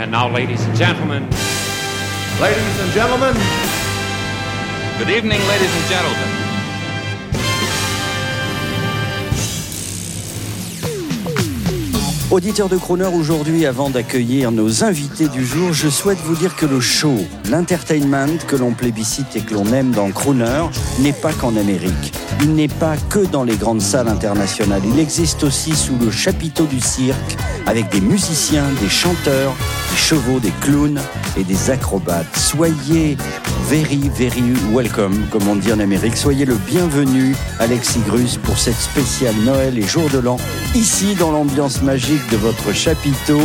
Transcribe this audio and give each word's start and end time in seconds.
And 0.00 0.12
now, 0.12 0.30
ladies 0.30 0.64
and 0.64 0.74
gentlemen. 0.74 1.24
Ladies 2.40 2.80
and 2.80 2.90
gentlemen. 2.92 3.34
Good 4.96 5.10
evening, 5.10 5.46
ladies 5.46 5.76
and 5.76 5.86
gentlemen. 5.90 6.49
Auditeur 12.30 12.68
de 12.68 12.76
Croner, 12.76 13.08
aujourd'hui, 13.12 13.66
avant 13.66 13.90
d'accueillir 13.90 14.52
nos 14.52 14.84
invités 14.84 15.26
du 15.26 15.44
jour, 15.44 15.72
je 15.72 15.88
souhaite 15.88 16.20
vous 16.24 16.36
dire 16.36 16.54
que 16.54 16.64
le 16.64 16.78
show, 16.78 17.16
l'entertainment 17.50 18.38
que 18.46 18.54
l'on 18.54 18.72
plébiscite 18.72 19.34
et 19.34 19.40
que 19.40 19.52
l'on 19.52 19.66
aime 19.72 19.90
dans 19.90 20.12
Crooner 20.12 20.66
n'est 21.00 21.12
pas 21.12 21.32
qu'en 21.32 21.56
Amérique. 21.56 22.12
Il 22.40 22.54
n'est 22.54 22.68
pas 22.68 22.96
que 23.08 23.26
dans 23.26 23.42
les 23.42 23.56
grandes 23.56 23.82
salles 23.82 24.06
internationales. 24.06 24.82
Il 24.84 25.00
existe 25.00 25.42
aussi 25.42 25.74
sous 25.74 25.96
le 25.98 26.12
chapiteau 26.12 26.66
du 26.66 26.80
cirque, 26.80 27.36
avec 27.66 27.90
des 27.90 28.00
musiciens, 28.00 28.64
des 28.80 28.88
chanteurs, 28.88 29.52
des 29.90 29.96
chevaux, 29.96 30.38
des 30.38 30.52
clowns 30.60 31.00
et 31.36 31.42
des 31.42 31.70
acrobates. 31.70 32.36
Soyez 32.36 33.16
very, 33.68 34.08
very 34.16 34.54
welcome, 34.72 35.26
comme 35.30 35.46
on 35.48 35.56
dit 35.56 35.72
en 35.72 35.80
Amérique. 35.80 36.16
Soyez 36.16 36.44
le 36.44 36.54
bienvenu, 36.54 37.34
Alexis 37.58 38.00
Grus, 38.06 38.36
pour 38.36 38.58
cette 38.58 38.78
spéciale 38.80 39.34
Noël 39.44 39.78
et 39.78 39.82
Jour 39.82 40.08
de 40.10 40.18
l'An, 40.18 40.38
ici 40.74 41.14
dans 41.16 41.32
l'ambiance 41.32 41.82
magique 41.82 42.19
de 42.30 42.36
votre 42.36 42.74
chapiteau 42.74 43.40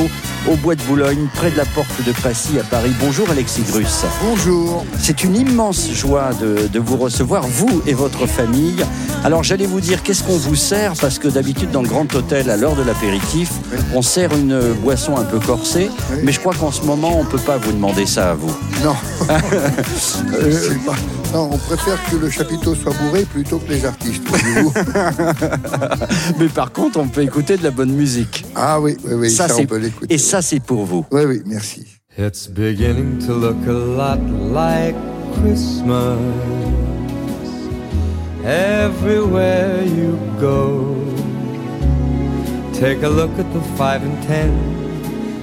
au 0.47 0.55
Bois 0.55 0.75
de 0.75 0.81
Boulogne, 0.83 1.27
près 1.33 1.51
de 1.51 1.57
la 1.57 1.65
porte 1.65 2.03
de 2.05 2.11
Passy 2.11 2.59
à 2.59 2.63
Paris. 2.63 2.91
Bonjour 2.99 3.29
Alexis 3.29 3.63
Grus. 3.63 4.05
Bonjour. 4.21 4.85
C'est 4.99 5.23
une 5.23 5.35
immense 5.35 5.91
joie 5.91 6.31
de, 6.39 6.67
de, 6.67 6.79
vous 6.79 6.97
recevoir, 6.97 7.47
vous 7.47 7.81
et 7.87 7.93
votre 7.93 8.27
famille. 8.27 8.83
Alors 9.23 9.43
j'allais 9.43 9.65
vous 9.65 9.81
dire 9.81 10.03
qu'est-ce 10.03 10.23
qu'on 10.23 10.37
vous 10.37 10.55
sert, 10.55 10.93
parce 10.99 11.19
que 11.19 11.27
d'habitude 11.27 11.71
dans 11.71 11.81
le 11.81 11.87
grand 11.87 12.13
hôtel, 12.13 12.49
à 12.49 12.57
l'heure 12.57 12.75
de 12.75 12.83
l'apéritif, 12.83 13.51
oui. 13.71 13.77
on 13.93 14.01
sert 14.01 14.33
une 14.33 14.59
boisson 14.81 15.17
un 15.17 15.23
peu 15.23 15.39
corsée, 15.39 15.89
oui. 16.11 16.19
mais 16.23 16.31
je 16.31 16.39
crois 16.39 16.53
qu'en 16.53 16.71
ce 16.71 16.83
moment, 16.83 17.19
on 17.19 17.23
ne 17.23 17.29
peut 17.29 17.37
pas 17.37 17.57
vous 17.57 17.71
demander 17.71 18.05
ça 18.05 18.31
à 18.31 18.33
vous. 18.35 18.55
Non. 18.83 18.95
euh, 20.33 20.75
pas... 20.85 20.95
Non, 21.33 21.49
on 21.51 21.57
préfère 21.57 21.97
que 22.09 22.15
le 22.15 22.29
chapiteau 22.29 22.75
soit 22.75 22.93
bourré 22.93 23.23
plutôt 23.23 23.57
que 23.57 23.69
les 23.69 23.85
artistes. 23.85 24.23
mais 26.39 26.47
par 26.47 26.71
contre, 26.71 26.99
on 26.99 27.07
peut 27.07 27.23
écouter 27.23 27.57
de 27.57 27.63
la 27.63 27.71
bonne 27.71 27.91
musique. 27.91 28.45
Ah 28.55 28.64
Ah 28.67 28.81
oui, 28.81 28.97
oui, 29.03 29.13
oui, 29.13 29.29
ça, 29.29 29.47
ça 29.47 29.57
on 29.59 29.65
peut 29.67 29.77
l'écouter. 29.77 30.11
Et 30.11 30.17
ça, 30.17 30.41
c'est 30.41 30.59
pour 30.59 30.85
vous. 30.85 31.05
Oui, 31.11 31.21
oui, 31.27 31.43
merci. 31.45 31.85
It's 32.17 32.47
beginning 32.47 33.19
to 33.27 33.33
look 33.33 33.57
a 33.67 33.71
lot 33.71 34.17
like 34.51 34.95
Christmas 35.35 36.17
everywhere 38.43 39.83
you 39.83 40.17
go. 40.41 40.95
Take 42.73 43.03
a 43.03 43.07
look 43.07 43.29
at 43.37 43.45
the 43.53 43.61
five 43.77 44.01
and 44.01 44.19
ten, 44.25 44.49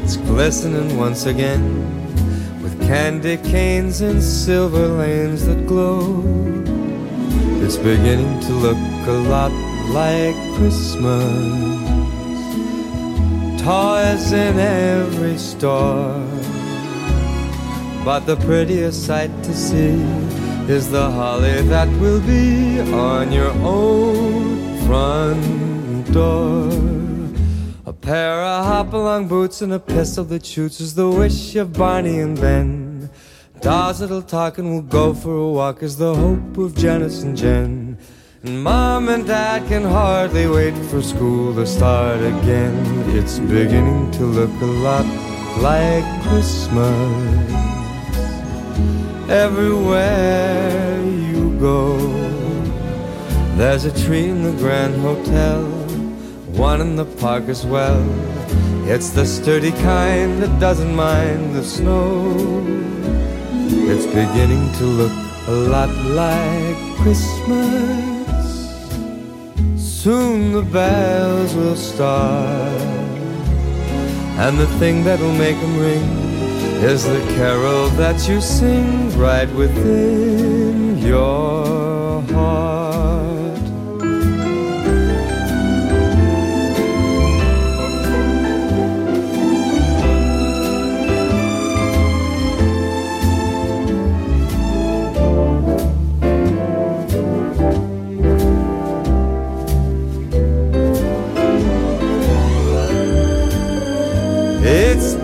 it's 0.03 0.17
glistening 0.17 0.99
once 0.99 1.25
again 1.27 1.63
with 2.61 2.77
candy 2.89 3.37
canes 3.37 4.01
and 4.01 4.21
silver 4.21 4.89
lanes 4.99 5.47
that 5.47 5.65
glow. 5.69 6.25
It's 7.63 7.77
beginning 7.77 8.41
to 8.41 8.53
look 8.53 8.79
a 9.07 9.29
lot 9.31 9.53
like 9.93 10.35
Christmas. 10.57 11.93
Toys 13.65 14.33
in 14.33 14.59
every 14.59 15.39
store. 15.39 16.27
But 18.05 18.27
the 18.27 18.35
prettiest 18.35 19.07
sight 19.07 19.31
to 19.45 19.55
see 19.55 20.03
is 20.69 20.91
the 20.91 21.09
holly 21.09 21.63
that 21.69 21.89
will 22.01 22.21
be 22.23 22.81
on 22.81 23.31
your 23.31 23.53
own 23.63 24.85
front 24.85 26.13
door. 26.13 26.73
A 27.87 27.93
pair 27.93 28.43
of 28.43 28.67
hop-along 28.67 29.29
boots 29.29 29.63
and 29.63 29.73
a 29.73 29.79
pistol 29.79 30.25
that 30.25 30.45
shoots 30.45 30.81
is 30.81 30.97
the 30.97 31.09
wish 31.09 31.55
of 31.55 31.73
Barney 31.73 32.19
and 32.19 32.41
Ben. 32.41 33.11
Dolls 33.61 34.01
that'll 34.01 34.23
talk 34.23 34.59
and 34.59 34.73
will 34.73 34.83
go 34.83 35.15
for 35.15 35.37
a 35.37 35.49
walk 35.49 35.85
is 35.85 35.99
the 35.99 36.13
hope 36.17 36.59
of 36.59 36.75
Janice 36.75 37.23
and 37.23 37.37
Jen. 37.37 37.92
And 38.45 38.61
mom 38.61 39.09
and 39.09 39.25
dad 39.25 39.69
can 39.69 39.85
hardly 39.85 40.49
wait 40.49 40.75
for 40.91 41.01
school 41.01 41.55
to 41.55 41.65
start 41.65 42.19
again. 42.19 42.75
It's 43.11 43.39
beginning 43.39 44.11
to 44.13 44.25
look 44.25 44.51
a 44.61 44.65
lot 44.65 45.07
like 45.59 46.03
Christmas 46.25 47.53
everywhere 49.31 51.01
you 51.05 51.57
go. 51.61 51.97
There's 53.57 53.85
a 53.85 53.93
tree 54.05 54.29
in 54.29 54.43
the 54.43 54.53
Grand 54.59 54.97
Hotel, 54.97 55.63
one 56.59 56.81
in 56.81 56.97
the 56.97 57.07
park 57.23 57.45
as 57.45 57.65
well. 57.65 58.03
It's 58.89 59.11
the 59.11 59.25
sturdy 59.25 59.71
kind 59.71 60.43
that 60.43 60.59
doesn't 60.59 60.97
mind 60.97 61.55
the 61.55 61.63
snow. 61.63 62.35
It's 63.87 64.07
beginning 64.07 64.73
to 64.79 64.85
look 64.85 65.13
a 65.47 65.53
lot 65.53 65.91
like 65.91 66.77
Christmas. 66.97 68.12
Soon 70.03 70.51
the 70.51 70.63
bells 70.63 71.55
will 71.55 71.77
start, 71.77 72.83
and 74.43 74.59
the 74.59 74.67
thing 74.81 75.05
that'll 75.05 75.33
make 75.35 75.55
them 75.61 75.79
ring 75.79 76.03
is 76.83 77.05
the 77.05 77.21
carol 77.37 77.89
that 77.91 78.29
you 78.29 78.41
sing 78.41 79.17
right 79.17 79.49
within 79.55 80.99
your 80.99 82.21
heart. 82.35 82.92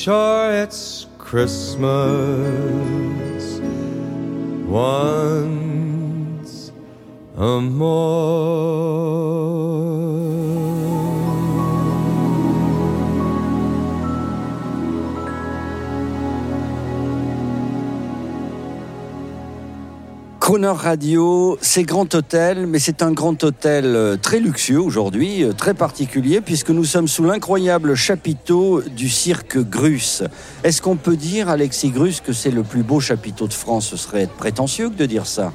Sure, 0.00 0.48
it's 0.50 1.06
Christmas 1.18 1.84
once 4.66 6.72
a 7.36 7.60
more. 7.60 8.80
Crooner 20.50 20.72
Radio, 20.74 21.56
c'est 21.60 21.84
Grand 21.84 22.12
Hôtel, 22.12 22.66
mais 22.66 22.80
c'est 22.80 23.04
un 23.04 23.12
grand 23.12 23.44
hôtel 23.44 23.84
euh, 23.84 24.16
très 24.16 24.40
luxueux 24.40 24.80
aujourd'hui, 24.80 25.44
euh, 25.44 25.52
très 25.52 25.74
particulier, 25.74 26.40
puisque 26.40 26.70
nous 26.70 26.84
sommes 26.84 27.06
sous 27.06 27.22
l'incroyable 27.22 27.94
chapiteau 27.94 28.82
du 28.82 29.08
cirque 29.08 29.58
Grus. 29.58 30.24
Est-ce 30.64 30.82
qu'on 30.82 30.96
peut 30.96 31.14
dire, 31.14 31.48
Alexis 31.48 31.90
Grus, 31.90 32.20
que 32.20 32.32
c'est 32.32 32.50
le 32.50 32.64
plus 32.64 32.82
beau 32.82 32.98
chapiteau 32.98 33.46
de 33.46 33.52
France? 33.52 33.90
Ce 33.90 33.96
serait 33.96 34.22
être 34.22 34.32
prétentieux 34.32 34.90
que 34.90 34.96
de 34.96 35.06
dire 35.06 35.24
ça. 35.24 35.52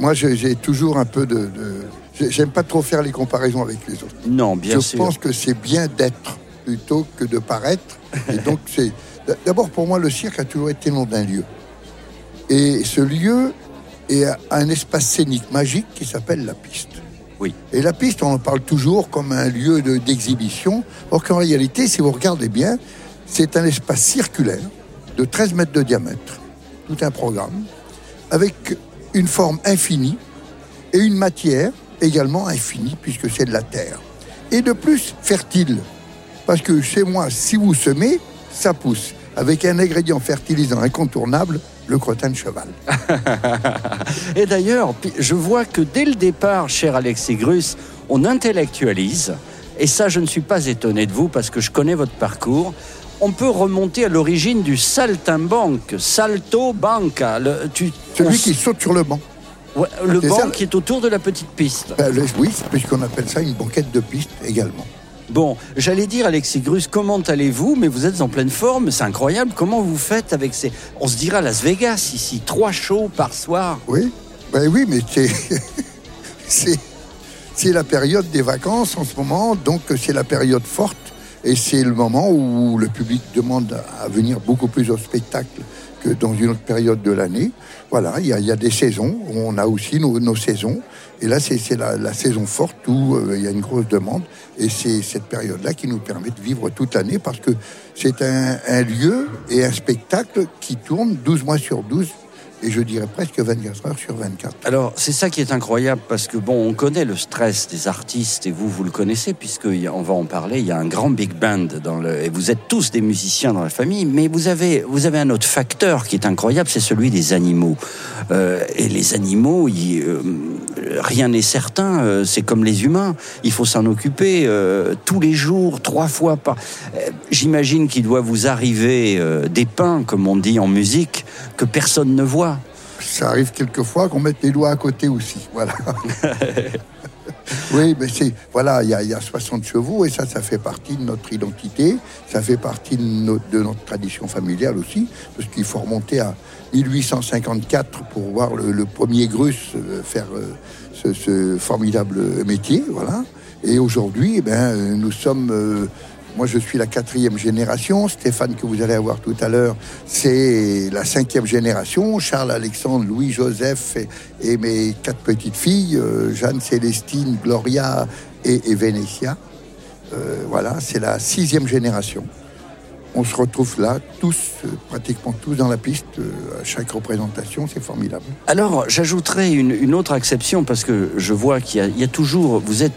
Moi, 0.00 0.14
j'ai 0.14 0.56
toujours 0.56 0.98
un 0.98 1.04
peu 1.04 1.24
de. 1.24 1.46
de... 1.46 1.84
J'aime 2.28 2.50
pas 2.50 2.64
trop 2.64 2.82
faire 2.82 3.02
les 3.02 3.12
comparaisons 3.12 3.62
avec 3.62 3.78
les 3.86 3.94
autres. 3.94 4.16
Non, 4.26 4.56
bien 4.56 4.74
Je 4.74 4.80
sûr. 4.80 4.98
Je 4.98 5.04
pense 5.04 5.18
que 5.18 5.30
c'est 5.30 5.54
bien 5.54 5.86
d'être 5.86 6.38
plutôt 6.64 7.06
que 7.16 7.24
de 7.24 7.38
paraître. 7.38 8.00
Et 8.32 8.38
donc, 8.38 8.58
c'est. 8.66 8.90
D'abord, 9.44 9.70
pour 9.70 9.86
moi, 9.86 10.00
le 10.00 10.10
cirque 10.10 10.40
a 10.40 10.44
toujours 10.44 10.70
été 10.70 10.90
le 10.90 10.96
nom 10.96 11.04
d'un 11.04 11.22
lieu. 11.22 11.44
Et 12.48 12.82
ce 12.84 13.00
lieu 13.00 13.52
est 14.08 14.26
un 14.50 14.68
espace 14.68 15.06
scénique 15.06 15.50
magique 15.52 15.86
qui 15.94 16.04
s'appelle 16.04 16.44
la 16.44 16.54
piste. 16.54 17.02
Oui. 17.38 17.54
Et 17.72 17.82
la 17.82 17.92
piste, 17.92 18.22
on 18.22 18.32
en 18.32 18.38
parle 18.38 18.60
toujours 18.60 19.10
comme 19.10 19.32
un 19.32 19.48
lieu 19.48 19.82
d'exhibition, 19.82 20.84
or 21.10 21.22
qu'en 21.22 21.36
réalité, 21.36 21.86
si 21.86 22.00
vous 22.00 22.12
regardez 22.12 22.48
bien, 22.48 22.78
c'est 23.26 23.56
un 23.56 23.64
espace 23.64 24.00
circulaire 24.00 24.70
de 25.16 25.24
13 25.24 25.54
mètres 25.54 25.72
de 25.72 25.82
diamètre, 25.82 26.40
tout 26.86 26.96
un 27.02 27.10
programme, 27.10 27.64
avec 28.30 28.76
une 29.14 29.26
forme 29.26 29.58
infinie 29.64 30.18
et 30.92 30.98
une 30.98 31.14
matière 31.14 31.72
également 32.00 32.46
infinie, 32.48 32.96
puisque 33.00 33.30
c'est 33.30 33.44
de 33.44 33.52
la 33.52 33.62
terre. 33.62 34.00
Et 34.50 34.62
de 34.62 34.72
plus, 34.72 35.14
fertile, 35.22 35.78
parce 36.46 36.60
que 36.62 36.80
chez 36.80 37.02
moi, 37.02 37.28
si 37.30 37.56
vous 37.56 37.74
semez, 37.74 38.20
ça 38.52 38.72
pousse. 38.72 39.12
avec 39.36 39.66
un 39.66 39.78
ingrédient 39.78 40.18
fertilisant 40.18 40.80
incontournable, 40.80 41.60
le 41.86 41.98
crottin 41.98 42.30
de 42.30 42.36
cheval. 42.36 42.68
Et 44.36 44.46
d'ailleurs, 44.46 44.94
je 45.18 45.34
vois 45.34 45.64
que 45.64 45.80
dès 45.80 46.04
le 46.04 46.14
départ, 46.14 46.68
cher 46.68 46.96
Alexis 46.96 47.36
Grus, 47.36 47.76
on 48.08 48.24
intellectualise. 48.24 49.34
Et 49.78 49.86
ça, 49.86 50.08
je 50.08 50.20
ne 50.20 50.26
suis 50.26 50.40
pas 50.40 50.66
étonné 50.66 51.06
de 51.06 51.12
vous 51.12 51.28
parce 51.28 51.50
que 51.50 51.60
je 51.60 51.70
connais 51.70 51.94
votre 51.94 52.12
parcours. 52.12 52.72
On 53.20 53.32
peut 53.32 53.48
remonter 53.48 54.04
à 54.04 54.08
l'origine 54.08 54.62
du 54.62 54.76
saltimbanque, 54.76 55.94
salto 55.98 56.72
banca. 56.72 57.38
Le, 57.38 57.68
tu, 57.72 57.92
Celui 58.16 58.28
on 58.36 58.38
qui 58.38 58.54
saute 58.54 58.80
sur 58.80 58.92
le 58.92 59.02
banc. 59.02 59.20
Ouais, 59.74 59.88
le 60.06 60.20
banc 60.20 60.36
ça. 60.38 60.46
qui 60.48 60.62
est 60.62 60.74
autour 60.74 61.00
de 61.00 61.08
la 61.08 61.18
petite 61.18 61.48
piste. 61.48 61.94
Ben, 61.98 62.14
le- 62.14 62.24
oui, 62.38 62.50
puisqu'on 62.70 63.02
appelle 63.02 63.28
ça 63.28 63.40
une 63.40 63.52
banquette 63.54 63.90
de 63.90 64.00
piste 64.00 64.30
également. 64.44 64.86
Bon, 65.30 65.56
j'allais 65.76 66.06
dire 66.06 66.26
Alexis 66.26 66.60
Grus, 66.60 66.86
comment 66.88 67.18
allez-vous? 67.20 67.74
Mais 67.76 67.88
vous 67.88 68.06
êtes 68.06 68.20
en 68.20 68.28
pleine 68.28 68.50
forme, 68.50 68.90
c'est 68.90 69.04
incroyable. 69.04 69.52
Comment 69.54 69.82
vous 69.82 69.98
faites 69.98 70.32
avec 70.32 70.54
ces... 70.54 70.72
On 71.00 71.08
se 71.08 71.16
dirait 71.16 71.38
à 71.38 71.40
Las 71.40 71.62
Vegas 71.62 72.12
ici, 72.14 72.42
trois 72.44 72.72
shows 72.72 73.10
par 73.14 73.34
soir? 73.34 73.78
Oui, 73.88 74.12
ben 74.52 74.68
oui, 74.68 74.84
mais 74.88 75.00
c'est 76.48 76.78
c'est 77.56 77.72
la 77.72 77.84
période 77.84 78.30
des 78.30 78.42
vacances 78.42 78.98
en 78.98 79.04
ce 79.04 79.16
moment, 79.16 79.56
donc 79.56 79.80
c'est 79.96 80.12
la 80.12 80.24
période 80.24 80.62
forte 80.62 80.96
et 81.42 81.56
c'est 81.56 81.82
le 81.82 81.94
moment 81.94 82.28
où 82.28 82.76
le 82.76 82.86
public 82.88 83.22
demande 83.34 83.82
à 83.98 84.08
venir 84.08 84.40
beaucoup 84.40 84.68
plus 84.68 84.90
au 84.90 84.98
spectacle 84.98 85.62
dans 86.14 86.34
une 86.34 86.50
autre 86.50 86.60
période 86.60 87.02
de 87.02 87.10
l'année. 87.10 87.50
Voilà, 87.90 88.14
il 88.20 88.26
y, 88.26 88.50
a, 88.50 88.56
des 88.56 88.70
saisons, 88.70 89.18
on 89.32 89.58
a 89.58 89.66
aussi 89.66 90.00
nos, 90.00 90.36
saisons 90.36 90.80
et 91.22 91.28
là 91.28 91.40
c'est 91.40 91.76
la 91.76 92.12
saison 92.12 92.46
forte 92.46 92.76
où 92.88 93.14
euh, 93.14 93.34
il 93.36 93.44
y 93.44 93.46
a 93.46 93.50
une 93.50 93.60
grosse 93.60 93.88
demande 93.88 94.22
et 94.58 94.68
c'est 94.68 95.02
cette 95.02 95.24
période-là 95.24 95.72
qui 95.72 95.86
nous 95.86 95.98
permet 95.98 96.30
de 96.30 96.40
vivre 96.40 96.68
toute 96.68 96.94
l'année 96.94 97.18
parce 97.18 97.40
que 97.40 97.52
c'est 97.94 98.20
un, 98.22 98.58
un 98.68 98.82
lieu 98.82 99.28
et 99.48 99.64
un 99.64 99.72
spectacle 99.72 100.46
qui 100.60 100.76
tourne 100.76 101.16
12 101.24 101.44
mois 101.44 101.58
sur 101.58 101.82
12 101.82 102.08
et 102.62 102.70
je 102.70 102.80
dirais 102.80 103.06
presque 103.12 103.38
24 103.38 103.86
heures 103.86 103.98
sur 103.98 104.16
24. 104.16 104.54
Alors, 104.64 104.92
c'est 104.96 105.12
ça 105.12 105.30
qui 105.30 105.40
est 105.40 105.52
incroyable 105.52 106.00
parce 106.08 106.26
que, 106.26 106.36
bon, 106.36 106.68
on 106.68 106.74
connaît 106.74 107.04
le 107.04 107.16
stress 107.16 107.68
des 107.68 107.88
artistes 107.88 108.46
et 108.46 108.50
vous, 108.50 108.68
vous 108.68 108.84
le 108.84 108.90
connaissez 108.90 109.34
puisqu'on 109.34 110.02
va 110.02 110.14
en 110.14 110.24
parler. 110.24 110.60
Il 110.60 110.66
y 110.66 110.72
a 110.72 110.78
un 110.78 110.86
grand 110.86 111.10
big 111.10 111.34
band 111.34 111.68
et 112.22 112.28
vous 112.28 112.50
êtes 112.50 112.68
tous 112.68 112.90
des 112.90 113.00
musiciens 113.00 113.52
dans 113.52 113.62
la 113.62 113.70
famille, 113.70 114.04
mais 114.04 114.28
vous 114.28 114.48
avez, 114.48 114.84
vous 114.88 115.06
avez 115.06 115.18
un 115.18 115.30
autre 115.30 115.46
facteur 115.46 116.06
qui 116.06 116.16
est 116.16 116.26
incroyable, 116.26 116.68
c'est 116.68 116.80
celui 116.80 117.10
des 117.10 117.32
animaux. 117.32 117.76
Euh, 118.30 118.64
et 118.76 118.88
les 118.88 119.14
animaux, 119.14 119.68
euh, 119.68 120.20
rien 120.98 121.28
n'est 121.28 121.42
certain, 121.42 122.00
euh, 122.00 122.24
c'est 122.24 122.42
comme 122.42 122.64
les 122.64 122.84
humains. 122.84 123.16
Il 123.44 123.52
faut 123.52 123.64
s'en 123.64 123.86
occuper 123.86 124.48
tous 125.04 125.20
les 125.20 125.32
jours, 125.32 125.80
trois 125.80 126.08
fois 126.08 126.36
par. 126.36 126.56
J'imagine 127.30 127.88
qu'il 127.88 128.02
doit 128.02 128.20
vous 128.20 128.46
arriver 128.46 129.20
des 129.50 129.66
pains, 129.66 130.02
comme 130.04 130.26
on 130.26 130.36
dit 130.36 130.58
en 130.58 130.68
musique, 130.68 131.24
que 131.56 131.64
personne 131.64 132.14
ne 132.14 132.22
voit. 132.22 132.55
Ça 133.06 133.30
arrive 133.30 133.52
quelquefois 133.52 134.08
qu'on 134.08 134.20
mette 134.20 134.42
les 134.42 134.50
doigts 134.50 134.70
à 134.70 134.76
côté 134.76 135.08
aussi. 135.08 135.48
Voilà. 135.54 135.74
oui, 137.72 137.96
mais 137.98 138.08
c'est. 138.08 138.34
Voilà, 138.52 138.82
il 138.82 138.90
y, 138.90 138.94
a- 138.94 139.02
il 139.02 139.08
y 139.08 139.14
a 139.14 139.20
60 139.20 139.64
chevaux 139.64 140.04
et 140.04 140.10
ça, 140.10 140.26
ça 140.26 140.42
fait 140.42 140.58
partie 140.58 140.96
de 140.96 141.02
notre 141.02 141.32
identité. 141.32 141.96
Ça 142.28 142.42
fait 142.42 142.56
partie 142.56 142.96
de 142.96 143.02
notre, 143.62 143.84
tradition 143.84 144.26
familiale 144.26 144.76
aussi. 144.76 145.06
Parce 145.36 145.48
qu'il 145.48 145.64
faut 145.64 145.78
remonter 145.78 146.20
à 146.20 146.34
1854 146.74 148.08
pour 148.08 148.22
voir 148.32 148.54
le, 148.54 148.84
premier 148.84 149.28
Grus 149.28 149.72
euh, 149.76 150.02
faire 150.02 150.26
euh, 150.34 150.52
ce, 151.14 151.56
formidable 151.58 152.44
métier. 152.44 152.84
Voilà. 152.90 153.24
Et 153.62 153.78
aujourd'hui, 153.78 154.34
eh 154.38 154.42
ben, 154.42 154.52
euh, 154.52 154.94
nous 154.96 155.12
sommes. 155.12 155.88
Moi, 156.36 156.46
je 156.46 156.58
suis 156.58 156.76
la 156.76 156.86
quatrième 156.86 157.38
génération. 157.38 158.08
Stéphane, 158.08 158.54
que 158.54 158.66
vous 158.66 158.82
allez 158.82 158.94
avoir 158.94 159.20
tout 159.20 159.36
à 159.40 159.48
l'heure, 159.48 159.76
c'est 160.06 160.90
la 160.92 161.04
cinquième 161.04 161.46
génération. 161.46 162.18
Charles, 162.18 162.50
Alexandre, 162.50 163.06
Louis, 163.06 163.32
Joseph 163.32 163.96
et, 164.42 164.56
mes 164.58 164.94
quatre 165.02 165.18
petites 165.18 165.56
filles, 165.56 165.96
euh, 165.96 166.34
Jeanne, 166.34 166.60
Célestine, 166.60 167.38
Gloria 167.42 168.06
et, 168.44 168.70
et. 168.70 168.76
Euh, 170.12 170.44
voilà, 170.48 170.76
c'est 170.80 171.00
la 171.00 171.18
sixième 171.18 171.66
génération. 171.66 172.24
On 173.18 173.24
se 173.24 173.34
retrouve 173.34 173.76
là, 173.80 173.98
tous, 174.20 174.36
euh, 174.64 174.68
pratiquement 174.90 175.32
tous 175.42 175.54
dans 175.54 175.68
la 175.68 175.78
piste, 175.78 176.04
euh, 176.18 176.60
à 176.60 176.64
chaque 176.64 176.90
représentation, 176.90 177.66
c'est 177.66 177.82
formidable. 177.82 178.24
Alors, 178.46 178.84
j'ajouterai 178.88 179.52
une, 179.52 179.70
une 179.70 179.94
autre 179.94 180.14
exception 180.14 180.64
parce 180.64 180.84
que 180.84 181.10
je 181.16 181.32
vois 181.32 181.60
qu'il 181.62 181.80
y, 181.80 181.84
a- 181.84 181.86
il 181.86 181.98
y 181.98 182.04
a 182.04 182.08
toujours. 182.08 182.60
Vous 182.64 182.82
êtes 182.82 182.92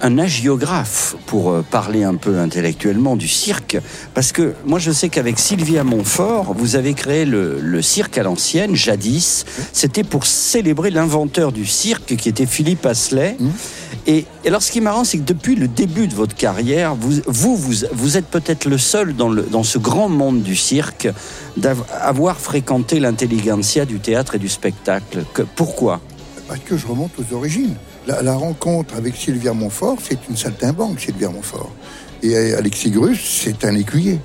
un 0.00 0.18
agiographe 0.18 1.16
pour 1.26 1.50
euh, 1.50 1.62
parler 1.70 2.02
un 2.02 2.14
peu 2.14 2.38
intellectuellement 2.38 3.14
du 3.14 3.28
cirque. 3.28 3.76
Parce 4.14 4.32
que 4.32 4.54
moi, 4.64 4.78
je 4.78 4.90
sais 4.90 5.10
qu'avec 5.10 5.38
Sylvia 5.38 5.84
Montfort, 5.84 6.54
vous 6.54 6.74
avez 6.76 6.94
créé 6.94 7.26
le, 7.26 7.60
le 7.60 7.82
cirque 7.82 8.16
à 8.16 8.22
l'ancienne, 8.22 8.74
jadis. 8.74 9.44
C'était 9.74 10.02
pour 10.04 10.24
célébrer 10.24 10.90
l'inventeur 10.90 11.52
du 11.52 11.66
cirque 11.66 12.16
qui 12.16 12.28
était 12.30 12.46
Philippe 12.46 12.86
Asselet. 12.86 13.36
Et, 14.06 14.24
et 14.44 14.48
alors, 14.48 14.62
ce 14.62 14.72
qui 14.72 14.78
est 14.78 14.82
marrant, 14.82 15.04
c'est 15.04 15.18
que 15.18 15.22
depuis 15.24 15.54
le 15.56 15.68
début 15.68 16.08
de 16.08 16.14
votre 16.14 16.34
carrière, 16.34 16.94
vous, 16.94 17.20
vous, 17.26 17.56
vous, 17.56 17.72
vous 17.92 18.16
êtes 18.16 18.26
peut-être 18.26 18.64
le 18.66 18.78
seul 18.78 19.14
dans, 19.14 19.28
le, 19.28 19.41
dans 19.50 19.62
ce 19.62 19.78
grand 19.78 20.08
monde 20.08 20.42
du 20.42 20.56
cirque 20.56 21.08
d'avoir 21.56 22.38
fréquenté 22.38 23.00
l'intelligentsia 23.00 23.84
du 23.84 23.98
théâtre 24.00 24.34
et 24.36 24.38
du 24.38 24.48
spectacle. 24.48 25.24
Que- 25.34 25.42
pourquoi? 25.42 26.00
Parce 26.48 26.60
que 26.60 26.76
je 26.76 26.86
remonte 26.86 27.12
aux 27.18 27.34
origines. 27.34 27.74
La, 28.06 28.34
rencontre 28.34 28.96
avec 28.96 29.14
Sylvia 29.16 29.52
Montfort, 29.52 29.98
c'est 30.02 30.18
une 30.28 30.36
saltimbanque, 30.36 30.98
Sylvia 31.00 31.28
Montfort. 31.28 31.70
Et 32.22 32.34
euh, 32.36 32.58
Alexis 32.58 32.90
Grus, 32.90 33.20
c'est 33.44 33.64
un 33.64 33.76
écuyer. 33.76 34.18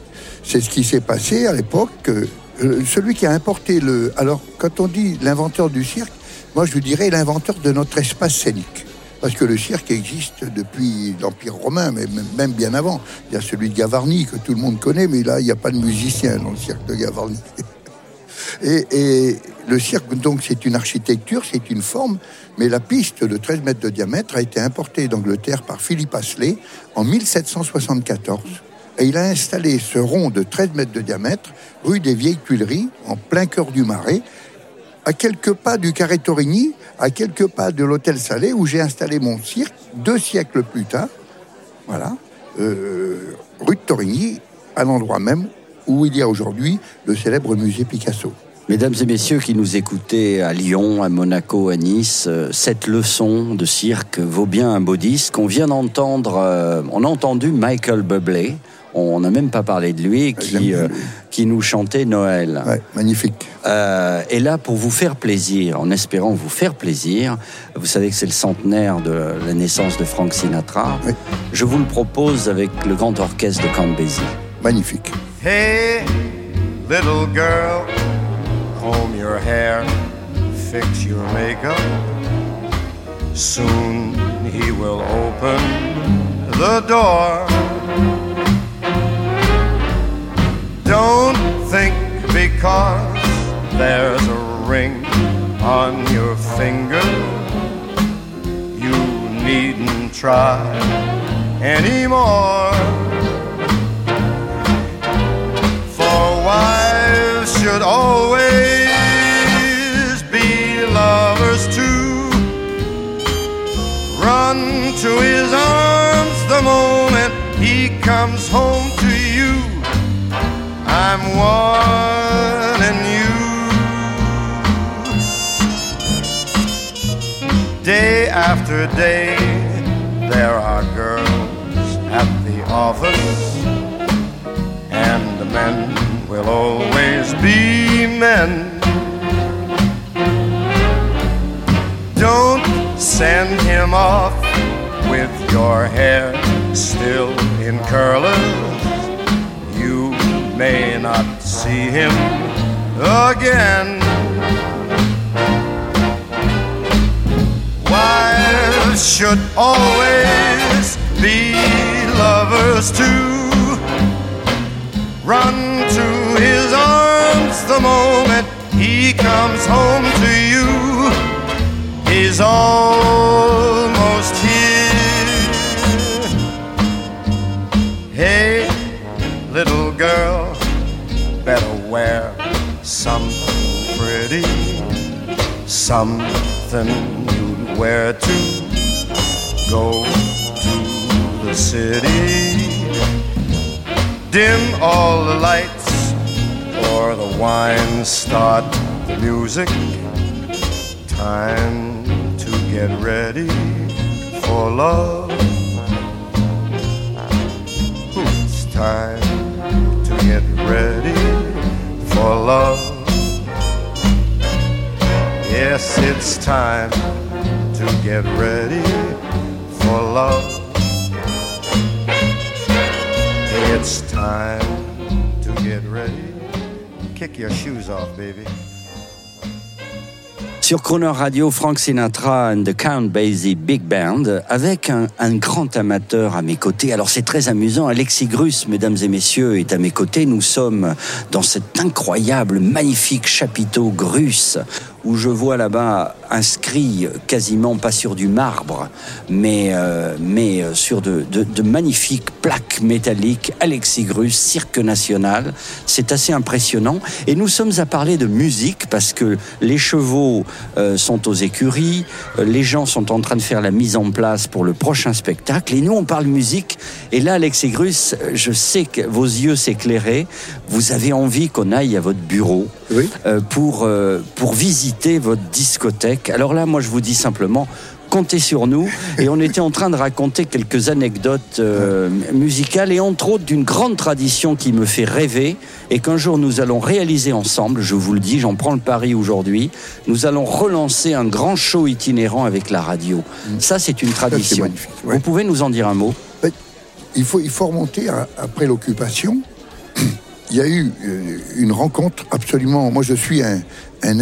C'est 0.44 0.62
ce 0.62 0.70
qui 0.70 0.84
s'est 0.84 1.02
passé 1.02 1.46
à 1.46 1.54
l'époque. 1.54 1.92
euh, 2.10 2.26
euh, 2.64 2.82
celui 2.88 3.14
qui 3.14 3.28
a 3.28 3.32
importé 3.32 3.80
le. 3.80 4.12
Alors, 4.18 4.42
quand 4.58 4.80
on 4.80 4.88
dit 4.88 5.20
l'inventeur 5.22 5.70
du 5.70 5.84
cirque, 5.84 6.12
moi 6.56 6.66
je 6.66 6.80
dirais 6.80 7.12
l'inventeur 7.12 7.56
de 7.64 7.72
notre 7.72 8.00
espace 8.00 8.34
scénique. 8.34 8.87
Parce 9.22 9.34
que 9.34 9.46
le 9.46 9.58
cirque 9.58 9.90
existe 9.92 10.44
depuis 10.56 11.16
l'Empire 11.20 11.56
romain, 11.56 11.92
mais 11.92 12.06
même- 12.38 12.52
bien 12.52 12.74
avant. 12.74 13.02
Il 13.30 13.34
y 13.34 13.38
a 13.38 13.42
celui 13.42 13.70
de 13.70 13.76
Gavarnie 13.76 14.26
que 14.26 14.38
tout 14.38 14.54
le 14.54 14.60
monde 14.62 14.80
connaît, 14.80 15.08
mais 15.08 15.24
là, 15.24 15.40
il 15.40 15.46
n'y 15.46 15.52
a 15.52 15.56
pas 15.56 15.72
de 15.72 15.78
musicien 15.78 16.38
dans 16.38 16.52
le 16.52 16.58
cirque 16.58 16.86
de 16.86 16.96
Gavarnie. 16.96 17.40
Et, 18.64 18.86
et 18.92 19.36
le 19.68 19.78
cirque, 19.80 20.16
donc, 20.16 20.40
c'est 20.42 20.66
une 20.66 20.76
architecture, 20.76 21.44
c'est 21.52 21.70
une 21.70 21.82
forme, 21.82 22.18
mais 22.58 22.70
la 22.70 22.80
piste 22.80 23.24
de 23.24 23.38
13 23.38 23.62
mètres 23.62 23.82
de 23.82 23.90
diamètre 23.90 24.36
a 24.36 24.42
été 24.42 24.60
importée 24.60 25.08
d'Angleterre 25.08 25.62
par 25.64 25.82
Philippe 25.82 26.16
Asselet 26.16 26.58
en 26.96 27.04
1774. 27.04 28.40
Et 29.00 29.06
il 29.06 29.18
a 29.18 29.26
installé 29.26 29.78
ce 29.80 30.00
rond 30.00 30.30
de 30.30 30.44
13 30.44 30.70
mètres 30.74 30.92
de 30.92 31.02
diamètre 31.02 31.52
rue 31.84 32.00
des 32.00 32.16
Vieilles 32.16 32.40
Tuileries, 32.46 32.90
en 33.06 33.16
plein 33.16 33.46
cœur 33.46 33.72
du 33.72 33.84
Marais, 33.84 34.22
à 35.08 35.14
quelques 35.14 35.54
pas 35.54 35.78
du 35.78 35.94
Carré 35.94 36.18
Torigny, 36.18 36.74
à 37.00 37.10
quelques 37.12 37.48
pas 37.48 37.72
de 37.72 37.86
l'Hôtel 37.86 38.20
Salé, 38.20 38.52
où 38.52 38.66
j'ai 38.66 38.82
installé 38.82 39.20
mon 39.20 39.42
cirque 39.42 39.74
deux 39.96 40.18
siècles 40.18 40.64
plus 40.64 40.84
tard. 40.84 41.08
Voilà, 41.88 42.18
euh, 42.60 43.34
rue 43.62 43.76
de 43.76 43.80
Torigny, 43.80 44.42
à 44.76 44.84
l'endroit 44.84 45.20
même 45.20 45.48
où 45.88 46.06
il 46.06 46.18
y 46.18 46.22
a 46.22 46.28
aujourd'hui 46.28 46.78
le 47.06 47.16
célèbre 47.16 47.56
musée 47.56 47.86
Picasso. 47.86 48.34
Mesdames 48.68 48.96
et 49.00 49.06
messieurs 49.06 49.40
qui 49.40 49.56
nous 49.56 49.78
écoutez 49.78 50.42
à 50.42 50.52
Lyon, 50.52 51.02
à 51.02 51.08
Monaco, 51.08 51.70
à 51.70 51.78
Nice, 51.78 52.26
euh, 52.28 52.50
cette 52.52 52.86
leçon 52.86 53.56
de 53.56 53.64
cirque 53.64 54.20
vaut 54.20 54.46
bien 54.46 54.70
un 54.72 54.82
beau 54.82 54.98
disque. 54.98 55.40
On 55.40 55.48
vient 55.48 55.68
d'entendre, 55.68 56.36
euh, 56.36 56.82
on 56.92 57.06
a 57.06 57.08
entendu 57.08 57.54
Michael 57.54 58.02
Bublé, 58.02 58.58
on 58.94 59.20
n'a 59.20 59.30
même 59.30 59.50
pas 59.50 59.64
parlé 59.64 59.94
de 59.94 60.02
lui, 60.02 60.34
qui, 60.34 60.74
euh, 60.74 60.88
qui 61.30 61.46
nous 61.46 61.62
chantait 61.62 62.06
Noël. 62.06 62.62
Ouais, 62.66 62.82
magnifique. 62.96 63.48
Euh, 63.66 64.22
et 64.30 64.40
là, 64.40 64.58
pour 64.58 64.76
vous 64.76 64.90
faire 64.92 65.16
plaisir, 65.16 65.80
en 65.80 65.92
espérant 65.92 66.32
vous 66.32 66.50
faire 66.50 66.74
plaisir, 66.74 67.38
vous 67.76 67.86
savez 67.86 68.10
que 68.10 68.16
c'est 68.16 68.26
le 68.26 68.32
centenaire 68.32 69.02
de 69.02 69.34
la 69.46 69.54
naissance 69.54 69.98
de 69.98 70.04
Frank 70.06 70.34
Sinatra, 70.34 71.00
Oui. 71.06 71.14
je 71.54 71.66
vous 71.66 71.78
le 71.78 71.86
propose 71.86 72.50
avec 72.50 72.70
le 72.86 72.96
grand 72.96 73.20
orchestre 73.20 73.64
de 73.64 73.68
Count 73.76 73.94
Basie. 73.98 74.22
Magnifique. 74.64 75.12
Hey, 75.44 76.02
little 76.90 77.28
girl, 77.34 77.86
comb 78.82 79.16
your 79.18 79.38
hair, 79.38 79.84
fix 80.72 81.04
your 81.06 81.22
makeup. 81.34 81.78
Soon 83.34 84.14
he 84.52 84.72
will 84.72 85.02
open 85.02 85.60
the 86.54 86.82
door. 86.88 87.46
Don't 90.88 91.36
think 91.66 91.94
because 92.32 93.22
there's 93.74 94.26
a 94.26 94.40
ring 94.66 95.06
on 95.62 96.08
your 96.14 96.38
finger, 96.38 97.04
you 98.80 98.96
needn't 99.44 100.14
try 100.14 100.64
anymore. 101.62 102.72
For 105.98 106.24
wives 106.48 107.52
should 107.60 107.82
always 107.82 108.48
be 110.32 110.86
lovers 110.86 111.68
too. 111.76 112.30
Run 114.24 114.94
to 115.04 115.12
his 115.20 115.52
arms 115.52 116.48
the 116.48 116.62
moment 116.64 117.34
he 117.60 117.90
comes 118.00 118.48
home 118.48 118.90
to 119.00 119.08
you. 119.08 119.17
I'm 121.00 121.22
one 121.38 122.82
and 122.90 123.02
you. 123.14 123.30
Day 127.84 128.30
after 128.30 128.88
day, 128.96 129.36
there 130.32 130.56
are 130.56 130.82
girls 130.96 131.90
at 132.10 132.28
the 132.46 132.64
office, 132.72 133.64
and 134.90 135.40
the 135.40 135.46
men 135.46 135.78
will 136.28 136.50
always 136.50 137.32
be 137.46 138.08
men. 138.08 138.80
Don't 142.16 142.66
send 142.98 143.62
him 143.62 143.94
off 143.94 144.34
with 145.12 145.52
your 145.52 145.86
hair 145.86 146.34
still 146.74 147.30
in 147.62 147.78
curlers. 147.86 148.67
May 150.58 150.98
not 151.00 151.40
see 151.40 151.92
him 151.92 152.12
again. 153.00 154.00
Wives 157.92 159.08
should 159.08 159.38
always 159.56 160.98
be 161.22 161.54
lovers 162.18 162.92
too. 162.92 163.78
Run 165.24 165.54
to 165.94 166.42
his 166.42 166.74
arms 166.74 167.64
the 167.66 167.80
moment 167.80 168.48
he 168.74 169.14
comes 169.14 169.64
home 169.68 170.06
to 170.24 170.42
you. 170.50 170.87
Something 185.98 186.88
you'd 187.34 187.76
wear 187.76 188.14
to 188.14 188.38
go 189.68 189.92
to 190.64 190.76
the 191.44 191.56
city. 191.56 192.54
Dim 194.30 194.62
all 194.80 195.26
the 195.26 195.34
lights, 195.50 196.14
or 196.92 197.16
the 197.16 197.36
wine 197.40 198.06
start 198.06 198.64
the 199.08 199.18
music. 199.18 199.70
Time 201.08 202.04
to 202.38 202.52
get 202.70 202.92
ready 203.02 203.50
for 204.42 204.70
love. 204.70 205.32
It's 208.44 208.66
time 208.66 210.04
to 210.04 210.14
get 210.30 210.44
ready 210.70 211.18
for 212.12 212.30
love. 212.54 212.87
Yes, 215.58 215.98
it's 215.98 216.38
time 216.38 216.92
to 217.74 217.86
get 218.04 218.24
ready 218.38 218.80
for 219.80 220.04
love. 220.14 220.46
It's 223.74 224.04
time 224.12 224.62
to 225.42 225.52
get 225.64 225.82
ready. 225.90 226.36
Kick 227.16 227.40
your 227.40 227.50
shoes 227.50 227.90
off, 227.90 228.16
baby. 228.16 228.46
Sur 230.62 230.82
Croner 230.82 231.08
Radio, 231.08 231.50
Frank 231.50 231.80
Sinatra 231.80 232.52
and 232.52 232.66
the 232.66 232.76
Count 232.76 233.10
Basie 233.10 233.56
Big 233.56 233.82
Band, 233.82 234.42
avec 234.50 234.90
un, 234.90 235.08
un 235.18 235.36
grand 235.38 235.78
amateur 235.78 236.36
à 236.36 236.42
mes 236.42 236.58
côtés. 236.58 236.92
Alors 236.92 237.10
c'est 237.10 237.22
très 237.22 237.48
amusant, 237.48 237.88
Alexis 237.88 238.28
Grus, 238.28 238.68
mesdames 238.68 238.98
et 239.02 239.08
messieurs, 239.08 239.58
est 239.58 239.72
à 239.72 239.78
mes 239.78 239.92
côtés. 239.92 240.26
Nous 240.26 240.42
sommes 240.42 240.94
dans 241.32 241.42
cet 241.42 241.80
incroyable, 241.80 242.60
magnifique 242.60 243.28
chapiteau 243.28 243.92
Grus, 243.92 244.58
où 245.08 245.16
je 245.16 245.30
vois 245.30 245.56
là-bas 245.56 246.16
inscrit 246.30 247.08
quasiment 247.28 247.78
pas 247.78 247.92
sur 247.94 248.14
du 248.14 248.28
marbre, 248.28 248.90
mais, 249.30 249.70
euh, 249.72 250.18
mais 250.20 250.62
euh, 250.62 250.74
sur 250.74 251.02
de, 251.02 251.24
de, 251.32 251.44
de 251.44 251.62
magnifiques 251.62 252.30
plaques 252.42 252.82
métalliques. 252.82 253.54
Alexis 253.62 254.04
Grus, 254.04 254.36
Cirque 254.38 254.78
National. 254.80 255.54
C'est 255.86 256.12
assez 256.12 256.34
impressionnant. 256.34 257.00
Et 257.26 257.36
nous 257.36 257.48
sommes 257.48 257.72
à 257.78 257.86
parler 257.86 258.18
de 258.18 258.28
musique 258.28 258.88
parce 258.90 259.14
que 259.14 259.38
les 259.62 259.78
chevaux 259.78 260.44
euh, 260.78 260.98
sont 260.98 261.26
aux 261.30 261.34
écuries, 261.34 262.04
les 262.38 262.64
gens 262.64 262.86
sont 262.86 263.10
en 263.12 263.22
train 263.22 263.38
de 263.38 263.42
faire 263.42 263.62
la 263.62 263.72
mise 263.72 263.96
en 263.96 264.12
place 264.12 264.48
pour 264.48 264.66
le 264.66 264.74
prochain 264.74 265.14
spectacle. 265.14 265.74
Et 265.74 265.82
nous, 265.82 265.94
on 265.94 266.04
parle 266.04 266.26
musique. 266.26 266.78
Et 267.14 267.22
là, 267.22 267.36
Alexis 267.36 267.70
Grus, 267.70 268.16
je 268.34 268.52
sais 268.52 268.84
que 268.84 269.02
vos 269.02 269.24
yeux 269.26 269.56
s'éclairaient. 269.56 270.28
Vous 270.68 270.92
avez 270.92 271.14
envie 271.14 271.48
qu'on 271.50 271.72
aille 271.72 271.96
à 271.96 272.02
votre 272.02 272.20
bureau 272.20 272.68
Oui. 272.92 273.10
euh, 273.26 273.40
pour, 273.40 273.88
pour 274.36 274.54
visiter 274.54 274.97
votre 275.20 275.42
discothèque. 275.52 276.30
Alors 276.30 276.54
là, 276.54 276.66
moi, 276.66 276.82
je 276.82 276.88
vous 276.90 277.02
dis 277.02 277.14
simplement, 277.16 277.68
comptez 278.10 278.40
sur 278.40 278.68
nous. 278.68 278.90
Et 279.20 279.30
on 279.30 279.40
était 279.40 279.60
en 279.60 279.70
train 279.72 279.90
de 279.90 279.96
raconter 279.96 280.46
quelques 280.46 280.90
anecdotes 280.90 281.60
euh, 281.60 282.10
musicales 282.34 282.92
et 282.92 283.00
entre 283.00 283.30
autres 283.30 283.44
d'une 283.46 283.64
grande 283.64 283.96
tradition 283.98 284.56
qui 284.56 284.72
me 284.74 284.86
fait 284.86 285.06
rêver 285.06 285.56
et 285.90 286.00
qu'un 286.00 286.18
jour 286.18 286.38
nous 286.38 286.60
allons 286.62 286.80
réaliser 286.80 287.32
ensemble. 287.34 287.82
Je 287.82 287.96
vous 287.96 288.14
le 288.14 288.20
dis, 288.20 288.40
j'en 288.40 288.56
prends 288.56 288.74
le 288.74 288.80
pari 288.80 289.14
aujourd'hui. 289.14 289.70
Nous 290.08 290.26
allons 290.26 290.46
relancer 290.46 291.14
un 291.14 291.26
grand 291.26 291.56
show 291.56 291.88
itinérant 291.88 292.46
avec 292.46 292.70
la 292.70 292.82
radio. 292.82 293.24
Ça, 293.60 293.78
c'est 293.80 294.02
une 294.02 294.12
tradition. 294.12 294.66
ouais. 294.66 295.14
Vous 295.16 295.20
pouvez 295.20 295.44
nous 295.44 295.62
en 295.62 295.70
dire 295.70 295.88
un 295.88 295.94
mot? 295.94 296.14
Ben, 296.42 296.52
il, 297.16 297.24
faut, 297.24 297.40
il 297.40 297.50
faut 297.50 297.68
remonter 297.68 298.10
à- 298.10 298.28
après 298.38 298.66
l'occupation. 298.66 299.38
Il 300.50 300.58
y 300.58 300.62
a 300.62 300.68
eu 300.68 300.92
euh, 301.06 301.40
une 301.58 301.72
rencontre 301.74 302.26
absolument. 302.32 302.90
Moi, 302.90 303.04
je 303.04 303.14
suis 303.14 303.44
un, 303.44 303.60
un, 304.04 304.20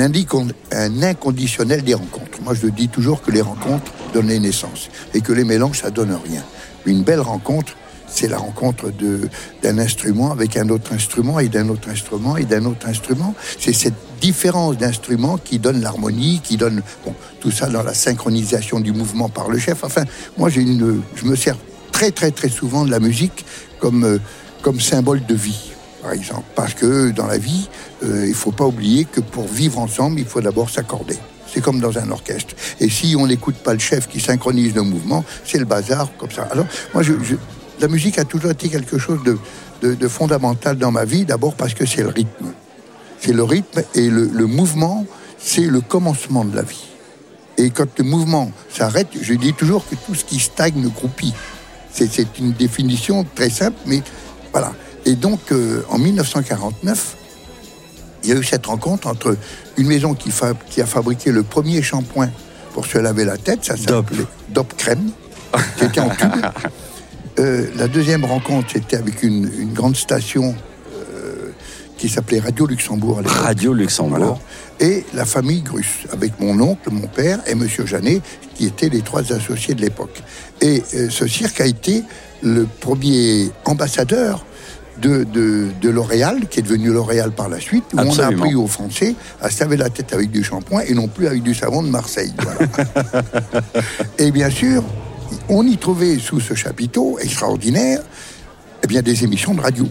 inconditionnel 1.04 1.84
des 1.84 1.94
rencontres. 1.94 2.42
Moi, 2.44 2.54
je 2.54 2.68
dis 2.68 2.90
toujours 2.90 3.22
que 3.22 3.32
les 3.32 3.42
rencontres 3.42 3.92
donnent 4.14 4.28
les 4.28 4.40
naissances 4.40 4.90
et 5.14 5.22
que 5.22 5.34
les 5.34 5.44
mélanges, 5.44 5.82
ça 5.82 5.92
donne 5.92 6.18
rien. 6.26 6.44
Une 6.86 7.04
belle 7.04 7.20
rencontre, 7.20 7.74
c'est 8.08 8.28
la 8.28 8.38
rencontre 8.38 8.92
d'un 9.62 9.78
instrument 9.78 10.32
avec 10.32 10.58
un 10.58 10.70
autre 10.70 10.94
instrument 10.94 11.40
et 11.40 11.48
d'un 11.48 11.70
autre 11.70 11.90
instrument 11.90 12.38
et 12.38 12.46
d'un 12.46 12.66
autre 12.66 12.88
instrument. 12.88 13.36
C'est 13.60 13.74
cette 13.74 13.94
différence 14.22 14.78
d'instruments 14.78 15.38
qui 15.38 15.60
donne 15.60 15.82
l'harmonie, 15.82 16.42
qui 16.44 16.58
donne 16.58 16.82
tout 17.40 17.52
ça 17.52 17.68
dans 17.68 17.84
la 17.84 17.94
synchronisation 17.94 18.80
du 18.80 18.94
mouvement 18.94 19.30
par 19.30 19.50
le 19.50 19.60
chef. 19.60 19.84
Enfin, 19.84 20.06
moi, 20.38 20.50
une, 20.50 21.02
je 21.16 21.26
me 21.26 21.36
sers 21.36 21.58
très 21.92 22.12
très 22.12 22.32
très 22.32 22.50
souvent 22.50 22.86
de 22.86 22.92
la 22.92 23.00
musique 23.00 23.46
comme, 23.80 24.04
euh, 24.04 24.18
comme 24.62 24.80
symbole 24.80 25.26
de 25.26 25.36
vie, 25.36 25.75
par 26.06 26.14
exemple. 26.14 26.44
Parce 26.54 26.76
que 26.76 27.10
dans 27.10 27.26
la 27.26 27.40
vie, 27.40 27.68
euh, 28.04 28.26
il 28.26 28.30
ne 28.30 28.36
faut 28.36 28.52
pas 28.52 28.66
oublier 28.66 29.06
que 29.06 29.22
pour 29.22 29.48
vivre 29.48 29.80
ensemble, 29.80 30.20
il 30.20 30.26
faut 30.26 30.40
d'abord 30.40 30.70
s'accorder. 30.70 31.18
C'est 31.52 31.62
comme 31.62 31.80
dans 31.80 31.98
un 31.98 32.12
orchestre. 32.12 32.54
Et 32.80 32.90
si 32.90 33.16
on 33.18 33.26
n'écoute 33.26 33.56
pas 33.56 33.74
le 33.74 33.80
chef 33.80 34.08
qui 34.08 34.20
synchronise 34.20 34.76
le 34.76 34.84
mouvement, 34.84 35.26
c'est 35.44 35.58
le 35.58 35.66
bazar 35.66 36.10
comme 36.20 36.30
ça. 36.30 36.44
Alors, 36.52 36.68
moi, 36.94 37.02
la 37.80 37.88
musique 37.88 38.20
a 38.20 38.24
toujours 38.24 38.52
été 38.52 38.70
quelque 38.70 39.00
chose 39.00 39.20
de, 39.24 40.08
fondamental 40.08 40.78
dans 40.78 40.92
ma 40.92 41.06
vie, 41.06 41.26
d'abord 41.26 41.56
parce 41.56 41.74
que 41.74 41.88
c'est 41.88 42.04
le 42.04 42.10
rythme. 42.10 42.54
C'est 43.20 43.34
le 43.34 43.44
rythme 43.44 43.82
et 43.96 44.08
le, 44.08 44.30
le 44.32 44.46
mouvement, 44.46 45.06
c'est 45.40 45.66
le 45.66 45.82
commencement 45.82 46.46
de 46.46 46.56
la 46.56 46.62
vie. 46.62 46.86
Et 47.58 47.72
quand 47.72 47.98
le 47.98 48.04
mouvement 48.04 48.52
s'arrête, 48.70 49.08
je 49.20 49.34
dis 49.34 49.54
toujours 49.54 49.88
que 49.90 49.96
tout 49.96 50.14
ce 50.14 50.24
qui 50.24 50.38
stagne 50.38 50.88
croupit. 50.92 51.34
C'est 51.92 52.38
une 52.38 52.52
définition 52.52 53.26
très 53.36 53.50
simple, 53.50 53.78
mais 53.88 54.04
voilà. 54.52 54.74
Et 55.06 55.16
donc, 55.16 55.40
euh, 55.52 55.84
en 55.90 55.98
1949, 56.00 57.16
il 58.24 58.30
y 58.30 58.34
a 58.34 58.36
eu 58.36 58.44
cette 58.44 58.66
rencontre 58.66 59.08
entre 59.08 59.38
une 59.78 59.88
maison 59.88 60.14
qui, 60.16 60.32
fa- 60.32 60.54
qui 60.70 60.82
a 60.82 60.86
fabriqué 60.86 61.32
le 61.32 61.44
premier 61.44 61.82
shampoing 61.82 62.30
pour 62.74 62.86
se 62.86 62.98
laver 62.98 63.24
la 63.26 63.38
tête, 63.38 63.64
ça 63.64 63.78
s'appelait 63.78 64.26
Dop 64.50 64.74
Crème, 64.76 65.12
qui 65.78 65.86
était 65.86 66.00
en 66.02 66.10
tube. 66.10 66.30
Euh, 67.38 67.68
la 67.76 67.90
deuxième 67.90 68.24
rencontre, 68.24 68.70
c'était 68.72 68.96
avec 68.96 69.22
une, 69.22 69.52
une 69.60 69.74
grande 69.74 69.98
station 69.98 70.56
euh, 70.96 71.50
qui 71.98 72.08
s'appelait 72.08 72.40
Radio 72.40 72.66
Luxembourg. 72.66 73.18
à 73.20 73.22
l'époque. 73.24 73.38
Radio 73.38 73.74
Luxembourg. 73.74 74.18
Voilà. 74.18 74.38
Et 74.80 75.04
la 75.14 75.26
famille 75.26 75.62
Grus, 75.62 76.08
avec 76.14 76.40
mon 76.40 76.58
oncle, 76.62 76.90
mon 76.92 77.08
père 77.08 77.40
et 77.46 77.54
Monsieur 77.54 77.86
Janet, 77.86 78.22
qui 78.54 78.68
étaient 78.68 78.88
les 78.88 79.02
trois 79.02 79.34
associés 79.34 79.74
de 79.76 79.82
l'époque. 79.82 80.24
Et 80.62 80.82
euh, 80.94 81.10
ce 81.10 81.28
cirque 81.28 81.60
a 81.60 81.66
été 81.66 82.04
le 82.42 82.68
premier 82.80 83.50
ambassadeur 83.66 84.46
de, 85.02 85.24
de, 85.24 85.68
de 85.82 85.90
L'Oréal, 85.90 86.48
qui 86.50 86.60
est 86.60 86.64
devenu 86.64 86.90
L'Oréal 86.90 87.32
par 87.32 87.50
la 87.50 87.60
suite, 87.60 87.86
où 87.94 88.00
on 88.00 88.20
a 88.20 88.28
appris 88.28 88.56
aux 88.56 88.68
Français 88.68 89.16
à 89.42 89.50
se 89.50 89.62
laver 89.62 89.78
la 89.78 89.90
tête 89.90 90.14
avec 90.14 90.32
du 90.32 90.44
shampoing 90.44 90.82
et 90.82 90.94
non 90.94 91.08
plus 91.08 91.28
avec 91.28 91.44
du 91.44 91.54
savon 91.54 91.84
de 91.84 91.90
Marseille. 91.90 92.34
Voilà. 92.40 93.24
et 94.18 94.32
bien 94.32 94.50
sûr, 94.50 94.84
on 95.50 95.66
y 95.66 95.78
trouvait 95.78 96.18
sous 96.18 96.40
ce 96.40 96.54
chapiteau 96.54 97.20
extraordinaire 97.20 98.00
eh 98.84 98.88
bien, 98.88 99.02
des 99.02 99.24
émissions 99.24 99.54
de 99.54 99.62
radio 99.62 99.88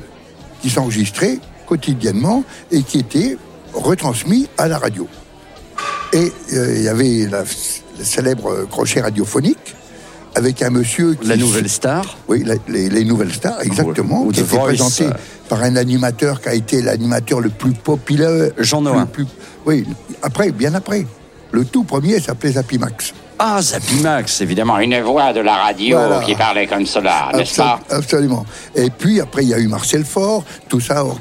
qui 0.62 0.70
s'enregistraient 0.70 1.38
quotidiennement 1.66 2.44
et 2.70 2.82
qui 2.82 2.98
étaient 2.98 3.36
retransmises 3.72 4.48
à 4.56 4.68
la 4.68 4.78
radio. 4.78 5.08
Et 6.12 6.32
euh, 6.52 6.76
il 6.76 6.82
y 6.82 6.88
avait 6.88 7.26
la, 7.28 7.42
le 7.98 8.04
célèbre 8.04 8.66
crochet 8.70 9.00
radiophonique 9.00 9.74
avec 10.34 10.62
un 10.62 10.70
monsieur 10.70 11.14
qui... 11.14 11.26
La 11.28 11.36
nouvelle 11.36 11.68
star 11.68 12.16
Oui, 12.28 12.42
la- 12.44 12.54
les, 12.68 12.88
les 12.88 13.04
nouvelles 13.04 13.32
stars, 13.32 13.60
exactement, 13.62 14.22
Ou 14.22 14.30
qui 14.32 14.42
The 14.42 14.46
était 14.46 14.58
présenté 14.58 15.06
par 15.48 15.62
un 15.62 15.76
animateur 15.76 16.40
qui 16.40 16.48
a 16.48 16.54
été 16.54 16.82
l'animateur 16.82 17.40
le 17.40 17.50
plus 17.50 17.72
populaire. 17.72 18.50
Jean 18.58 18.82
plus- 19.06 19.26
Oui, 19.66 19.86
après, 20.22 20.50
bien 20.52 20.74
après. 20.74 21.06
Le 21.52 21.64
tout 21.64 21.84
premier 21.84 22.18
s'appelait 22.20 22.52
Zapimax. 22.52 23.12
Ah, 23.38 23.60
Zapimax, 23.60 24.40
évidemment. 24.42 24.78
Une 24.78 25.00
voix 25.00 25.32
de 25.32 25.40
la 25.40 25.54
radio 25.56 25.96
Voilà. 25.98 26.20
qui 26.20 26.34
parlait 26.34 26.66
comme 26.66 26.86
cela, 26.86 27.30
n'est-ce 27.34 27.56
pas? 27.56 27.80
Absol- 27.90 27.96
Absolument. 27.96 28.46
Et 28.76 28.90
puis 28.90 29.20
après, 29.20 29.42
il 29.42 29.48
y 29.48 29.54
a 29.54 29.58
eu 29.58 29.66
Marcel 29.66 30.04
Faure, 30.04 30.44
tout 30.68 30.80
ça 30.80 31.04
or- 31.04 31.18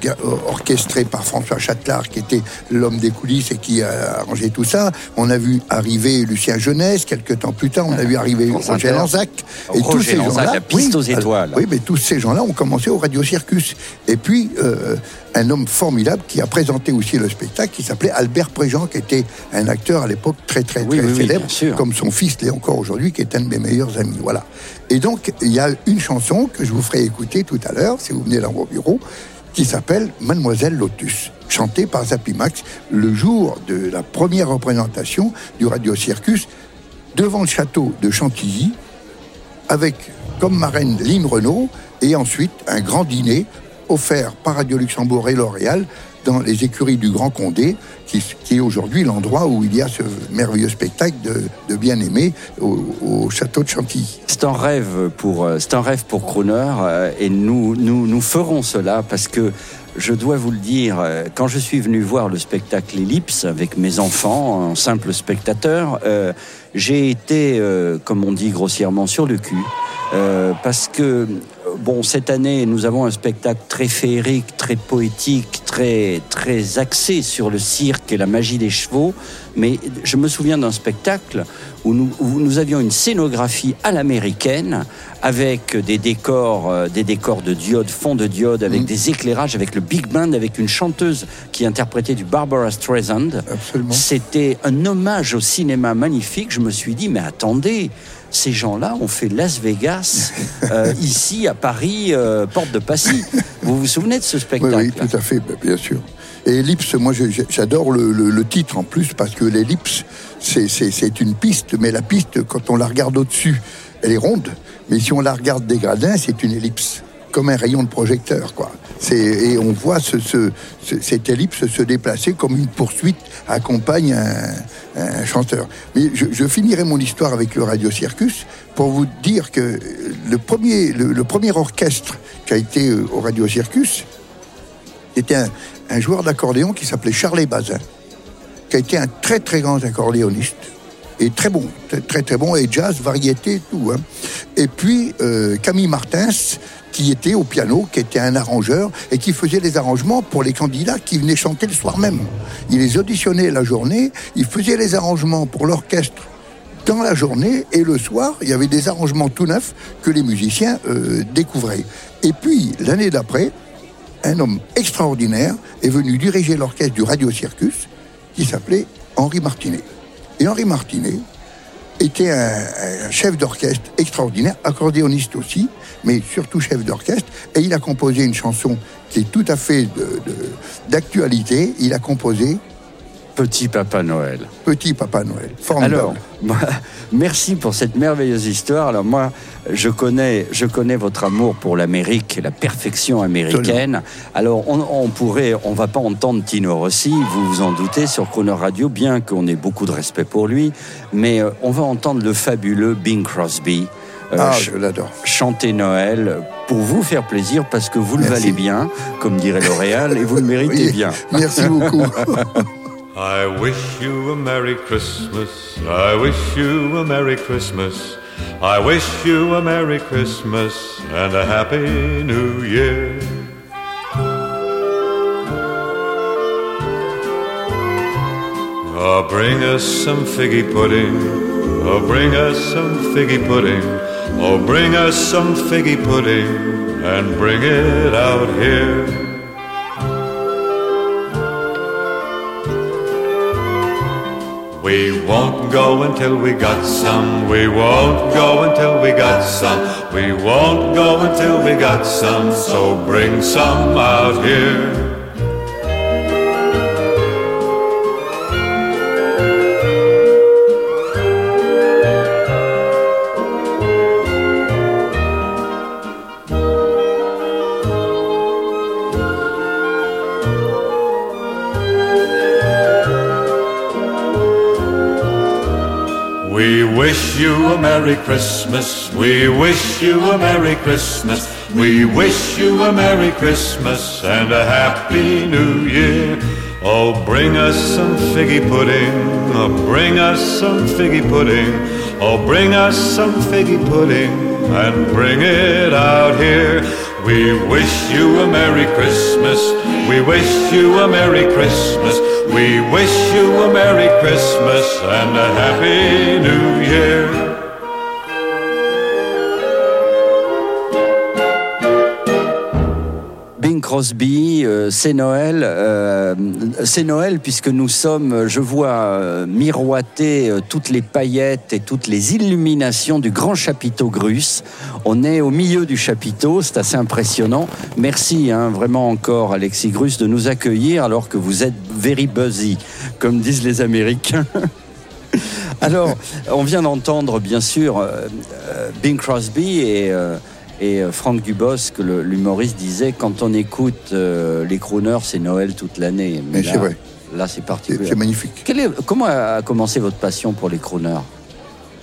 orchestré 0.48 1.06
par 1.06 1.24
François 1.24 1.58
Châtelard, 1.58 2.08
qui 2.10 2.20
était 2.20 2.42
l'homme 2.72 2.98
des 2.98 3.10
coulisses 3.12 3.52
et 3.52 3.58
qui 3.58 3.82
a 3.82 4.20
arrangé 4.20 4.50
tout 4.52 4.64
ça. 4.64 4.92
On 5.18 5.30
a 5.30 5.38
vu 5.38 5.62
arriver 5.70 6.26
Lucien 6.26 6.58
Jeunesse, 6.60 7.06
quelques 7.06 7.40
temps 7.40 7.52
plus 7.52 7.70
tard, 7.72 7.88
on 7.88 7.94
a 7.94 8.04
vu 8.04 8.16
arriver 8.16 8.52
Roger. 8.52 8.92
Lanzac. 8.92 9.30
Et 9.74 9.80
Roger 9.80 9.98
tous 9.98 10.04
ces 10.04 10.16
gens-là. 10.18 10.54
la 10.54 10.62
piste 10.62 10.96
aux 10.96 11.02
étoiles. 11.02 11.52
Oui, 11.56 11.66
mais 11.70 11.80
tous 11.80 11.98
ces 11.98 12.20
gens-là 12.20 12.44
ont 12.44 12.54
commencé 12.54 12.90
au 12.90 12.98
Radio 13.00 13.24
Circus. 13.24 13.76
Et 14.08 14.18
puis, 14.18 14.52
euh, 14.62 14.96
un 15.36 15.50
homme 15.50 15.66
formidable 15.68 16.22
qui 16.28 16.42
a 16.42 16.46
présenté 16.48 16.92
aussi 16.92 17.18
le 17.18 17.28
spectacle, 17.28 17.72
qui 17.74 17.82
s'appelait 17.82 18.12
Albert 18.12 18.52
Préjean, 18.52 18.86
qui 18.86 19.00
était 19.00 19.24
un 19.52 19.68
acteur 19.68 20.04
à 20.04 20.08
l'époque 20.08 20.36
très, 20.46 20.62
très, 20.62 20.82
Oui, 20.84 20.98
très 21.00 21.08
oui, 21.08 21.14
oui, 21.14 21.18
célèbre, 21.18 21.76
comme 21.76 21.92
son 21.92 22.03
fils 22.12 22.42
l'est 22.42 22.50
encore 22.50 22.78
aujourd'hui, 22.78 23.12
qui 23.12 23.22
est 23.22 23.36
un 23.36 23.42
de 23.42 23.48
mes 23.48 23.60
meilleurs 23.60 23.98
amis. 23.98 24.18
Voilà. 24.22 24.46
Et 24.90 25.00
donc, 25.00 25.32
il 25.42 25.52
y 25.52 25.60
a 25.60 25.70
une 25.86 26.00
chanson 26.00 26.50
que 26.52 26.66
je 26.66 26.72
vous 26.72 26.82
ferai 26.82 27.04
écouter 27.04 27.44
tout 27.44 27.60
à 27.66 27.72
l'heure, 27.72 28.00
si 28.00 28.14
vous 28.14 28.24
venez 28.24 28.40
dans 28.40 28.52
vos 28.52 28.66
bureaux, 28.66 29.00
qui 29.54 29.66
s'appelle 29.66 30.12
Mademoiselle 30.20 30.76
Lotus, 30.76 31.32
chantée 31.48 31.86
par 31.86 32.06
Zapimax 32.06 32.64
le 32.92 33.14
jour 33.14 33.60
de 33.68 33.90
la 33.90 34.02
première 34.02 34.50
représentation 34.50 35.32
du 35.60 35.68
Radio 35.68 35.96
Circus 35.96 36.48
devant 37.16 37.42
le 37.42 37.48
château 37.48 37.94
de 38.02 38.10
Chantilly, 38.10 38.72
avec 39.70 39.96
comme 40.40 40.58
marraine 40.58 40.98
Lynn 41.00 41.26
Renault, 41.26 41.70
et 42.02 42.16
ensuite 42.16 42.52
un 42.68 42.82
grand 42.82 43.04
dîner 43.04 43.46
offert 43.90 44.34
par 44.34 44.56
Radio 44.56 44.78
Luxembourg 44.78 45.30
et 45.30 45.36
L'Oréal 45.36 45.86
dans 46.26 46.40
les 46.40 46.64
écuries 46.64 46.98
du 46.98 47.12
Grand 47.12 47.30
Condé, 47.30 47.76
qui, 48.20 48.58
est 48.58 48.60
aujourd'hui 48.60 49.04
l'endroit 49.04 49.48
où 49.48 49.64
il 49.64 49.76
y 49.76 49.82
a 49.82 49.88
ce 49.88 50.04
merveilleux 50.32 50.70
spectacle 50.70 51.16
de, 51.24 51.76
bien-aimé 51.76 52.34
au, 52.62 52.86
au 53.02 53.30
château 53.30 53.64
de 53.64 53.70
Chantilly. 53.70 54.20
C'est 54.28 54.44
un 54.44 54.54
rêve 54.54 55.10
pour, 55.18 55.46
euh, 55.46 55.58
c'est 55.60 55.74
un 55.74 55.82
rêve 55.82 56.06
pour 56.06 56.26
Crooner 56.26 56.74
euh, 56.82 57.12
et 57.20 57.30
nous, 57.30 57.76
nous, 57.76 58.08
nous 58.08 58.22
ferons 58.22 58.62
cela 58.62 59.04
parce 59.04 59.28
que 59.28 59.52
je 59.96 60.14
dois 60.14 60.38
vous 60.38 60.52
le 60.52 60.58
dire, 60.58 60.98
euh, 61.00 61.26
quand 61.34 61.48
je 61.48 61.60
suis 61.60 61.80
venu 61.80 62.02
voir 62.02 62.30
le 62.30 62.38
spectacle 62.38 62.98
Ellipse 62.98 63.46
avec 63.46 63.78
mes 63.78 64.00
enfants, 64.00 64.72
en 64.72 64.76
simple 64.76 65.14
spectateur, 65.14 66.00
j'ai 66.74 67.12
été, 67.12 67.62
comme 68.04 68.24
on 68.26 68.32
dit 68.32 68.50
grossièrement, 68.50 69.06
sur 69.06 69.28
le 69.28 69.38
cul. 69.38 69.56
Parce 70.64 70.90
que, 70.92 71.28
bon, 71.80 72.04
cette 72.04 72.30
année, 72.30 72.66
nous 72.66 72.86
avons 72.86 73.06
un 73.06 73.12
spectacle 73.12 73.62
très 73.68 73.88
féerique, 73.88 74.58
très 74.58 74.76
poétique, 74.76 75.62
très, 75.66 76.22
très 76.30 76.80
axé 76.80 77.22
sur 77.22 77.50
le 77.50 77.60
cirque 77.60 78.12
et 78.12 78.18
la 78.18 78.26
magie 78.26 78.58
des 78.58 78.70
chevaux. 78.70 79.14
Mais 79.56 79.80
je 80.04 80.18
me 80.18 80.28
souviens 80.28 80.58
d'un 80.58 80.72
spectacle 80.72 81.46
où 81.86 81.94
nous, 81.94 82.10
où 82.20 82.40
nous 82.40 82.58
avions 82.58 82.80
une 82.80 82.92
scénographie 82.92 83.76
à 83.84 83.92
l'américaine 83.92 84.86
avec 85.22 85.78
des 85.78 85.98
décors, 85.98 86.72
euh, 86.72 86.88
des 86.88 87.04
décors 87.04 87.42
de 87.42 87.54
diode, 87.54 87.90
fond 87.90 88.16
de 88.16 88.28
diode, 88.28 88.64
avec 88.64 88.86
des 88.86 89.10
éclairages, 89.10 89.56
avec 89.56 89.76
le 89.76 89.82
big 89.82 90.08
band, 90.08 90.34
avec 90.34 90.58
une 90.58 90.68
chanteuse 90.68 91.28
qui 91.52 91.66
interprétait 91.66 92.16
du 92.16 92.26
Barbara 92.26 92.72
Streisand. 92.72 93.30
Absolument. 93.50 93.94
C'était 93.94 94.58
un 94.64 94.86
hommage 94.86 95.36
au 95.36 95.40
cinéma 95.40 95.94
magnifique. 95.94 96.52
Je 96.52 96.60
me 96.60 96.72
suis 96.72 96.96
dit, 96.96 97.10
mais 97.10 97.20
attendez, 97.22 97.90
ces 98.34 98.52
gens-là 98.52 98.98
ont 99.00 99.08
fait 99.08 99.30
Las 99.30 99.60
Vegas, 99.62 100.32
euh, 100.72 100.94
ici 101.02 101.48
à 101.48 101.54
Paris, 101.54 102.08
euh, 102.14 102.46
porte 102.48 102.72
de 102.72 102.80
Passy. 102.80 103.24
Vous 103.62 103.80
vous 103.80 103.88
souvenez 103.88 104.18
de 104.20 104.24
ce 104.24 104.40
spectacle 104.40 104.76
oui, 104.76 104.92
tout 104.92 105.16
à 105.16 105.22
fait, 105.22 105.40
ben, 105.40 105.56
bien 105.64 105.78
sûr. 105.78 106.02
Et 106.46 106.58
Ellipse, 106.58 106.96
moi 106.96 107.14
j'adore 107.50 107.92
le, 107.92 108.12
le- 108.12 108.30
le 108.30 108.44
titre 108.46 108.78
en 108.78 108.84
plus 108.84 109.14
parce 109.14 109.34
que 109.36 109.46
l'ellipse, 109.46 110.04
c'est 110.42 111.22
une 111.22 111.36
piste, 111.36 111.76
mais 111.80 111.92
la 111.92 112.02
piste, 112.02 112.44
quand 112.44 112.70
on 112.70 112.76
la 112.76 112.88
regarde 112.88 113.16
au-dessus, 113.18 113.62
elle 114.02 114.12
est 114.12 114.18
ronde, 114.18 114.50
mais 114.90 115.00
si 115.00 115.14
on 115.14 115.22
la 115.22 115.34
regarde 115.34 115.66
des 115.66 115.78
gradins, 115.78 116.18
c'est 116.18 116.44
une 116.44 116.52
ellipse, 116.52 117.03
comme 117.34 117.50
un 117.50 117.58
rayon 117.58 117.84
de 117.84 117.90
projecteur, 117.90 118.54
quoi. 118.54 118.72
Et 119.12 119.58
on 119.58 119.74
voit 119.74 120.00
ce, 120.00 120.20
ce- 120.20 120.52
ce- 120.82 121.02
cette 121.02 121.28
ellipse 121.28 121.66
se 121.68 121.82
déplacer 121.82 122.34
comme 122.34 122.56
une 122.56 122.68
poursuite 122.68 123.18
accompagne 123.50 124.14
un, 124.14 125.26
chanteur. 125.26 125.68
Mais 125.96 126.12
je, 126.14 126.46
finirai 126.48 126.84
mon 126.84 127.00
histoire 127.00 127.34
avec 127.34 127.56
le 127.56 127.64
Radio 127.64 127.90
Circus 127.90 128.46
pour 128.76 128.92
vous 128.92 129.08
dire 129.24 129.50
que 129.52 129.80
le 130.30 130.38
premier, 130.38 130.92
le, 130.94 131.24
premier 131.24 131.52
orchestre 131.52 132.18
qui 132.46 132.54
a 132.54 132.58
été 132.58 132.90
euh, 132.90 133.06
au 133.12 133.20
Radio 133.20 133.48
Circus, 133.48 134.06
c'était 135.16 135.36
un, 135.90 136.00
joueur 136.00 136.22
d'accordéon 136.24 136.72
qui 136.74 136.86
s'appelait 136.86 137.12
Charles 137.12 137.46
Bazin, 137.48 137.80
qui 138.70 138.76
a 138.76 138.80
été 138.80 138.98
un 138.98 139.08
très 139.08 139.40
très 139.40 139.62
grand 139.62 139.84
accordéoniste. 139.84 140.56
Et 141.20 141.30
très 141.32 141.50
bon, 141.50 141.66
très, 142.08 142.22
très 142.22 142.38
bon, 142.38 142.56
et 142.56 142.68
jazz, 142.70 142.96
variété, 143.02 143.62
tout. 143.72 143.92
hein. 143.94 144.00
Et 144.56 144.68
puis 144.68 145.14
euh, 145.22 145.58
Camille 145.58 145.88
Martins, 145.88 146.30
qui 146.94 147.12
était 147.12 147.34
au 147.34 147.44
piano, 147.44 147.90
qui 147.92 148.00
était 148.00 148.20
un 148.20 148.38
arrangeur, 148.38 148.90
et 149.12 149.18
qui 149.18 149.34
faisait 149.34 149.60
les 149.60 149.76
arrangements 149.76 150.22
pour 150.22 150.44
les 150.44 150.54
candidats 150.54 151.00
qui 151.00 151.18
venaient 151.18 151.36
chanter 151.36 151.68
le 151.68 151.74
soir 151.74 151.98
même. 151.98 152.20
Il 152.70 152.80
les 152.80 152.98
auditionnait 152.98 153.52
la 153.52 153.66
journée, 153.66 154.14
il 154.38 154.46
faisait 154.46 154.78
les 154.78 154.96
arrangements 154.96 155.46
pour 155.46 155.68
l'orchestre 155.68 156.24
dans 156.86 157.02
la 157.02 157.16
journée 157.16 157.66
et 157.72 157.84
le 157.84 157.98
soir, 157.98 158.36
il 158.42 158.50
y 158.50 158.54
avait 158.54 158.68
des 158.68 158.90
arrangements 158.90 159.30
tout 159.30 159.46
neufs 159.46 159.74
que 160.02 160.12
les 160.12 160.22
musiciens 160.22 160.80
euh, 160.88 161.24
découvraient. 161.34 161.86
Et 162.24 162.34
puis, 162.34 162.74
l'année 162.80 163.10
d'après, 163.10 163.52
un 164.24 164.40
homme 164.40 164.60
extraordinaire 164.76 165.56
est 165.82 165.90
venu 165.90 166.18
diriger 166.18 166.56
l'orchestre 166.56 166.94
du 166.94 167.04
Radio 167.04 167.32
Circus 167.32 167.88
qui 168.36 168.46
s'appelait 168.46 168.86
Henri 169.16 169.40
Martinet. 169.40 169.82
Et 170.40 170.48
Henri 170.48 170.66
Martinet 170.66 171.20
était 172.04 172.30
un, 172.30 173.10
chef 173.12 173.38
d'orchestre 173.38 173.92
extraordinaire, 173.98 174.56
accordéoniste 174.64 175.36
aussi, 175.36 175.70
mais 176.04 176.22
surtout 176.22 176.60
chef 176.60 176.84
d'orchestre. 176.84 177.28
Et 177.56 177.62
il 177.62 177.74
a 177.74 177.80
composé 177.80 178.24
une 178.24 178.34
chanson 178.34 178.78
qui 179.10 179.20
est 179.20 179.32
tout 179.32 179.46
à 179.48 179.56
fait 179.56 179.88
d'actualité. 180.90 181.74
Il 181.80 181.94
a 181.94 182.00
composé 182.00 182.58
Petit 183.36 183.68
Papa 183.68 184.04
Noël. 184.04 184.40
Petit 184.64 184.94
Papa 184.94 185.24
Noël. 185.24 185.50
Formidable. 185.60 185.96
Alors, 185.96 186.14
merci 187.12 187.56
pour 187.56 187.74
cette 187.74 187.96
merveilleuse 187.96 188.46
histoire. 188.46 188.90
Alors 188.90 189.04
moi, 189.04 189.32
je 189.72 189.90
connais, 189.90 190.46
je 190.52 190.66
connais 190.68 190.96
votre 190.98 191.24
amour 191.24 191.56
pour 191.56 191.76
l'Amérique, 191.76 192.40
la 192.44 192.52
perfection 192.52 193.24
américaine. 193.24 194.04
Alors 194.36 194.70
on, 194.70 194.80
on 194.82 195.08
pourrait, 195.10 195.54
on 195.64 195.74
va 195.74 195.88
pas 195.88 196.00
entendre 196.00 196.44
Tino 196.44 196.78
Rossi, 196.78 197.10
vous 197.32 197.48
vous 197.54 197.62
en 197.62 197.72
doutez, 197.72 198.06
sur 198.06 198.30
Croner 198.30 198.52
Radio, 198.52 198.88
bien 198.88 199.20
qu'on 199.20 199.48
ait 199.48 199.56
beaucoup 199.56 199.86
de 199.88 199.92
respect 199.92 200.26
pour 200.26 200.48
lui, 200.48 200.72
mais 201.12 201.42
euh, 201.42 201.50
on 201.64 201.72
va 201.72 201.84
entendre 201.84 202.24
le 202.24 202.34
fabuleux 202.34 202.94
Bing 202.94 203.24
Crosby. 203.24 203.88
euh, 204.34 204.38
ah, 204.40 204.52
je 204.60 204.72
l'adore. 204.78 205.10
chanter 205.24 205.74
Noël 205.74 206.42
pour 206.68 206.78
vous 206.78 207.02
faire 207.02 207.26
plaisir 207.26 207.66
parce 207.70 207.90
que 207.90 207.98
vous 208.00 208.18
le 208.18 208.26
Merci. 208.26 208.42
valez 208.42 208.52
bien, 208.52 208.90
comme 209.20 209.38
dirait 209.38 209.62
L'Oréal, 209.62 210.18
et 210.18 210.24
vous 210.24 210.36
le 210.36 210.42
méritez 210.44 210.86
Oui, 210.88 210.92
bien. 210.92 211.10
Merci 211.32 211.64
beaucoup. 211.64 212.04
I 213.16 213.46
wish 213.46 214.02
you 214.02 214.32
a 214.32 214.36
Merry 214.36 214.74
Christmas. 214.74 215.78
I 215.86 216.16
wish 216.16 216.58
you 216.58 216.98
a 216.98 217.06
Merry 217.06 217.36
Christmas. 217.36 218.18
I 218.60 218.80
wish 218.80 219.06
you 219.24 219.54
a 219.54 219.62
Merry 219.62 220.00
Christmas 220.00 221.00
and 221.12 221.36
a 221.36 221.46
Happy 221.46 222.24
New 222.24 222.64
Year. 222.64 223.20
Oh, 228.96 229.28
bring 229.30 229.62
us 229.62 229.84
some 229.84 230.26
figgy 230.26 230.74
pudding. 230.74 231.16
Oh, 231.86 232.04
bring 232.08 232.34
us 232.34 232.58
some 232.74 232.98
figgy 233.14 233.46
pudding. 233.46 233.84
Oh, 234.42 234.66
bring 234.66 234.96
us 234.96 235.16
some 235.16 235.54
figgy 235.54 236.04
pudding 236.04 236.48
and 237.04 237.36
bring 237.36 237.62
it 237.62 238.16
out 238.16 238.50
here. 238.60 239.23
We 244.84 245.26
won't 245.26 245.72
go 245.72 246.04
until 246.04 246.38
we 246.38 246.52
got 246.52 246.86
some. 246.86 247.48
We 247.48 247.70
won't 247.70 248.34
go 248.34 248.70
until 248.70 249.02
we 249.02 249.12
got 249.12 249.42
some. 249.42 250.14
We 250.14 250.34
won't 250.34 250.94
go 250.94 251.22
until 251.22 251.64
we 251.64 251.80
got 251.80 252.06
some. 252.06 252.52
So 252.52 253.02
bring 253.06 253.42
some 253.42 253.98
out 253.98 254.44
here. 254.44 255.03
You 277.74 277.80
a 277.80 277.82
Merry 277.82 278.16
Christmas. 278.24 279.12
We 279.14 279.48
wish 279.48 280.02
you 280.02 280.20
a 280.32 280.38
Merry 280.38 280.76
Christmas. 280.76 281.42
We 281.74 282.06
wish 282.06 282.58
you 282.58 282.84
a 282.84 282.92
Merry 282.92 283.32
Christmas 283.32 284.24
and 284.24 284.52
a 284.52 284.66
Happy 284.66 285.46
New 285.46 285.88
Year. 285.88 286.40
Oh, 286.84 287.24
bring 287.26 287.58
us 287.58 287.76
some 287.96 288.16
figgy 288.34 288.62
pudding. 288.70 289.14
Oh, 289.56 289.70
bring 289.88 290.20
us 290.20 290.40
some 290.60 290.86
figgy 290.86 291.28
pudding. 291.28 291.74
Oh, 292.22 292.46
bring 292.46 292.74
us 292.74 292.98
some 292.98 293.34
figgy 293.34 293.80
pudding 293.90 294.32
and 294.74 295.06
bring 295.08 295.42
it 295.42 295.94
out 295.94 296.40
here. 296.40 296.82
We 297.26 297.54
wish 297.68 298.12
you 298.12 298.42
a 298.42 298.48
Merry 298.48 298.86
Christmas. 298.96 299.60
We 300.10 300.22
wish 300.22 300.72
you 300.72 301.00
a 301.00 301.08
Merry 301.08 301.46
Christmas. 301.54 302.20
We 302.54 302.82
wish 302.92 303.34
you 303.34 303.64
a 303.64 303.74
Merry 303.74 304.10
Christmas 304.22 304.86
and 305.02 305.38
a 305.38 305.48
Happy 305.56 306.40
New 306.40 306.82
Year. 306.86 307.53
Crosby, 313.94 314.66
euh, 314.66 314.90
c'est 314.90 315.14
Noël. 315.14 315.62
euh, 315.64 316.34
c'est 316.84 317.04
Noël 317.04 317.40
puisque 317.40 317.68
nous 317.68 317.88
sommes, 317.88 318.48
je 318.48 318.60
vois 318.60 318.88
euh, 318.88 319.46
miroiter 319.46 320.52
toutes 320.68 320.90
les 320.90 321.04
paillettes 321.04 321.74
et 321.74 321.80
toutes 321.80 322.08
les 322.08 322.34
illuminations 322.34 323.20
du 323.20 323.30
grand 323.30 323.54
chapiteau 323.54 324.10
Grus. 324.10 324.64
On 325.06 325.24
est 325.24 325.42
au 325.42 325.52
milieu 325.52 325.86
du 325.86 325.96
chapiteau, 325.96 326.64
c'est 326.64 326.78
assez 326.78 326.96
impressionnant. 326.96 327.68
Merci 327.96 328.50
hein, 328.50 328.70
vraiment 328.70 329.10
encore 329.10 329.54
Alexis 329.54 329.92
Grus 329.92 330.18
de 330.18 330.26
nous 330.26 330.48
accueillir 330.48 331.04
alors 331.04 331.30
que 331.30 331.38
vous 331.38 331.62
êtes 331.62 331.76
very 331.96 332.26
busy, 332.26 332.80
comme 333.20 333.42
disent 333.42 333.64
les 333.64 333.82
Américains. 333.82 334.48
Alors, 335.82 336.16
on 336.52 336.64
vient 336.64 336.82
d'entendre 336.82 337.40
bien 337.40 337.62
sûr 337.62 338.04
Bing 339.04 339.18
Crosby 339.18 339.82
et, 339.82 340.12
et 340.84 341.02
euh, 341.02 341.12
Franck 341.14 341.42
Dubosc, 341.42 341.94
l'humoriste, 342.00 342.76
disait 342.76 343.14
quand 343.18 343.42
on 343.42 343.54
écoute 343.54 344.10
euh, 344.12 344.66
les 344.66 344.80
crooners, 344.80 345.20
c'est 345.24 345.40
Noël 345.40 345.76
toute 345.76 345.98
l'année. 345.98 346.44
Mais 346.52 346.62
là, 346.62 346.72
c'est 346.74 346.78
vrai. 346.78 346.98
Là, 347.36 347.48
c'est 347.48 347.64
particulier. 347.64 348.10
c'est 348.10 348.16
magnifique. 348.18 348.70
Est- 348.70 348.90
comment 349.06 349.26
a 349.26 349.62
commencé 349.62 350.00
votre 350.02 350.18
passion 350.18 350.52
pour 350.52 350.70
les 350.70 350.78
crooners? 350.78 351.22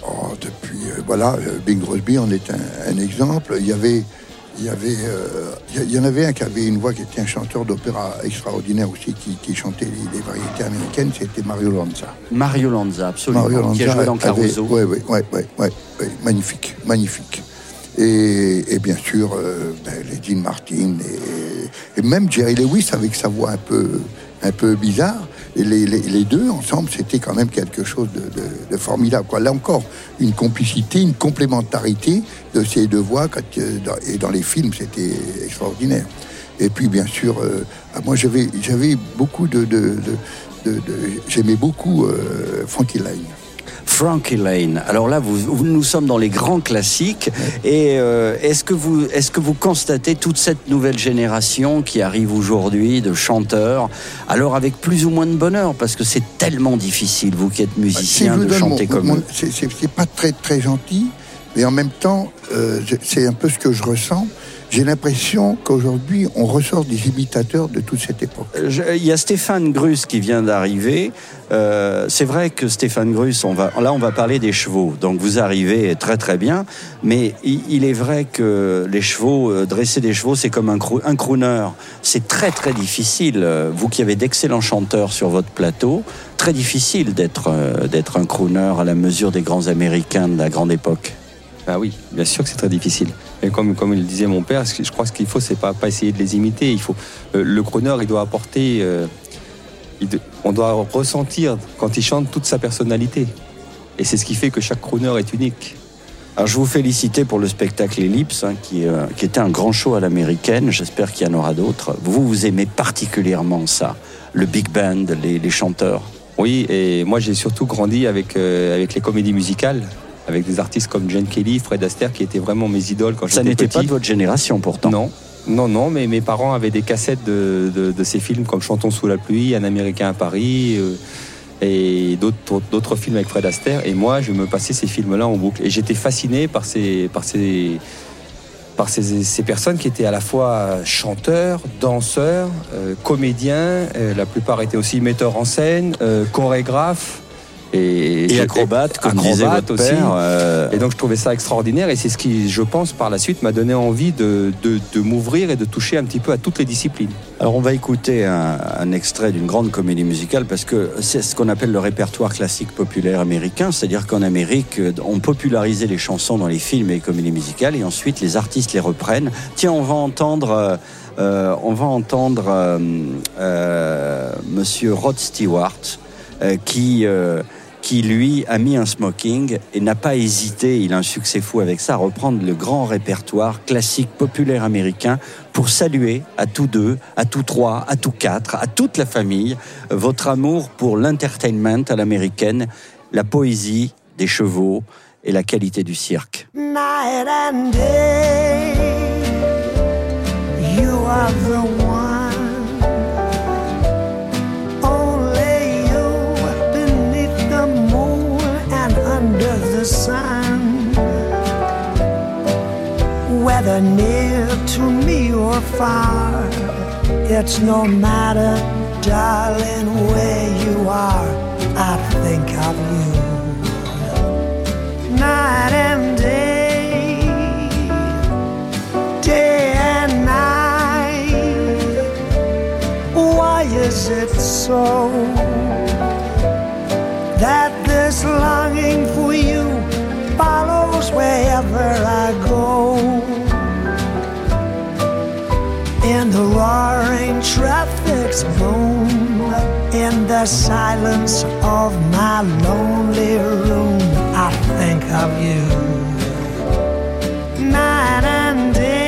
Oh, 0.09 0.29
depuis, 0.41 0.79
euh, 0.97 1.03
voilà, 1.07 1.37
Bing 1.67 1.81
Crosby 1.81 2.17
en 2.19 2.31
est 2.31 2.51
un, 2.51 2.91
un 2.93 2.97
exemple. 2.99 3.55
Il 3.61 3.67
y 3.67 3.73
avait, 3.73 4.03
il 4.59 4.65
y 4.65 4.69
avait, 4.71 4.97
euh, 5.05 5.53
il 5.77 5.93
y- 5.93 5.99
en 5.99 6.05
avait 6.05 6.25
un 6.25 6.33
qui 6.33 6.43
avait 6.43 6.67
une 6.67 6.79
voix 6.79 6.95
qui 6.95 7.03
était 7.03 7.21
un 7.21 7.27
chanteur 7.27 7.67
d'opéra 7.67 8.15
extraordinaire 8.25 8.91
aussi, 8.91 9.13
qui, 9.13 9.37
qui 9.43 9.55
chantait 9.55 9.85
les, 9.85 10.17
les 10.19 10.25
variétés 10.25 10.65
américaines, 10.65 11.11
c'était 11.17 11.43
Mario 11.47 11.71
Lanza. 11.71 12.07
Mario 12.33 12.71
Lanza, 12.71 13.09
absolument. 13.09 13.43
Mario 13.49 13.73
qui 13.73 13.83
a 13.83 13.87
Lanza 13.87 13.97
joué 13.99 14.07
dans 14.07 14.17
Caruso. 14.17 14.63
ouais, 14.65 14.85
ouais, 14.85 15.25
ouais, 15.59 15.71
magnifique, 16.25 16.75
magnifique. 16.87 17.43
Et, 18.03 18.79
bien 18.79 18.97
sûr, 18.97 19.35
euh, 19.35 19.75
ben, 19.85 19.93
les 20.11 20.17
Dean 20.17 20.41
Martin 20.41 20.95
et, 21.97 22.03
même 22.03 22.33
Jerry 22.33 22.55
Lewis 22.55 22.89
avec 22.93 23.15
sa 23.15 23.29
voix 23.29 23.51
un 23.51 23.57
peu, 23.59 24.01
un 24.43 24.53
peu 24.53 24.75
bizarre. 24.75 25.29
Et 25.55 25.65
les, 25.65 26.25
deux 26.25 26.49
ensemble, 26.49 26.89
c'était 26.91 27.19
quand 27.19 27.35
même 27.35 27.51
quelque 27.51 27.85
chose 27.85 28.09
de, 28.71 28.77
formidable. 28.79 29.27
Quoi. 29.29 29.41
Là 29.41 29.53
encore, 29.53 29.83
une 30.19 30.33
complicité, 30.33 31.03
une 31.03 31.13
complémentarité 31.13 32.23
de 32.55 32.65
ces 32.65 32.87
deux 32.87 33.01
voix. 33.01 33.29
euh, 33.59 33.79
et 34.07 34.17
dans 34.17 34.31
les 34.31 34.43
films, 34.43 34.73
c'était 34.73 35.13
extraordinaire. 35.45 36.07
Et 36.59 36.71
puis, 36.71 36.89
bien 36.89 37.07
sûr, 37.07 37.39
euh, 37.43 37.67
ah, 37.95 38.01
moi, 38.03 38.17
j'avais, 38.17 38.97
beaucoup 39.19 39.47
de... 39.47 39.67
j'aimais 41.29 41.57
beaucoup 41.57 42.07
Frankie 42.67 42.99
Lane. 42.99 43.19
Frankie 44.01 44.39
Lane. 44.39 44.83
Alors 44.89 45.09
là, 45.09 45.19
vous, 45.21 45.37
vous- 45.37 45.67
nous 45.67 45.83
sommes 45.83 46.07
dans 46.07 46.17
les 46.17 46.31
grands 46.31 46.61
classiques. 46.61 47.29
Et 47.65 47.99
euh, 47.99 48.35
est-ce 48.41 48.65
que 48.65 48.73
vous, 48.73 49.05
est-ce 49.13 49.31
que 49.31 49.41
vous 49.41 49.53
constatez 49.53 50.15
toute 50.15 50.39
cette 50.39 50.71
nouvelle 50.71 50.97
génération 50.97 51.83
qui 51.83 52.01
arrive 52.01 52.33
aujourd'hui 52.33 53.03
de 53.03 53.13
chanteurs, 53.13 53.91
alors 54.27 54.57
avec 54.57 54.81
plus 54.81 55.05
ou 55.05 55.11
moins 55.11 55.27
de 55.27 55.35
bonheur, 55.37 55.75
parce 55.75 55.97
que 55.97 56.05
c'est 56.05 56.23
tellement 56.39 56.79
difficile, 56.79 57.35
vous 57.37 57.51
qui 57.51 57.61
êtes 57.61 57.75
Si 57.75 57.81
musicien, 57.81 58.39
de 58.39 58.49
chanter 58.51 58.87
mon- 58.87 58.89
comme 58.95 59.07
mon- 59.09 59.17
eux. 59.17 59.25
c'est- 59.31 59.87
pas 59.89 60.07
très 60.07 60.33
très 60.33 60.63
gentil, 60.63 61.09
mais 61.55 61.67
en 61.67 61.71
même 61.71 61.91
temps, 61.91 62.33
euh, 62.55 62.81
c'est 63.03 63.27
un 63.27 63.35
peu 63.35 63.51
ce 63.51 63.59
que 63.59 63.71
je 63.71 63.83
ressens. 63.83 64.27
J'ai 64.71 64.85
l'impression 64.85 65.57
qu'aujourd'hui, 65.65 66.29
on 66.37 66.45
ressort 66.47 66.85
des 66.85 67.09
imitateurs 67.09 67.69
de 67.69 67.81
toute 67.81 67.99
cette 67.99 68.23
époque. 68.23 68.47
Je- 68.69 68.83
Il 68.95 69.05
y 69.05 69.11
a 69.11 69.17
Stéphane 69.17 69.73
Grus 69.73 70.07
qui 70.07 70.21
vient 70.21 70.43
d'arriver. 70.43 71.11
Euh, 71.51 72.07
c'est 72.09 72.25
vrai 72.25 72.51
que 72.51 72.69
Stéphane 72.69 73.13
Grus, 73.13 73.43
on 73.45 73.53
va, 73.53 73.73
là 73.83 73.93
on 73.93 73.99
va 73.99 74.13
parler 74.13 74.39
des 74.39 74.53
chevaux. 74.53 74.95
Donc 75.01 75.19
vous 75.19 75.41
arrivez 75.41 75.97
très 75.97 76.17
très 76.17 76.39
bien, 76.39 76.67
mais 77.03 77.35
il, 77.43 77.85
est 77.85 77.93
vrai 77.93 78.27
que 78.33 78.87
les 78.89 79.03
chevaux, 79.03 79.51
euh, 79.51 79.67
dresser 79.67 80.01
des 80.01 80.15
chevaux, 80.15 80.37
c'est 80.37 80.51
comme 80.51 80.69
un, 80.69 80.79
croo- 80.79 81.01
un 81.05 81.17
crooner. 81.17 81.67
C'est 82.03 82.29
très 82.29 82.53
très 82.53 82.73
difficile. 82.73 83.41
Euh, 83.43 83.73
Vous 83.75 83.89
qui 83.89 84.03
avez 84.03 84.15
d'excellents 84.15 84.61
chanteurs 84.61 85.13
sur 85.13 85.31
votre 85.31 85.49
plateau, 85.51 86.05
très 86.37 86.53
difficile 86.53 87.13
d'être 87.15 87.49
euh, 87.49 87.89
d'être 87.89 88.19
un 88.19 88.25
crooner 88.25 88.75
à 88.79 88.85
la 88.85 88.95
mesure 88.95 89.33
des 89.33 89.43
grands 89.43 89.67
Américains 89.67 90.29
de 90.29 90.39
la 90.39 90.49
grande 90.49 90.71
époque. 90.71 91.15
Ah 91.67 91.79
oui, 91.79 91.93
bien 92.13 92.25
sûr 92.25 92.43
que 92.43 92.51
c'est 92.51 92.57
très 92.57 92.69
difficile. 92.69 93.09
Et 93.43 93.51
comme, 93.51 93.75
comme 93.75 93.93
il 93.95 94.07
disait 94.07 94.27
mon 94.27 94.43
père, 94.43 94.65
je 94.65 94.91
crois 94.91 95.05
que 95.05 95.11
ce 95.11 95.15
qu'il 95.15 95.27
faut, 95.27 95.41
c'est 95.41 95.59
pas, 95.59 95.73
pas 95.75 95.89
essayer 95.89 96.11
de 96.13 96.19
les 96.19 96.35
imiter. 96.37 96.73
Il 96.73 96.81
faut, 96.81 96.97
euh, 97.35 97.43
le 97.45 97.63
crooner, 97.63 97.95
il 98.01 98.07
doit 98.07 98.23
apporter. 98.23 98.79
euh, 98.81 99.07
il 100.01 100.09
de- 100.09 100.21
on 100.45 100.53
doit 100.53 100.73
ressentir, 100.93 101.59
quand 101.79 101.97
il 101.97 102.03
chante, 102.03 102.31
toute 102.31 102.47
sa 102.47 102.59
personnalité. 102.59 103.27
Et 103.99 104.05
c'est 104.05 104.17
ce 104.17 104.25
qui 104.25 104.35
fait 104.35 104.51
que 104.51 104.61
chaque 104.61 104.81
crooner 104.81 105.13
est 105.19 105.33
unique. 105.35 105.77
Alors 106.37 106.47
je 106.47 106.57
vous 106.57 106.65
félicite 106.65 107.25
pour 107.25 107.39
le 107.39 107.47
spectacle 107.47 108.01
Ellipse, 108.01 108.45
hein, 108.45 108.55
qui, 108.63 108.87
euh, 108.87 109.05
qui 109.17 109.27
était 109.27 109.41
un 109.41 109.51
grand 109.51 109.73
show 109.73 109.95
à 109.95 110.01
l'américaine. 110.01 110.71
J'espère 110.71 111.13
qu'il 111.13 111.27
y 111.27 111.31
en 111.31 111.35
aura 111.35 111.53
d'autres. 111.53 111.95
Vous, 112.03 112.27
vous 112.27 112.47
aimez 112.47 112.65
particulièrement 112.67 113.67
ça, 113.67 113.97
le 114.33 114.47
big 114.47 114.71
band, 114.71 115.05
les, 115.23 115.39
les 115.39 115.51
chanteurs? 115.51 116.03
Oui, 116.39 116.65
et 116.71 117.05
moi 117.05 117.21
j'ai 117.21 117.35
surtout 117.35 117.67
grandi 117.67 118.07
avec, 118.07 118.37
avec 118.37 118.95
les 118.95 119.01
comédies 119.03 119.35
musicales, 119.35 119.83
avec 120.31 120.47
des 120.47 120.59
artistes 120.61 120.89
comme 120.89 121.09
Jane 121.11 121.27
Kelly, 121.27 121.59
Fred 121.59 121.83
Astaire, 121.85 122.13
qui 122.13 122.23
étaient 122.23 122.39
vraiment 122.39 122.69
mes 122.69 122.91
idoles 122.91 123.15
quand 123.15 123.29
Ça 123.29 123.37
j'étais 123.43 123.49
n'était 123.51 123.67
petit. 123.69 123.77
pas 123.79 123.83
de 123.83 123.89
votre 123.89 124.05
génération 124.05 124.59
pourtant. 124.61 124.91
Non, 124.91 125.11
non, 125.47 125.69
non, 125.69 125.91
mais 125.91 126.07
mes 126.07 126.21
parents 126.21 126.53
avaient 126.55 126.71
des 126.71 126.83
cassettes 126.83 127.25
de, 127.25 127.71
de- 127.75 127.93
de 127.93 128.05
ces 128.05 128.21
films 128.21 128.45
comme 128.45 128.61
Chantons 128.63 128.91
sous 128.91 129.07
la 129.07 129.19
pluie, 129.19 129.55
Un 129.55 129.65
Américain 129.65 130.09
à 130.09 130.13
Paris 130.13 130.77
euh, 130.79 130.95
et 131.63 132.17
d'autres 132.71 132.97
films 132.97 133.17
avec 133.17 133.29
Fred 133.29 133.45
Astaire. 133.47 133.87
Et 133.87 133.95
moi, 133.95 134.21
je 134.21 134.33
me 134.33 134.47
passais 134.47 134.73
ces 134.73 134.87
films-là 134.87 135.27
en 135.27 135.37
boucle. 135.37 135.63
Et 135.65 135.71
j'étais 135.71 135.95
fasciné 135.95 136.49
par 136.49 136.65
ces, 136.65 137.09
par 137.13 137.25
ces, 137.25 137.79
par 138.77 138.89
ces, 138.89 139.25
ces 139.25 139.43
personnes 139.43 139.77
qui 139.79 139.89
étaient 139.89 140.07
à 140.07 140.11
la 140.11 140.21
fois 140.21 140.79
chanteurs, 140.85 141.61
danseurs, 141.81 142.49
euh, 142.75 142.95
comédiens. 143.03 143.89
euh, 143.97 144.15
la 144.17 144.25
plupart 144.27 144.63
étaient 144.63 144.77
aussi 144.79 145.01
metteurs 145.01 145.37
en 145.37 145.45
scène, 145.45 145.97
chorégraphes. 146.33 147.21
Et, 147.73 148.41
acrobate, 148.41 148.99
comme 148.99 149.13
acrobate 149.13 149.33
disait 149.33 149.45
votre 149.47 149.75
aussi. 149.75 149.91
père. 149.91 150.11
euh, 150.15 150.71
Et 150.73 150.79
donc 150.79 150.91
je 150.93 150.97
trouvais 150.97 151.15
ça 151.17 151.33
extraordinaire 151.33 151.89
et 151.89 151.95
c'est 151.97 152.09
ce 152.09 152.19
qui, 152.19 152.49
je 152.49 152.63
pense, 152.63 152.93
par 152.93 153.11
la 153.11 153.19
suite 153.19 153.43
m'a 153.43 153.53
donné 153.53 153.75
envie 153.75 154.13
de, 154.13 154.53
de- 154.63 154.81
de 154.93 155.01
m'ouvrir 155.01 155.51
et 155.51 155.57
de 155.57 155.65
toucher 155.65 155.97
un 155.97 156.05
petit 156.05 156.19
peu 156.21 156.33
à 156.33 156.37
toutes 156.39 156.59
les 156.59 156.65
disciplines. 156.65 157.11
Alors 157.39 157.55
on 157.55 157.61
va 157.61 157.73
écouter 157.73 158.25
un, 158.25 158.59
un 158.79 158.93
extrait 158.93 159.31
d'une 159.31 159.47
grande 159.47 159.71
comédie 159.71 160.03
musicale 160.05 160.47
parce 160.47 160.65
que 160.65 160.91
c'est 161.01 161.23
ce 161.23 161.37
qu'on 161.37 161.49
appelle 161.49 161.71
le 161.71 161.79
répertoire 161.79 162.33
classique 162.35 162.73
populaire 162.73 163.21
américain, 163.21 163.71
c'est-à-dire 163.73 164.07
qu'en 164.07 164.23
Amérique, 164.23 164.81
on 165.07 165.21
popularisait 165.21 165.87
les 165.87 165.99
chansons 165.99 166.39
dans 166.39 166.49
les 166.49 166.59
films 166.59 166.91
et 166.91 166.95
les 166.95 167.01
comédies 167.01 167.33
musicales 167.33 167.77
et 167.77 167.85
ensuite 167.85 168.21
les 168.21 168.37
artistes 168.37 168.73
les 168.73 168.81
reprennent. 168.81 169.31
Tiens, 169.55 169.73
on 169.73 169.83
va 169.83 169.95
entendre, 169.95 170.51
euh, 170.51 170.77
euh, 171.19 171.55
on 171.63 171.73
va 171.75 171.85
entendre 171.87 172.45
euh, 173.39 174.33
Monsieur 174.49 174.93
Rod 174.95 175.19
Stewart 175.19 175.77
qui 176.65 177.05
qui 177.91 178.03
lui 178.03 178.45
a 178.47 178.59
mis 178.59 178.77
un 178.77 178.87
smoking 178.87 179.59
et 179.75 179.81
n'a 179.81 179.97
pas 179.97 180.15
hésité, 180.15 180.79
il 180.79 180.93
a 180.93 180.99
un 180.99 181.03
succès 181.03 181.41
fou 181.41 181.59
avec 181.59 181.81
ça, 181.81 181.95
à 181.95 181.97
reprendre 181.97 182.41
le 182.41 182.55
grand 182.55 182.85
répertoire 182.85 183.65
classique 183.65 184.11
populaire 184.17 184.63
américain 184.63 185.19
pour 185.53 185.69
saluer 185.69 186.23
à 186.39 186.47
tous 186.47 186.69
deux, 186.69 186.99
à 187.17 187.25
tous 187.25 187.43
trois, 187.43 187.85
à 187.89 187.97
tous 187.97 188.13
quatre, 188.13 188.55
à 188.55 188.69
toute 188.69 188.97
la 188.97 189.07
famille, 189.07 189.57
votre 189.91 190.29
amour 190.29 190.69
pour 190.69 190.97
l'entertainment 190.97 191.83
à 191.89 191.97
l'américaine, 191.97 192.69
la 193.11 193.25
poésie 193.25 193.93
des 194.17 194.29
chevaux 194.29 194.85
et 195.25 195.33
la 195.33 195.43
qualité 195.43 195.83
du 195.83 195.97
cirque. 195.97 196.47
Sun. 209.91 210.95
Whether 213.45 213.81
near 213.81 214.47
to 214.75 214.83
me 215.07 215.33
or 215.35 215.61
far, 215.61 216.49
it's 217.37 217.59
no 217.59 217.85
matter, 217.87 218.55
darling, 219.03 219.89
where 220.11 220.49
you 220.65 220.89
are. 220.89 221.29
I 221.77 221.97
think 222.23 222.49
of 222.69 222.77
you. 222.95 223.11
night 225.19 225.73
and 225.73 226.17
day, 226.17 227.21
day 229.21 229.73
and 229.93 230.13
night. 230.25 231.31
Why 233.15 233.63
is 233.65 234.09
it 234.09 234.31
so 234.31 234.81
traffic's 248.31 248.43
boom, 248.59 249.09
in 249.93 250.27
the 250.27 250.47
silence 250.47 251.45
of 251.63 251.93
my 252.13 252.41
lonely 252.41 253.37
room, 253.37 254.01
I 254.35 254.51
think 254.79 255.05
of 255.05 255.31
you. 255.43 255.63
Night 257.71 258.25
and 258.25 258.75
day, 258.75 259.00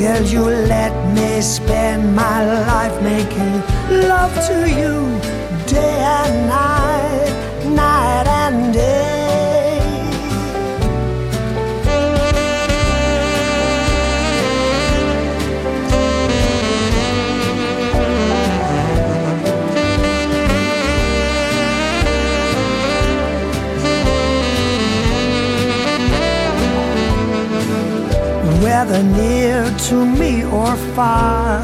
till 0.00 0.24
you 0.32 0.44
let 0.44 0.94
me 1.14 1.42
spend 1.42 2.16
my 2.16 2.38
life 2.64 2.96
making 3.02 3.56
love 4.08 4.32
to 4.48 4.58
you 4.80 4.94
day 5.66 5.98
and 6.18 6.48
night, 6.48 7.34
night 7.66 8.26
and 8.26 8.72
day. 8.72 9.10
whether 28.62 29.02
to 29.88 30.04
me 30.04 30.44
or 30.44 30.76
far. 30.94 31.62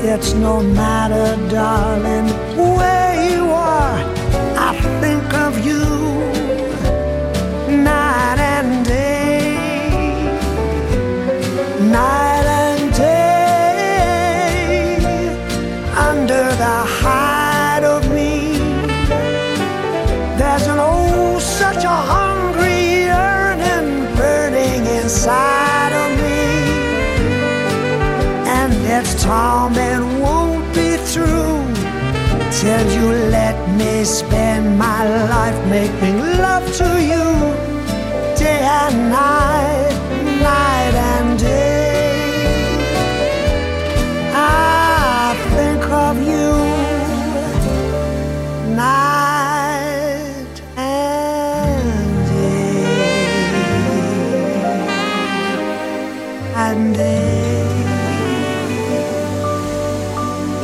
It's 0.00 0.32
no 0.32 0.62
matter, 0.62 1.36
darling, 1.50 2.28
where 2.56 3.30
you 3.30 3.44
are. 3.50 3.98
I 4.68 4.72
think 5.00 5.34
of 5.34 5.64
you 5.64 6.05
till 32.60 32.86
you 32.96 33.06
let 33.38 33.56
me 33.76 34.02
spend 34.02 34.78
my 34.78 35.00
life 35.28 35.60
making 35.68 36.18
love 36.46 36.64
to 36.80 36.88
you 37.10 37.26
day 38.40 38.60
and 38.80 38.96
night, 39.10 39.75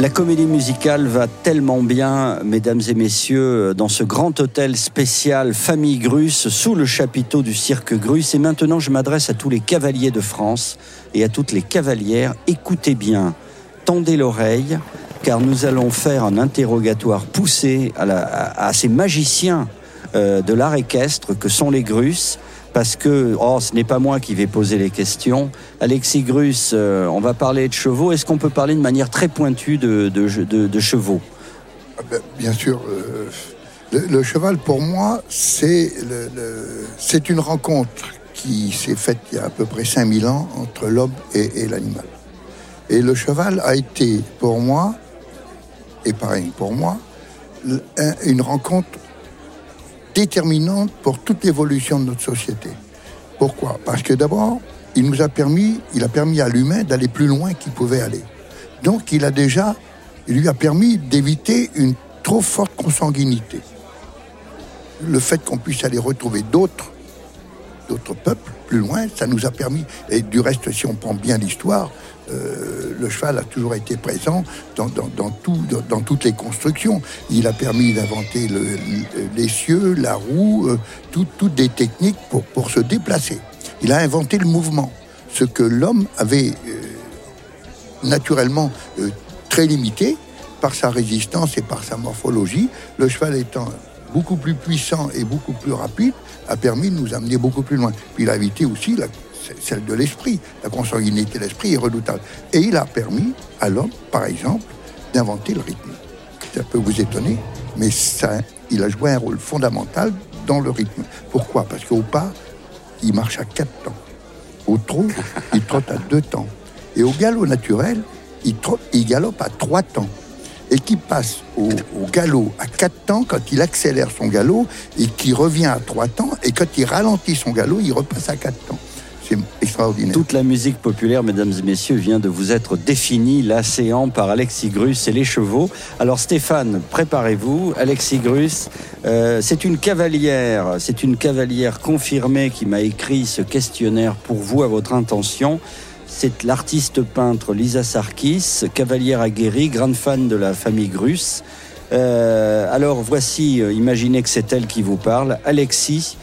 La 0.02 0.10
comédie 0.10 0.46
musicale 0.46 1.06
va 1.06 1.28
tellement 1.28 1.80
bien, 1.80 2.40
mesdames 2.42 2.80
et 2.88 2.94
messieurs, 2.94 3.72
dans 3.72 3.86
ce 3.86 4.02
grand 4.02 4.40
hôtel 4.40 4.76
spécial 4.76 5.54
Famille 5.54 5.98
Grus, 5.98 6.48
sous 6.48 6.74
le 6.74 6.84
chapiteau 6.84 7.42
du 7.42 7.54
cirque 7.54 7.94
Grus. 7.94 8.34
Et 8.34 8.40
maintenant, 8.40 8.80
je 8.80 8.90
m'adresse 8.90 9.30
à 9.30 9.34
tous 9.34 9.48
les 9.48 9.60
cavaliers 9.60 10.10
de 10.10 10.20
France 10.20 10.76
et 11.14 11.22
à 11.22 11.28
toutes 11.28 11.52
les 11.52 11.62
cavalières. 11.62 12.34
Écoutez 12.48 12.96
bien, 12.96 13.36
tendez 13.84 14.16
l'oreille, 14.16 14.76
car 15.22 15.38
nous 15.38 15.66
allons 15.66 15.90
faire 15.90 16.24
un 16.24 16.36
interrogatoire 16.36 17.24
poussé 17.24 17.92
à 17.96 18.72
ces 18.72 18.88
magiciens 18.88 19.68
euh, 20.16 20.42
de 20.42 20.52
l'art 20.52 20.74
équestre 20.74 21.38
que 21.38 21.48
sont 21.48 21.70
les 21.70 21.84
Grus. 21.84 22.40
Parce 22.72 22.96
que, 22.96 23.36
oh, 23.38 23.60
ce 23.60 23.74
n'est 23.74 23.84
pas 23.84 23.98
moi 23.98 24.18
qui 24.18 24.34
vais 24.34 24.46
poser 24.46 24.78
les 24.78 24.90
questions. 24.90 25.50
Alexis 25.80 26.22
Grus, 26.22 26.70
euh, 26.72 27.06
on 27.06 27.20
va 27.20 27.34
parler 27.34 27.68
de 27.68 27.74
chevaux. 27.74 28.12
Est-ce 28.12 28.24
qu'on 28.24 28.38
peut 28.38 28.50
parler 28.50 28.74
de 28.74 28.80
manière 28.80 29.10
très 29.10 29.28
pointue 29.28 29.76
de, 29.76 30.78
chevaux? 30.80 31.20
Ah 31.98 32.02
ben, 32.10 32.20
Bien 32.38 32.52
sûr, 32.52 32.80
euh, 32.88 33.28
le, 33.92 34.22
cheval 34.22 34.56
pour 34.56 34.80
moi, 34.80 35.22
c'est 35.28 35.92
une 37.28 37.40
rencontre 37.40 38.14
qui 38.32 38.72
s'est 38.72 38.96
faite 38.96 39.18
il 39.30 39.36
y 39.36 39.38
a 39.38 39.44
à 39.44 39.50
peu 39.50 39.66
près 39.66 39.84
5000 39.84 40.26
ans 40.26 40.48
entre 40.56 40.86
l'homme 40.86 41.12
et, 41.34 41.66
l'animal. 41.68 42.06
Et 42.88 43.02
le 43.02 43.14
cheval 43.14 43.60
a 43.64 43.76
été 43.76 44.20
pour 44.38 44.60
moi, 44.60 44.94
et 46.06 46.14
pareil 46.14 46.50
pour 46.56 46.72
moi, 46.72 46.96
une 48.24 48.40
rencontre 48.40 48.98
déterminante 50.14 50.90
pour 51.02 51.18
toute 51.18 51.44
l'évolution 51.44 51.98
de 51.98 52.04
notre 52.06 52.22
société. 52.22 52.70
Pourquoi? 53.38 53.78
Parce 53.84 54.02
que 54.02 54.14
d'abord, 54.14 54.60
il 54.94 55.08
nous 55.08 55.22
a 55.22 55.28
permis, 55.28 55.80
il 55.94 56.04
a 56.04 56.08
permis 56.08 56.40
à 56.40 56.48
l'humain 56.48 56.84
d'aller 56.84 57.08
plus 57.08 57.26
loin 57.26 57.54
qu'il 57.54 57.72
pouvait 57.72 58.00
aller. 58.00 58.22
Donc 58.82 59.12
il 59.12 59.24
a 59.24 59.30
déjà, 59.30 59.74
il 60.28 60.40
lui 60.40 60.48
a 60.48 60.54
permis 60.54 60.98
d'éviter 60.98 61.70
une 61.74 61.94
trop 62.22 62.40
forte 62.40 62.74
consanguinité. 62.76 63.60
Le 65.04 65.18
fait 65.18 65.44
qu'on 65.44 65.58
puisse 65.58 65.84
aller 65.84 65.98
retrouver 65.98 66.42
d'autres, 66.42 66.92
d'autres 67.88 68.14
peuples 68.14 68.52
plus 68.68 68.78
loin, 68.78 69.06
ça 69.14 69.26
nous 69.26 69.44
a 69.46 69.50
permis, 69.50 69.84
et 70.08 70.22
du 70.22 70.40
reste, 70.40 70.70
si 70.70 70.86
on 70.86 70.94
prend 70.94 71.14
bien 71.14 71.38
l'histoire, 71.38 71.90
euh, 72.30 72.94
le 73.00 73.08
cheval 73.08 73.38
a 73.38 73.42
toujours 73.42 73.74
été 73.74 73.96
présent 73.96 74.44
dans, 74.76 74.88
tout- 74.88 75.58
dans- 75.88 76.00
toutes 76.00 76.24
les 76.24 76.32
constructions. 76.32 77.02
Il 77.30 77.46
a 77.46 77.52
permis 77.52 77.92
d'inventer 77.92 78.48
le- 78.48 78.60
le- 78.60 79.28
les 79.36 79.48
cieux, 79.48 79.94
la 79.94 80.14
roue, 80.14 80.68
euh, 80.68 80.78
tout- 81.10 81.26
toutes 81.38 81.54
des 81.54 81.68
techniques 81.68 82.16
pour, 82.30 82.44
se 82.70 82.80
déplacer. 82.80 83.40
Il 83.82 83.92
a 83.92 83.98
inventé 83.98 84.38
le 84.38 84.46
mouvement, 84.46 84.92
ce 85.32 85.44
que 85.44 85.62
l'homme 85.64 86.06
avait 86.18 86.50
euh, 86.68 86.80
naturellement 88.04 88.70
très 89.48 89.66
limité 89.66 90.16
par 90.60 90.74
sa 90.74 90.90
résistance 90.90 91.58
et 91.58 91.62
par 91.62 91.82
sa 91.84 91.96
morphologie. 91.96 92.68
Le 92.98 93.08
cheval 93.08 93.36
étant 93.36 93.68
beaucoup 94.14 94.36
plus 94.36 94.54
puissant 94.54 95.08
et 95.14 95.24
beaucoup 95.24 95.52
plus 95.52 95.72
rapide, 95.72 96.12
a 96.48 96.56
permis 96.56 96.90
de 96.90 96.96
nous 96.96 97.14
amener 97.14 97.36
beaucoup 97.36 97.62
plus 97.62 97.76
loin. 97.76 97.92
Puis 98.14 98.24
il 98.24 98.30
a 98.30 98.36
évité 98.36 98.64
aussi 98.64 98.94
la- 98.96 99.06
celle 99.60 99.84
de 99.84 99.94
l'esprit. 99.94 100.40
La 100.62 100.70
consanguinité 100.70 101.38
de 101.38 101.44
l'esprit 101.44 101.74
est 101.74 101.78
redoutable. 101.78 102.20
Et 102.52 102.60
il 102.60 102.76
a 102.76 102.84
permis 102.84 103.32
à 103.60 103.68
l'homme, 103.68 103.90
par 104.10 104.24
exemple, 104.24 104.64
d'inventer 105.12 105.54
le 105.54 105.60
rythme. 105.60 105.90
Ça 106.54 106.62
peut 106.62 106.78
vous 106.78 107.00
étonner, 107.00 107.38
mais 107.76 107.90
ça, 107.90 108.40
il 108.70 108.82
a 108.82 108.88
joué 108.88 109.12
un 109.12 109.18
rôle 109.18 109.38
fondamental 109.38 110.12
dans 110.46 110.60
le 110.60 110.70
rythme. 110.70 111.02
Pourquoi? 111.30 111.64
Parce 111.64 111.84
qu'au 111.84 112.02
pas, 112.02 112.32
il 113.02 113.14
marche 113.14 113.38
à 113.38 113.44
quatre 113.44 113.72
temps. 113.84 113.94
Au 114.66 114.76
trot, 114.78 115.06
il 115.54 115.62
trotte 115.62 115.90
à 115.90 115.96
deux 115.96 116.22
temps. 116.22 116.46
Et 116.96 117.02
au 117.02 117.10
galop 117.10 117.46
naturel, 117.46 118.02
il, 118.44 118.56
trotte, 118.56 118.80
il 118.92 119.06
galope 119.06 119.40
à 119.40 119.48
trois 119.48 119.82
temps. 119.82 120.08
Et 120.70 120.78
qui 120.78 120.96
passe 120.96 121.38
au, 121.56 121.68
au 121.68 122.06
galop 122.10 122.52
à 122.58 122.66
quatre 122.66 123.04
temps 123.04 123.24
quand 123.24 123.52
il 123.52 123.60
accélère 123.60 124.08
son 124.10 124.28
galop 124.28 124.66
et 124.98 125.06
qui 125.06 125.34
revient 125.34 125.66
à 125.66 125.78
trois 125.78 126.08
temps. 126.08 126.30
Et 126.42 126.52
quand 126.52 126.78
il 126.78 126.86
ralentit 126.86 127.36
son 127.36 127.50
galop, 127.50 127.80
il 127.80 127.92
repasse 127.92 128.30
à 128.30 128.36
quatre 128.36 128.58
temps. 128.66 128.78
Toute 130.12 130.32
la 130.32 130.42
musique 130.42 130.78
populaire, 130.78 131.22
mesdames 131.22 131.52
et 131.58 131.62
messieurs, 131.62 131.96
vient 131.96 132.18
de 132.18 132.28
vous 132.28 132.52
être 132.52 132.76
définie, 132.76 133.42
l'océan 133.42 134.08
par 134.08 134.30
Alexis 134.30 134.68
Grus 134.68 135.08
et 135.08 135.12
les 135.12 135.24
chevaux. 135.24 135.70
Alors 135.98 136.18
Stéphane, 136.18 136.80
préparez-vous. 136.90 137.74
Alexis 137.76 138.18
Grus, 138.18 138.68
euh, 139.04 139.40
c'est 139.42 139.64
une 139.64 139.78
cavalière, 139.78 140.76
c'est 140.78 141.02
une 141.02 141.16
cavalière 141.16 141.80
confirmée 141.80 142.50
qui 142.50 142.66
m'a 142.66 142.80
écrit 142.80 143.26
ce 143.26 143.42
questionnaire 143.42 144.14
pour 144.14 144.36
vous 144.36 144.62
à 144.62 144.66
votre 144.66 144.92
intention. 144.92 145.60
C'est 146.06 146.44
l'artiste 146.44 147.02
peintre 147.02 147.54
Lisa 147.54 147.82
Sarkis, 147.82 148.64
cavalière 148.74 149.20
aguerrie, 149.20 149.68
grande 149.68 149.96
fan 149.96 150.28
de 150.28 150.36
la 150.36 150.52
famille 150.52 150.88
Grus. 150.88 151.42
Euh, 151.92 152.72
alors 152.72 153.02
voici, 153.02 153.60
euh, 153.60 153.72
imaginez 153.72 154.22
que 154.22 154.28
c'est 154.28 154.52
elle 154.52 154.66
qui 154.66 154.82
vous 154.82 154.96
parle, 154.96 155.38
Alexis. 155.44 156.16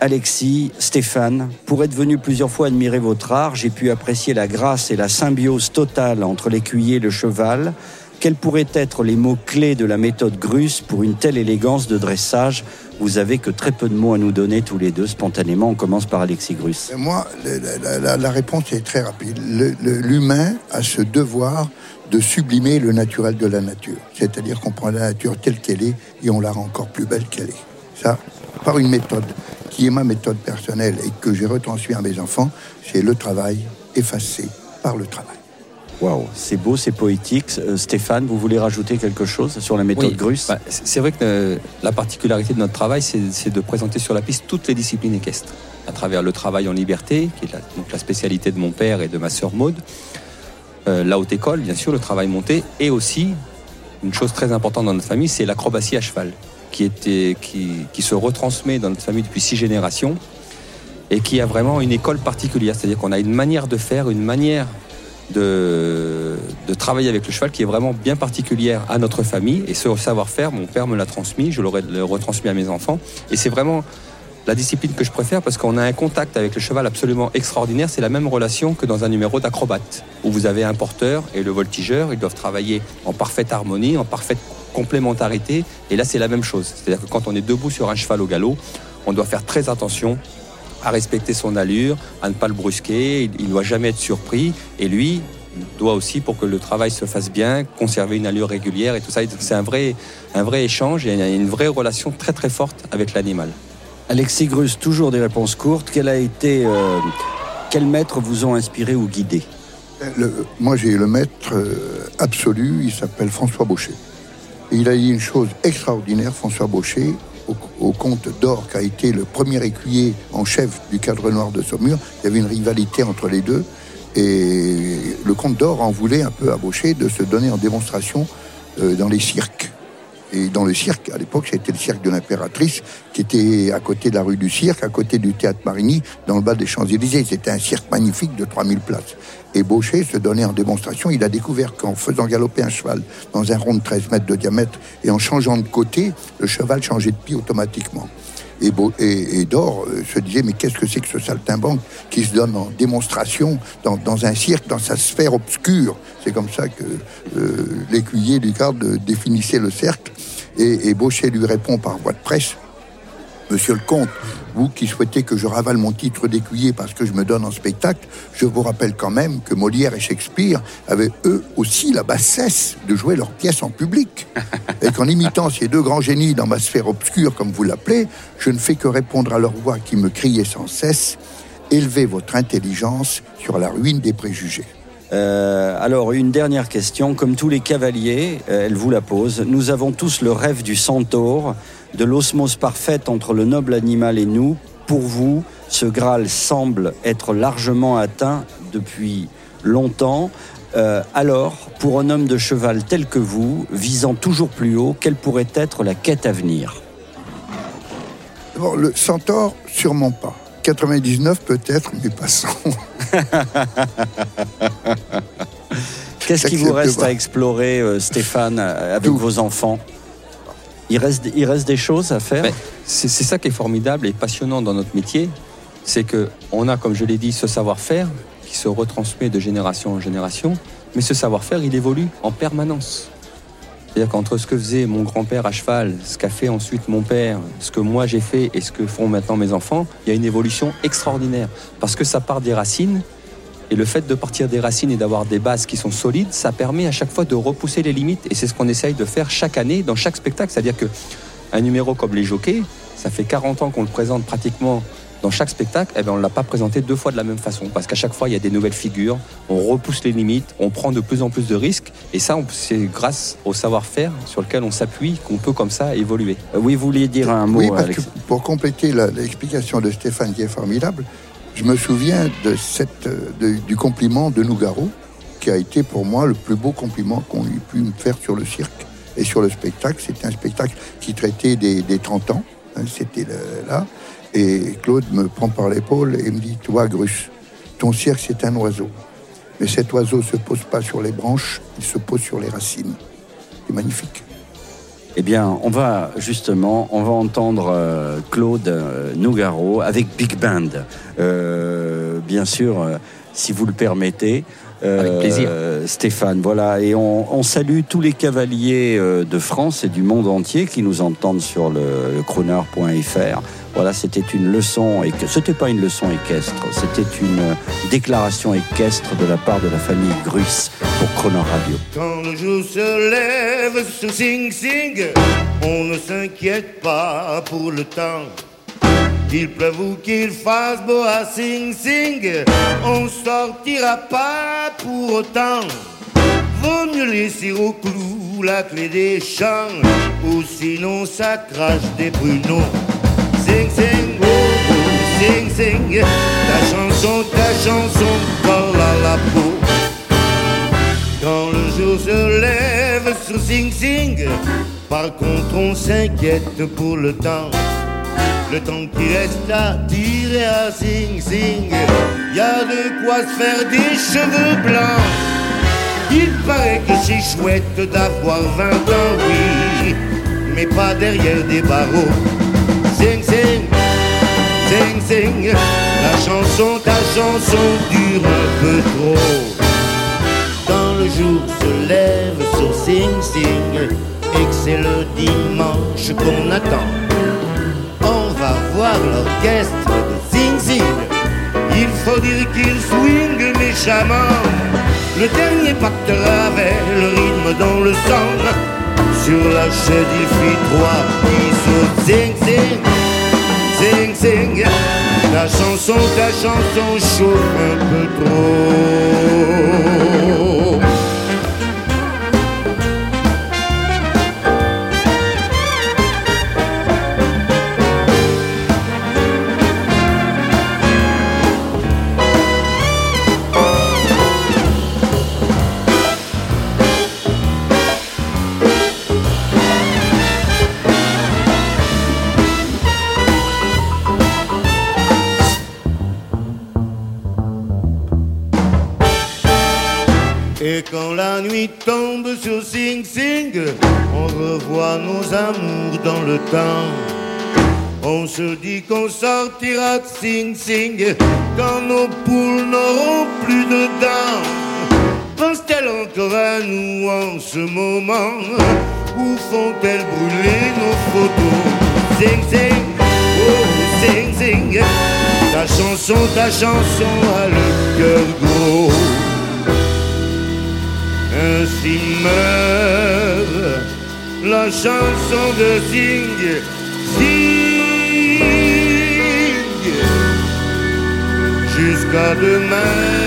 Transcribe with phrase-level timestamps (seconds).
[0.00, 4.90] Alexis, Stéphane, pour être venu plusieurs fois admirer votre art, j'ai pu apprécier la grâce
[4.92, 7.72] et la symbiose totale entre l'écuyer et le cheval.
[8.20, 12.64] Quels pourraient être les mots-clés de la méthode Grus pour une telle élégance de dressage
[13.00, 15.06] Vous avez que très peu de mots à nous donner tous les deux.
[15.06, 16.90] Spontanément, on commence par Alexis Grus.
[16.92, 17.26] Et moi,
[18.02, 19.38] la, la- réponse est très rapide.
[19.80, 21.68] L'humain a ce devoir
[22.10, 23.98] de sublimer le naturel de la nature.
[24.14, 27.24] C'est-à-dire qu'on prend la nature telle qu'elle est et on la rend encore plus belle
[27.26, 28.00] qu'elle est.
[28.02, 28.18] Ça,
[28.64, 29.24] par une méthode
[29.78, 32.50] qui est ma méthode personnelle et que j'ai retransmis à mes enfants,
[32.84, 33.58] c'est le travail
[33.94, 34.48] effacé
[34.82, 35.36] par le travail.
[36.00, 37.44] Waouh, c'est beau, c'est poétique.
[37.58, 40.48] Euh, Stéphane, vous voulez rajouter quelque chose sur la méthode Oui, Grus?
[40.48, 44.14] Bah, c'est vrai que euh, la particularité de notre travail, c'est c'est de présenter sur
[44.14, 45.54] la piste toutes les disciplines équestres,
[45.86, 49.00] à travers le travail en liberté, qui est la, donc la spécialité de mon père
[49.00, 49.76] et de ma sœur Maude,
[50.88, 53.28] euh, la haute école, bien sûr, le travail monté, et aussi
[54.02, 56.32] une chose très importante dans notre famille, c'est l'acrobatie à cheval,
[56.70, 60.16] qui, était, qui, qui se retransmet dans notre famille depuis six générations
[61.10, 64.22] et qui a vraiment une école particulière, c'est-à-dire qu'on a une manière de faire, une
[64.22, 64.66] manière
[65.30, 69.64] de, de travailler avec le cheval qui est vraiment bien particulière à notre famille.
[69.66, 72.98] Et ce savoir-faire, mon père me l'a transmis, je l'aurais retransmis à mes enfants.
[73.30, 73.84] Et c'est vraiment
[74.46, 77.90] la discipline que je préfère parce qu'on a un contact avec le cheval absolument extraordinaire.
[77.90, 81.42] C'est la même relation que dans un numéro d'acrobate, où vous avez un porteur et
[81.42, 82.14] le voltigeur.
[82.14, 84.38] Ils doivent travailler en parfaite harmonie, en parfaite
[84.72, 85.64] complémentarité.
[85.90, 86.66] Et là, c'est la même chose.
[86.74, 88.56] C'est-à-dire que quand on est debout sur un cheval au galop,
[89.06, 90.18] on doit faire très attention
[90.84, 94.52] à respecter son allure, à ne pas le brusquer, il ne doit jamais être surpris.
[94.78, 95.20] Et lui
[95.56, 99.00] il doit aussi, pour que le travail se fasse bien, conserver une allure régulière et
[99.00, 99.22] tout ça.
[99.40, 99.96] C'est un vrai,
[100.36, 103.48] un vrai échange et une vraie relation très très forte avec l'animal.
[104.08, 105.88] Alexis Grus, toujours des réponses courtes.
[105.92, 106.98] Quel a été, euh,
[107.70, 109.42] quels maîtres vous ont inspiré ou guidé
[110.16, 113.94] Le- moi, j'ai le maître euh, absolu, il s'appelle François Baucher.
[114.70, 117.14] Il a dit une chose extraordinaire, François Baucher,
[117.48, 121.50] au, au comte d'Or, qui a été le premier écuyer en chef du cadre noir
[121.50, 121.98] de Saumur.
[122.20, 123.64] Il y avait une rivalité entre les deux.
[124.16, 128.26] Et le comte d'Or en voulait un peu à Baucher de se donner en démonstration
[128.80, 129.70] euh, dans les cirques.
[130.32, 134.10] Et dans le cirque, à l'époque, c'était le cirque de l'impératrice, qui était à côté
[134.10, 137.24] de la rue du Cirque, à côté du théâtre Marigny, dans le bas des Champs-Élysées.
[137.28, 139.16] C'était un cirque magnifique de 3000 places.
[139.54, 141.10] Et Baucher se donnait en démonstration.
[141.10, 144.36] Il a découvert qu'en faisant galoper un cheval dans un rond de 13 mètres de
[144.36, 148.08] diamètre et en changeant de côté, le cheval changeait de pied automatiquement.
[148.60, 152.56] Et, Dor euh, se disait, mais qu'est-ce que c'est que ce saltimbanque qui se donne
[152.56, 155.96] en démonstration dans, un cirque, dans sa sphère obscure?
[156.24, 156.84] C'est comme ça que
[157.36, 160.12] euh, l'écuyer du garde euh, définissait le cercle.
[160.56, 162.56] Et, et Baucher lui répond par voie de presse,
[163.50, 164.08] Monsieur le comte,
[164.54, 167.50] vous qui souhaitez que je ravale mon titre d'écuyer parce que je me donne en
[167.50, 172.76] spectacle, je vous rappelle quand même que Molière et Shakespeare avaient eux aussi la bassesse
[172.86, 174.26] de jouer leurs pièces en public.
[174.82, 178.06] Et qu'en imitant ces deux grands génies dans ma sphère obscure, comme vous l'appelez,
[178.38, 181.16] je ne fais que répondre à leur voix qui me criait sans cesse
[181.70, 184.64] Élevez votre intelligence sur la ruine des préjugés.
[185.12, 187.14] Euh, alors, une dernière question.
[187.14, 189.42] Comme tous les cavaliers, euh, elle vous la pose.
[189.46, 191.54] Nous avons tous le rêve du centaure,
[191.94, 194.56] de l'osmose parfaite entre le noble animal et nous.
[194.86, 199.28] Pour vous, ce Graal semble être largement atteint depuis
[199.62, 200.30] longtemps.
[200.76, 205.14] Euh, alors, pour un homme de cheval tel que vous, visant toujours plus haut, quelle
[205.14, 206.82] pourrait être la quête à venir?
[208.58, 210.34] Bon, le centaure, sûrement pas.
[210.64, 212.48] 99 peut-être, mais passons.
[216.26, 219.16] Qu'est-ce qui vous reste à explorer, euh, Stéphane, euh, avec Tout.
[219.16, 219.78] vos enfants?
[220.90, 222.44] Il reste, il reste des choses à faire
[222.84, 225.28] c'est ça qui est formidable et passionnant dans notre métier,
[225.84, 228.08] c'est que on a, comme je l'ai dit, ce savoir-faire
[228.46, 230.54] qui se retransmet de génération en génération,
[230.96, 233.10] mais ce savoir-faire, il évolue en permanence.
[233.88, 237.40] C'est-à-dire qu'entre ce que faisait mon grand-père à cheval, ce qu'a fait ensuite mon père,
[237.60, 240.14] ce que moi j'ai fait et ce que font maintenant mes enfants, il y a
[240.14, 241.48] une évolution extraordinaire.
[241.80, 243.02] Parce que ça part des racines,
[243.70, 246.52] et le fait de partir des racines et d'avoir des bases qui sont solides, ça
[246.52, 248.26] permet à chaque fois de repousser les limites.
[248.30, 250.52] Et c'est ce qu'on essaye de faire chaque année dans chaque spectacle.
[250.52, 250.86] C'est-à-dire que
[251.52, 252.62] un numéro comme les jockeys,
[252.96, 254.82] ça fait 40 ans qu'on le présente pratiquement
[255.20, 257.38] dans chaque spectacle, eh ben on ne l'a pas présenté deux fois de la même
[257.38, 257.64] façon.
[257.74, 259.18] Parce qu'à chaque fois, il y a des nouvelles figures,
[259.48, 261.92] on repousse les limites, on prend de plus en plus de risques.
[262.12, 266.36] Et ça, c'est grâce au savoir-faire sur lequel on s'appuie qu'on peut comme ça évoluer.
[266.54, 268.04] Euh, Oui, vous vouliez dire un mot, oui, parce Alex?
[268.04, 271.04] que pour compléter l'explication de Stéphane qui est formidable,
[271.58, 272.30] je me souviens
[273.66, 274.88] du compliment de Nougaro,
[275.40, 278.36] qui a été pour moi le plus beau compliment qu'on ait pu me faire sur
[278.36, 278.86] le cirque
[279.16, 280.00] et sur le spectacle.
[280.04, 282.44] C'était un spectacle qui traitait des, des 30 ans,
[282.76, 283.26] hein, c'était
[283.68, 283.86] là.
[284.34, 287.28] Et Claude me prend par l'épaule et me dit Toi, Grus,
[287.78, 288.88] ton cirque, c'est un oiseau.
[289.58, 292.48] Mais cet oiseau ne se pose pas sur les branches, il se pose sur les
[292.48, 292.94] racines.
[293.66, 294.22] C'est magnifique.
[295.16, 300.68] Eh bien, on va justement, on va entendre euh, Claude euh, Nougaro avec Big Band.
[301.18, 302.86] Euh, bien sûr,
[303.32, 304.44] si vous le permettez.
[304.84, 305.50] Euh, Avec plaisir.
[305.86, 306.80] Stéphane, voilà.
[306.80, 310.82] Et on, on salue tous les cavaliers euh, de France et du monde entier qui
[310.82, 311.80] nous entendent sur le,
[312.16, 313.40] le crooner.fr.
[313.74, 317.54] Voilà, c'était une leçon, et c'était pas une leçon équestre, c'était une euh,
[317.90, 321.76] déclaration équestre de la part de la famille Grus pour Crooner Radio.
[321.94, 325.04] Quand le jour se lève sur Sing Sing,
[325.62, 328.24] on ne s'inquiète pas pour le temps.
[329.28, 332.44] Qu'il pleuve ou qu'il fasse beau à Sing Sing,
[332.82, 335.60] on sortira pas pour autant.
[336.62, 339.68] Vaut mieux laisser au clou la clé des champs,
[340.24, 342.64] ou sinon ça crache des pruneaux.
[343.44, 349.52] Sing Sing, oh, oh, Sing Sing, ta chanson, ta chanson colle à la peau.
[351.22, 354.26] Quand le jour se lève sur Sing Sing,
[354.88, 357.50] par contre on s'inquiète pour le temps.
[358.50, 361.70] Le temps qui reste à tirer à Sing Sing,
[362.34, 365.04] y a de quoi se faire des cheveux blancs.
[366.10, 369.94] Il paraît que c'est chouette d'avoir 20 ans, oui,
[370.56, 372.12] mais pas derrière des barreaux.
[372.98, 373.66] Sing Sing,
[374.68, 379.58] Sing Sing, la chanson, ta chanson dure un peu trop
[380.66, 383.74] quand le jour se lève sur Sing Sing
[384.34, 386.86] et que c'est le dimanche qu'on attend.
[388.78, 390.82] L'orchestre de Sing Sing.
[391.72, 394.38] Il faut dire qu'il swing méchamment.
[395.18, 398.30] Le dernier pactera avec le rythme dans le sang.
[399.24, 401.90] Sur la chaise, il fit trois petits sauts.
[402.06, 402.78] Sing Sing,
[403.78, 404.64] Sing Sing.
[405.32, 409.97] Ta chanson, ta chanson chauffe un peu trop.
[445.32, 446.88] Amours dans le temps.
[448.02, 451.14] On se dit qu'on sortira de Sing Sing
[451.56, 454.42] quand nos poules n'auront plus de dents.
[455.36, 458.32] Pense-t-elle encore à nous en ce moment?
[459.18, 461.58] Ou font-elles brûler nos photos?
[462.18, 463.66] Sing Sing, oh
[464.00, 464.80] Sing Sing,
[465.52, 467.68] ta chanson, ta chanson a le
[467.98, 468.92] cœur gros.
[471.40, 473.37] Ainsi meurt
[474.44, 476.62] la chanson de Sing,
[477.16, 478.42] Sing,
[481.76, 483.17] jusqu'à demain.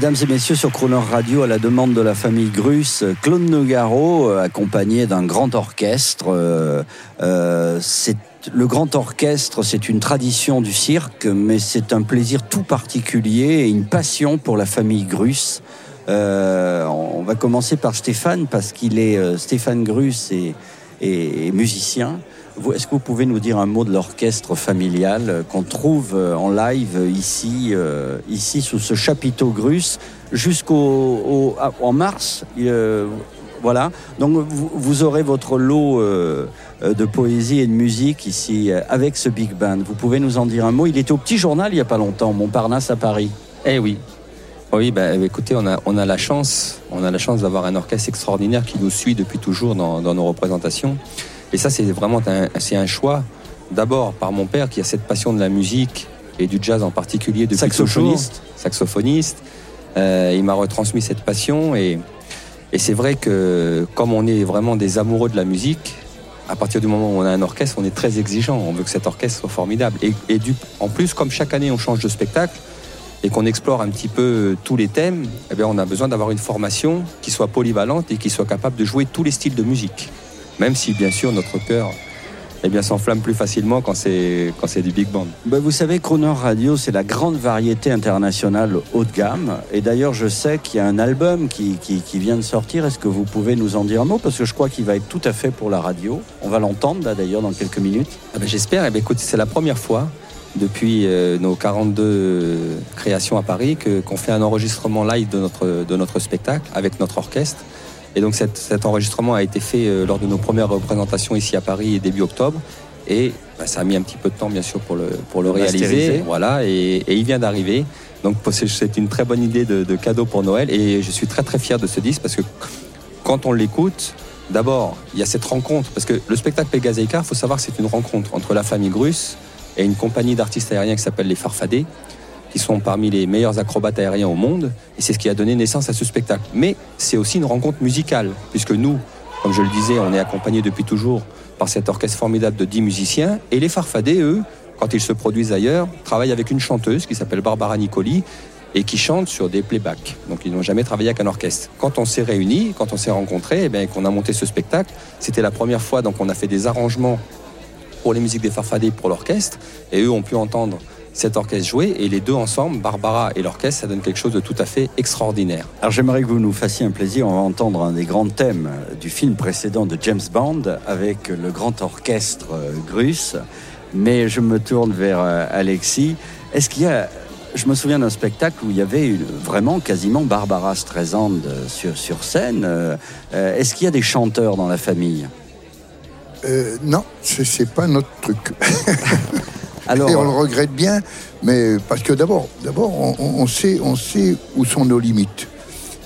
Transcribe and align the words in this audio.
Mesdames 0.00 0.16
et 0.22 0.32
messieurs, 0.32 0.54
sur 0.54 0.72
Croner 0.72 0.94
Radio, 0.96 1.42
à 1.42 1.46
la 1.46 1.58
demande 1.58 1.92
de 1.92 2.00
la 2.00 2.14
famille 2.14 2.48
Grus, 2.48 3.04
Claude 3.20 3.42
Nogaro, 3.42 4.30
euh, 4.30 4.42
accompagné 4.42 5.06
d'un 5.06 5.22
grand 5.24 5.54
orchestre. 5.54 6.28
euh, 6.28 6.82
euh, 7.20 7.78
le 8.54 8.66
grand 8.66 8.94
orchestre, 8.94 9.62
c'est 9.62 9.90
une 9.90 10.00
tradition 10.00 10.62
du 10.62 10.72
cirque, 10.72 11.26
mais 11.26 11.58
c'est 11.58 11.92
un 11.92 12.00
plaisir 12.00 12.48
tout 12.48 12.62
particulier 12.62 13.66
et 13.66 13.68
une 13.68 13.84
passion 13.84 14.38
pour 14.38 14.56
la 14.56 14.64
famille 14.64 15.04
Grus. 15.04 15.60
On 16.08 17.22
va 17.26 17.34
commencer 17.34 17.76
par 17.76 17.94
Stéphane 17.94 18.46
parce 18.46 18.72
qu'il 18.72 18.98
est 18.98 19.36
Stéphane 19.36 19.84
Grus 19.84 20.32
et- 20.32 20.54
et 21.02 21.52
musicien. 21.52 22.20
Est-ce 22.74 22.86
que 22.86 22.92
vous 22.92 22.98
pouvez 22.98 23.26
nous 23.26 23.40
dire 23.40 23.58
un 23.58 23.66
mot 23.66 23.84
de 23.84 23.92
l'orchestre 23.92 24.54
familial 24.54 25.22
euh, 25.28 25.42
qu'on 25.42 25.62
trouve 25.62 26.12
euh, 26.14 26.34
en 26.34 26.50
live 26.50 26.96
euh, 26.96 27.08
ici, 27.08 27.74
ici 28.28 28.62
sous 28.62 28.78
ce 28.78 28.94
chapiteau 28.94 29.48
Grus 29.48 29.98
jusqu'au 30.32 31.56
en 31.80 31.92
mars 31.92 32.44
Voilà. 33.62 33.90
Donc 34.18 34.46
vous, 34.48 35.02
aurez 35.02 35.22
votre 35.22 35.58
lot 35.58 36.00
de 36.00 37.04
poésie 37.04 37.60
et 37.60 37.66
de 37.66 37.72
musique 37.72 38.26
ici 38.26 38.70
avec 38.88 39.16
ce 39.16 39.28
big 39.28 39.54
band. 39.54 39.78
Vous 39.84 39.94
pouvez 39.94 40.20
nous 40.20 40.38
en 40.38 40.46
dire 40.46 40.66
un 40.66 40.72
mot 40.72 40.86
Il 40.86 40.96
était 40.98 41.12
au 41.12 41.16
Petit 41.16 41.38
Journal 41.38 41.72
il 41.72 41.76
y 41.76 41.80
a 41.80 41.84
pas 41.84 41.98
longtemps, 41.98 42.32
Montparnasse 42.32 42.90
à 42.90 42.96
Paris. 42.96 43.30
Eh 43.64 43.78
oui. 43.78 43.98
Oui, 44.72 44.92
bah, 44.92 45.14
écoutez, 45.16 45.56
on 45.56 45.66
a, 45.66 45.80
on 45.84 45.98
a 45.98 46.06
la 46.06 46.16
chance, 46.16 46.80
chance 47.18 47.40
d'avoir 47.40 47.64
un 47.64 47.74
orchestre 47.74 48.08
extraordinaire 48.08 48.64
qui 48.64 48.78
nous 48.80 48.90
suit 48.90 49.14
depuis 49.14 49.38
toujours 49.38 49.74
dans 49.74 50.14
nos 50.14 50.24
représentations. 50.24 50.96
Et 51.52 51.58
ça, 51.58 51.70
c'est 51.70 51.82
vraiment 51.84 52.22
un, 52.26 52.48
c'est 52.58 52.76
un 52.76 52.86
choix. 52.86 53.22
D'abord 53.70 54.12
par 54.12 54.32
mon 54.32 54.46
père 54.46 54.68
qui 54.68 54.80
a 54.80 54.84
cette 54.84 55.02
passion 55.02 55.32
de 55.32 55.40
la 55.40 55.48
musique 55.48 56.06
et 56.38 56.46
du 56.46 56.58
jazz 56.60 56.82
en 56.82 56.90
particulier 56.90 57.46
depuis 57.46 57.58
Saxophoniste. 57.58 58.42
Saxophoniste. 58.56 59.42
Euh, 59.96 60.34
il 60.36 60.44
m'a 60.44 60.54
retransmis 60.54 61.02
cette 61.02 61.22
passion 61.22 61.74
et, 61.74 61.98
et 62.72 62.78
c'est 62.78 62.94
vrai 62.94 63.14
que 63.14 63.86
comme 63.94 64.12
on 64.12 64.26
est 64.26 64.44
vraiment 64.44 64.76
des 64.76 64.98
amoureux 64.98 65.28
de 65.28 65.36
la 65.36 65.44
musique, 65.44 65.96
à 66.48 66.56
partir 66.56 66.80
du 66.80 66.86
moment 66.86 67.10
où 67.10 67.20
on 67.20 67.24
a 67.24 67.30
un 67.30 67.42
orchestre, 67.42 67.76
on 67.78 67.84
est 67.84 67.94
très 67.94 68.18
exigeant. 68.18 68.56
On 68.56 68.72
veut 68.72 68.82
que 68.82 68.90
cet 68.90 69.06
orchestre 69.06 69.40
soit 69.40 69.48
formidable. 69.48 69.98
Et, 70.02 70.12
et 70.28 70.38
du, 70.38 70.54
en 70.80 70.88
plus, 70.88 71.14
comme 71.14 71.30
chaque 71.30 71.54
année 71.54 71.70
on 71.70 71.78
change 71.78 72.00
de 72.00 72.08
spectacle, 72.08 72.58
et 73.22 73.28
qu'on 73.28 73.44
explore 73.46 73.82
un 73.82 73.88
petit 73.90 74.08
peu 74.08 74.22
euh, 74.22 74.56
tous 74.64 74.76
les 74.76 74.88
thèmes, 74.88 75.26
eh 75.50 75.54
bien, 75.54 75.66
on 75.66 75.76
a 75.78 75.84
besoin 75.84 76.08
d'avoir 76.08 76.30
une 76.30 76.38
formation 76.38 77.02
qui 77.20 77.30
soit 77.30 77.48
polyvalente 77.48 78.10
et 78.10 78.16
qui 78.16 78.30
soit 78.30 78.46
capable 78.46 78.76
de 78.76 78.84
jouer 78.84 79.04
tous 79.04 79.22
les 79.22 79.30
styles 79.30 79.54
de 79.54 79.62
musique. 79.62 80.08
Même 80.60 80.76
si, 80.76 80.92
bien 80.92 81.10
sûr, 81.10 81.32
notre 81.32 81.58
cœur 81.58 81.90
eh 82.62 82.68
bien, 82.68 82.82
s'enflamme 82.82 83.20
plus 83.20 83.32
facilement 83.32 83.80
quand 83.80 83.94
c'est, 83.94 84.52
quand 84.60 84.66
c'est 84.66 84.82
du 84.82 84.90
big 84.90 85.08
band. 85.08 85.26
Ben, 85.46 85.58
vous 85.58 85.70
savez, 85.70 85.98
Crooner 85.98 86.34
Radio, 86.34 86.76
c'est 86.76 86.92
la 86.92 87.02
grande 87.02 87.36
variété 87.36 87.90
internationale 87.90 88.76
haut 88.92 89.04
de 89.04 89.12
gamme. 89.12 89.56
Et 89.72 89.80
d'ailleurs, 89.80 90.12
je 90.12 90.28
sais 90.28 90.58
qu'il 90.58 90.76
y 90.76 90.80
a 90.80 90.86
un 90.86 90.98
album 90.98 91.48
qui, 91.48 91.78
qui, 91.80 92.02
qui 92.02 92.18
vient 92.18 92.36
de 92.36 92.42
sortir. 92.42 92.84
Est-ce 92.84 92.98
que 92.98 93.08
vous 93.08 93.24
pouvez 93.24 93.56
nous 93.56 93.76
en 93.76 93.84
dire 93.84 94.02
un 94.02 94.04
mot? 94.04 94.18
Parce 94.18 94.36
que 94.36 94.44
je 94.44 94.52
crois 94.52 94.68
qu'il 94.68 94.84
va 94.84 94.96
être 94.96 95.08
tout 95.08 95.22
à 95.24 95.32
fait 95.32 95.50
pour 95.50 95.70
la 95.70 95.80
radio. 95.80 96.20
On 96.42 96.50
va 96.50 96.58
l'entendre, 96.58 97.02
là, 97.02 97.14
d'ailleurs, 97.14 97.40
dans 97.40 97.52
quelques 97.52 97.78
minutes. 97.78 98.10
Ah 98.34 98.38
ben, 98.38 98.46
j'espère. 98.46 98.84
Eh 98.84 98.90
bien, 98.90 99.00
écoute, 99.00 99.20
c'est 99.20 99.38
la 99.38 99.46
première 99.46 99.78
fois 99.78 100.08
depuis 100.56 101.06
euh, 101.06 101.38
nos 101.38 101.54
42 101.54 102.58
créations 102.96 103.38
à 103.38 103.42
Paris 103.42 103.76
que, 103.76 104.00
qu'on 104.00 104.18
fait 104.18 104.32
un 104.32 104.42
enregistrement 104.42 105.04
live 105.04 105.30
de 105.30 105.38
notre, 105.38 105.84
de 105.88 105.96
notre 105.96 106.18
spectacle 106.18 106.68
avec 106.74 107.00
notre 107.00 107.16
orchestre. 107.16 107.64
Et 108.16 108.20
donc 108.20 108.34
cet, 108.34 108.56
cet 108.56 108.86
enregistrement 108.86 109.34
a 109.34 109.42
été 109.42 109.60
fait 109.60 109.86
euh, 109.86 110.04
lors 110.06 110.18
de 110.18 110.26
nos 110.26 110.38
premières 110.38 110.68
représentations 110.68 111.36
ici 111.36 111.56
à 111.56 111.60
Paris 111.60 112.00
début 112.00 112.22
octobre. 112.22 112.60
Et 113.08 113.32
bah, 113.58 113.66
ça 113.66 113.80
a 113.80 113.84
mis 113.84 113.96
un 113.96 114.02
petit 114.02 114.16
peu 114.16 114.30
de 114.30 114.34
temps 114.34 114.50
bien 114.50 114.62
sûr 114.62 114.80
pour 114.80 114.96
le, 114.96 115.06
pour 115.30 115.42
le 115.42 115.50
réaliser. 115.50 116.22
Voilà, 116.24 116.64
et, 116.64 117.02
et 117.06 117.14
il 117.14 117.24
vient 117.24 117.38
d'arriver. 117.38 117.84
Donc 118.22 118.36
c'est- 118.50 118.96
une 118.96 119.08
très 119.08 119.24
bonne 119.24 119.42
idée 119.42 119.64
de, 119.64 119.82
de 119.84 119.96
cadeau 119.96 120.24
pour 120.26 120.42
Noël. 120.42 120.70
Et 120.70 121.02
je 121.02 121.10
suis 121.10 121.26
très 121.26 121.42
très 121.42 121.58
fier 121.58 121.78
de 121.78 121.86
ce 121.86 122.00
disque 122.00 122.20
parce 122.22 122.36
que 122.36 122.42
quand 123.24 123.46
on 123.46 123.52
l'écoute, 123.52 124.14
d'abord 124.50 124.96
il 125.14 125.20
y 125.20 125.22
a 125.22 125.26
cette 125.26 125.44
rencontre. 125.44 125.90
Parce 125.90 126.04
que 126.04 126.20
le 126.26 126.36
spectacle 126.36 126.68
Pégase 126.70 126.98
il 126.98 127.08
faut 127.24 127.34
savoir 127.34 127.58
que 127.58 127.64
c'est 127.64 127.78
une 127.78 127.86
rencontre 127.86 128.34
entre 128.34 128.54
la 128.54 128.62
famille 128.62 128.90
Grus 128.90 129.36
et 129.76 129.84
une 129.84 129.94
compagnie 129.94 130.34
d'artistes 130.34 130.72
aériens 130.72 130.96
qui 130.96 131.02
s'appelle 131.02 131.28
les 131.28 131.36
Farfadets 131.36 131.86
qui 132.52 132.58
sont 132.58 132.80
parmi 132.80 133.10
les 133.10 133.26
meilleurs 133.26 133.58
acrobates 133.58 133.98
aériens 133.98 134.28
au 134.28 134.34
monde, 134.34 134.72
et 134.98 135.02
c'est 135.02 135.12
ce 135.12 135.18
qui 135.18 135.28
a 135.28 135.34
donné 135.34 135.54
naissance 135.54 135.88
à 135.88 135.92
ce 135.92 136.04
spectacle. 136.04 136.42
Mais 136.54 136.76
c'est 136.98 137.16
aussi 137.16 137.38
une 137.38 137.44
rencontre 137.44 137.78
musicale, 137.80 138.30
puisque 138.50 138.72
nous, 138.72 138.98
comme 139.42 139.52
je 139.52 139.62
le 139.62 139.68
disais, 139.68 139.98
on 139.98 140.12
est 140.12 140.18
accompagnés 140.18 140.62
depuis 140.62 140.84
toujours 140.84 141.22
par 141.58 141.68
cet 141.68 141.88
orchestre 141.88 142.18
formidable 142.18 142.56
de 142.56 142.64
10 142.64 142.82
musiciens, 142.82 143.38
et 143.50 143.60
les 143.60 143.68
Farfadets, 143.68 144.20
eux, 144.20 144.42
quand 144.78 144.92
ils 144.94 145.00
se 145.00 145.12
produisent 145.12 145.52
ailleurs, 145.52 145.88
travaillent 146.04 146.32
avec 146.32 146.50
une 146.50 146.60
chanteuse 146.60 147.06
qui 147.06 147.14
s'appelle 147.14 147.40
Barbara 147.40 147.76
Nicoli, 147.76 148.22
et 148.74 148.84
qui 148.84 148.98
chante 148.98 149.28
sur 149.28 149.48
des 149.48 149.62
playbacks. 149.62 150.16
Donc 150.28 150.40
ils 150.44 150.52
n'ont 150.52 150.62
jamais 150.62 150.84
travaillé 150.84 151.08
avec 151.08 151.20
un 151.20 151.26
orchestre. 151.26 151.70
Quand 151.78 151.98
on 151.98 152.04
s'est 152.04 152.22
réunis, 152.22 152.72
quand 152.76 152.92
on 152.92 152.96
s'est 152.96 153.10
rencontrés, 153.10 153.64
et 153.64 153.68
bien, 153.68 153.86
qu'on 153.86 154.04
a 154.04 154.10
monté 154.10 154.32
ce 154.32 154.46
spectacle, 154.46 154.92
c'était 155.18 155.42
la 155.42 155.50
première 155.50 155.82
fois, 155.82 156.02
donc 156.02 156.14
on 156.20 156.28
a 156.28 156.34
fait 156.34 156.46
des 156.46 156.66
arrangements 156.66 157.18
pour 158.02 158.14
les 158.14 158.20
musiques 158.20 158.42
des 158.42 158.50
Farfadets 158.50 158.92
pour 158.92 159.08
l'orchestre, 159.08 159.58
et 159.92 160.00
eux 160.02 160.10
ont 160.10 160.22
pu 160.22 160.34
entendre 160.34 160.78
cet 161.12 161.36
orchestre 161.36 161.68
jouer, 161.68 161.94
et 161.98 162.08
les 162.08 162.20
deux 162.20 162.32
ensemble, 162.34 162.78
Barbara 162.78 163.30
et 163.36 163.42
l'orchestre, 163.42 163.82
ça 163.82 163.86
donne 163.86 164.00
quelque 164.00 164.18
chose 164.18 164.32
de 164.32 164.40
tout 164.40 164.54
à 164.58 164.64
fait 164.64 164.88
extraordinaire. 164.96 165.66
Alors 165.80 165.90
j'aimerais 165.90 166.22
que 166.22 166.26
vous 166.28 166.38
nous 166.38 166.52
fassiez 166.52 166.86
un 166.86 166.90
plaisir. 166.92 167.26
On 167.26 167.32
va 167.34 167.40
entendre 167.40 167.82
un 167.82 167.92
des 167.92 168.04
grands 168.04 168.28
thèmes 168.28 168.70
du 169.00 169.10
film 169.10 169.34
précédent 169.34 169.86
de 169.86 169.98
James 170.00 170.20
Bond 170.32 170.62
avec 170.86 171.28
le 171.28 171.50
grand 171.50 171.82
orchestre 171.82 172.46
euh, 172.52 172.72
Grus. 172.86 173.36
Mais 173.92 174.28
je 174.28 174.40
me 174.40 174.60
tourne 174.60 174.92
vers 174.92 175.18
euh, 175.20 175.46
Alexis. 175.50 176.14
Est-ce 176.54 176.70
qu'il 176.70 176.84
y 176.84 176.86
a... 176.86 177.08
Je 177.56 177.66
me 177.66 177.74
souviens 177.74 177.98
d'un 177.98 178.10
spectacle 178.10 178.64
où 178.64 178.70
il 178.70 178.76
y 178.76 178.80
avait 178.80 179.08
une- 179.08 179.24
vraiment 179.44 179.80
quasiment 179.80 180.22
Barbara 180.22 180.76
Streisand 180.76 181.32
euh, 181.44 181.66
sur, 181.66 181.96
sur 181.98 182.22
scène. 182.22 182.62
Euh, 182.64 182.96
Est-ce 183.32 183.74
qu'il 183.74 183.86
y 183.86 183.88
a 183.88 183.90
des 183.90 184.02
chanteurs 184.02 184.56
dans 184.56 184.68
la 184.68 184.78
famille? 184.78 185.26
Euh, 186.44 186.76
non, 186.84 187.02
c'est 187.20 187.68
pas 187.68 187.88
notre 187.88 188.08
truc. 188.22 188.38
Alors, 189.86 190.10
Et 190.10 190.14
on 190.16 190.22
le 190.24 190.30
regrette 190.30 190.70
bien, 190.72 191.00
mais 191.42 191.76
parce 191.88 192.02
que 192.02 192.12
d'abord, 192.12 192.48
d'abord, 192.62 192.92
on, 193.20 193.46
sait, 193.46 193.78
on 193.82 193.96
sait 193.96 194.36
où 194.56 194.64
sont 194.64 194.84
nos 194.84 194.98
limites. 194.98 195.48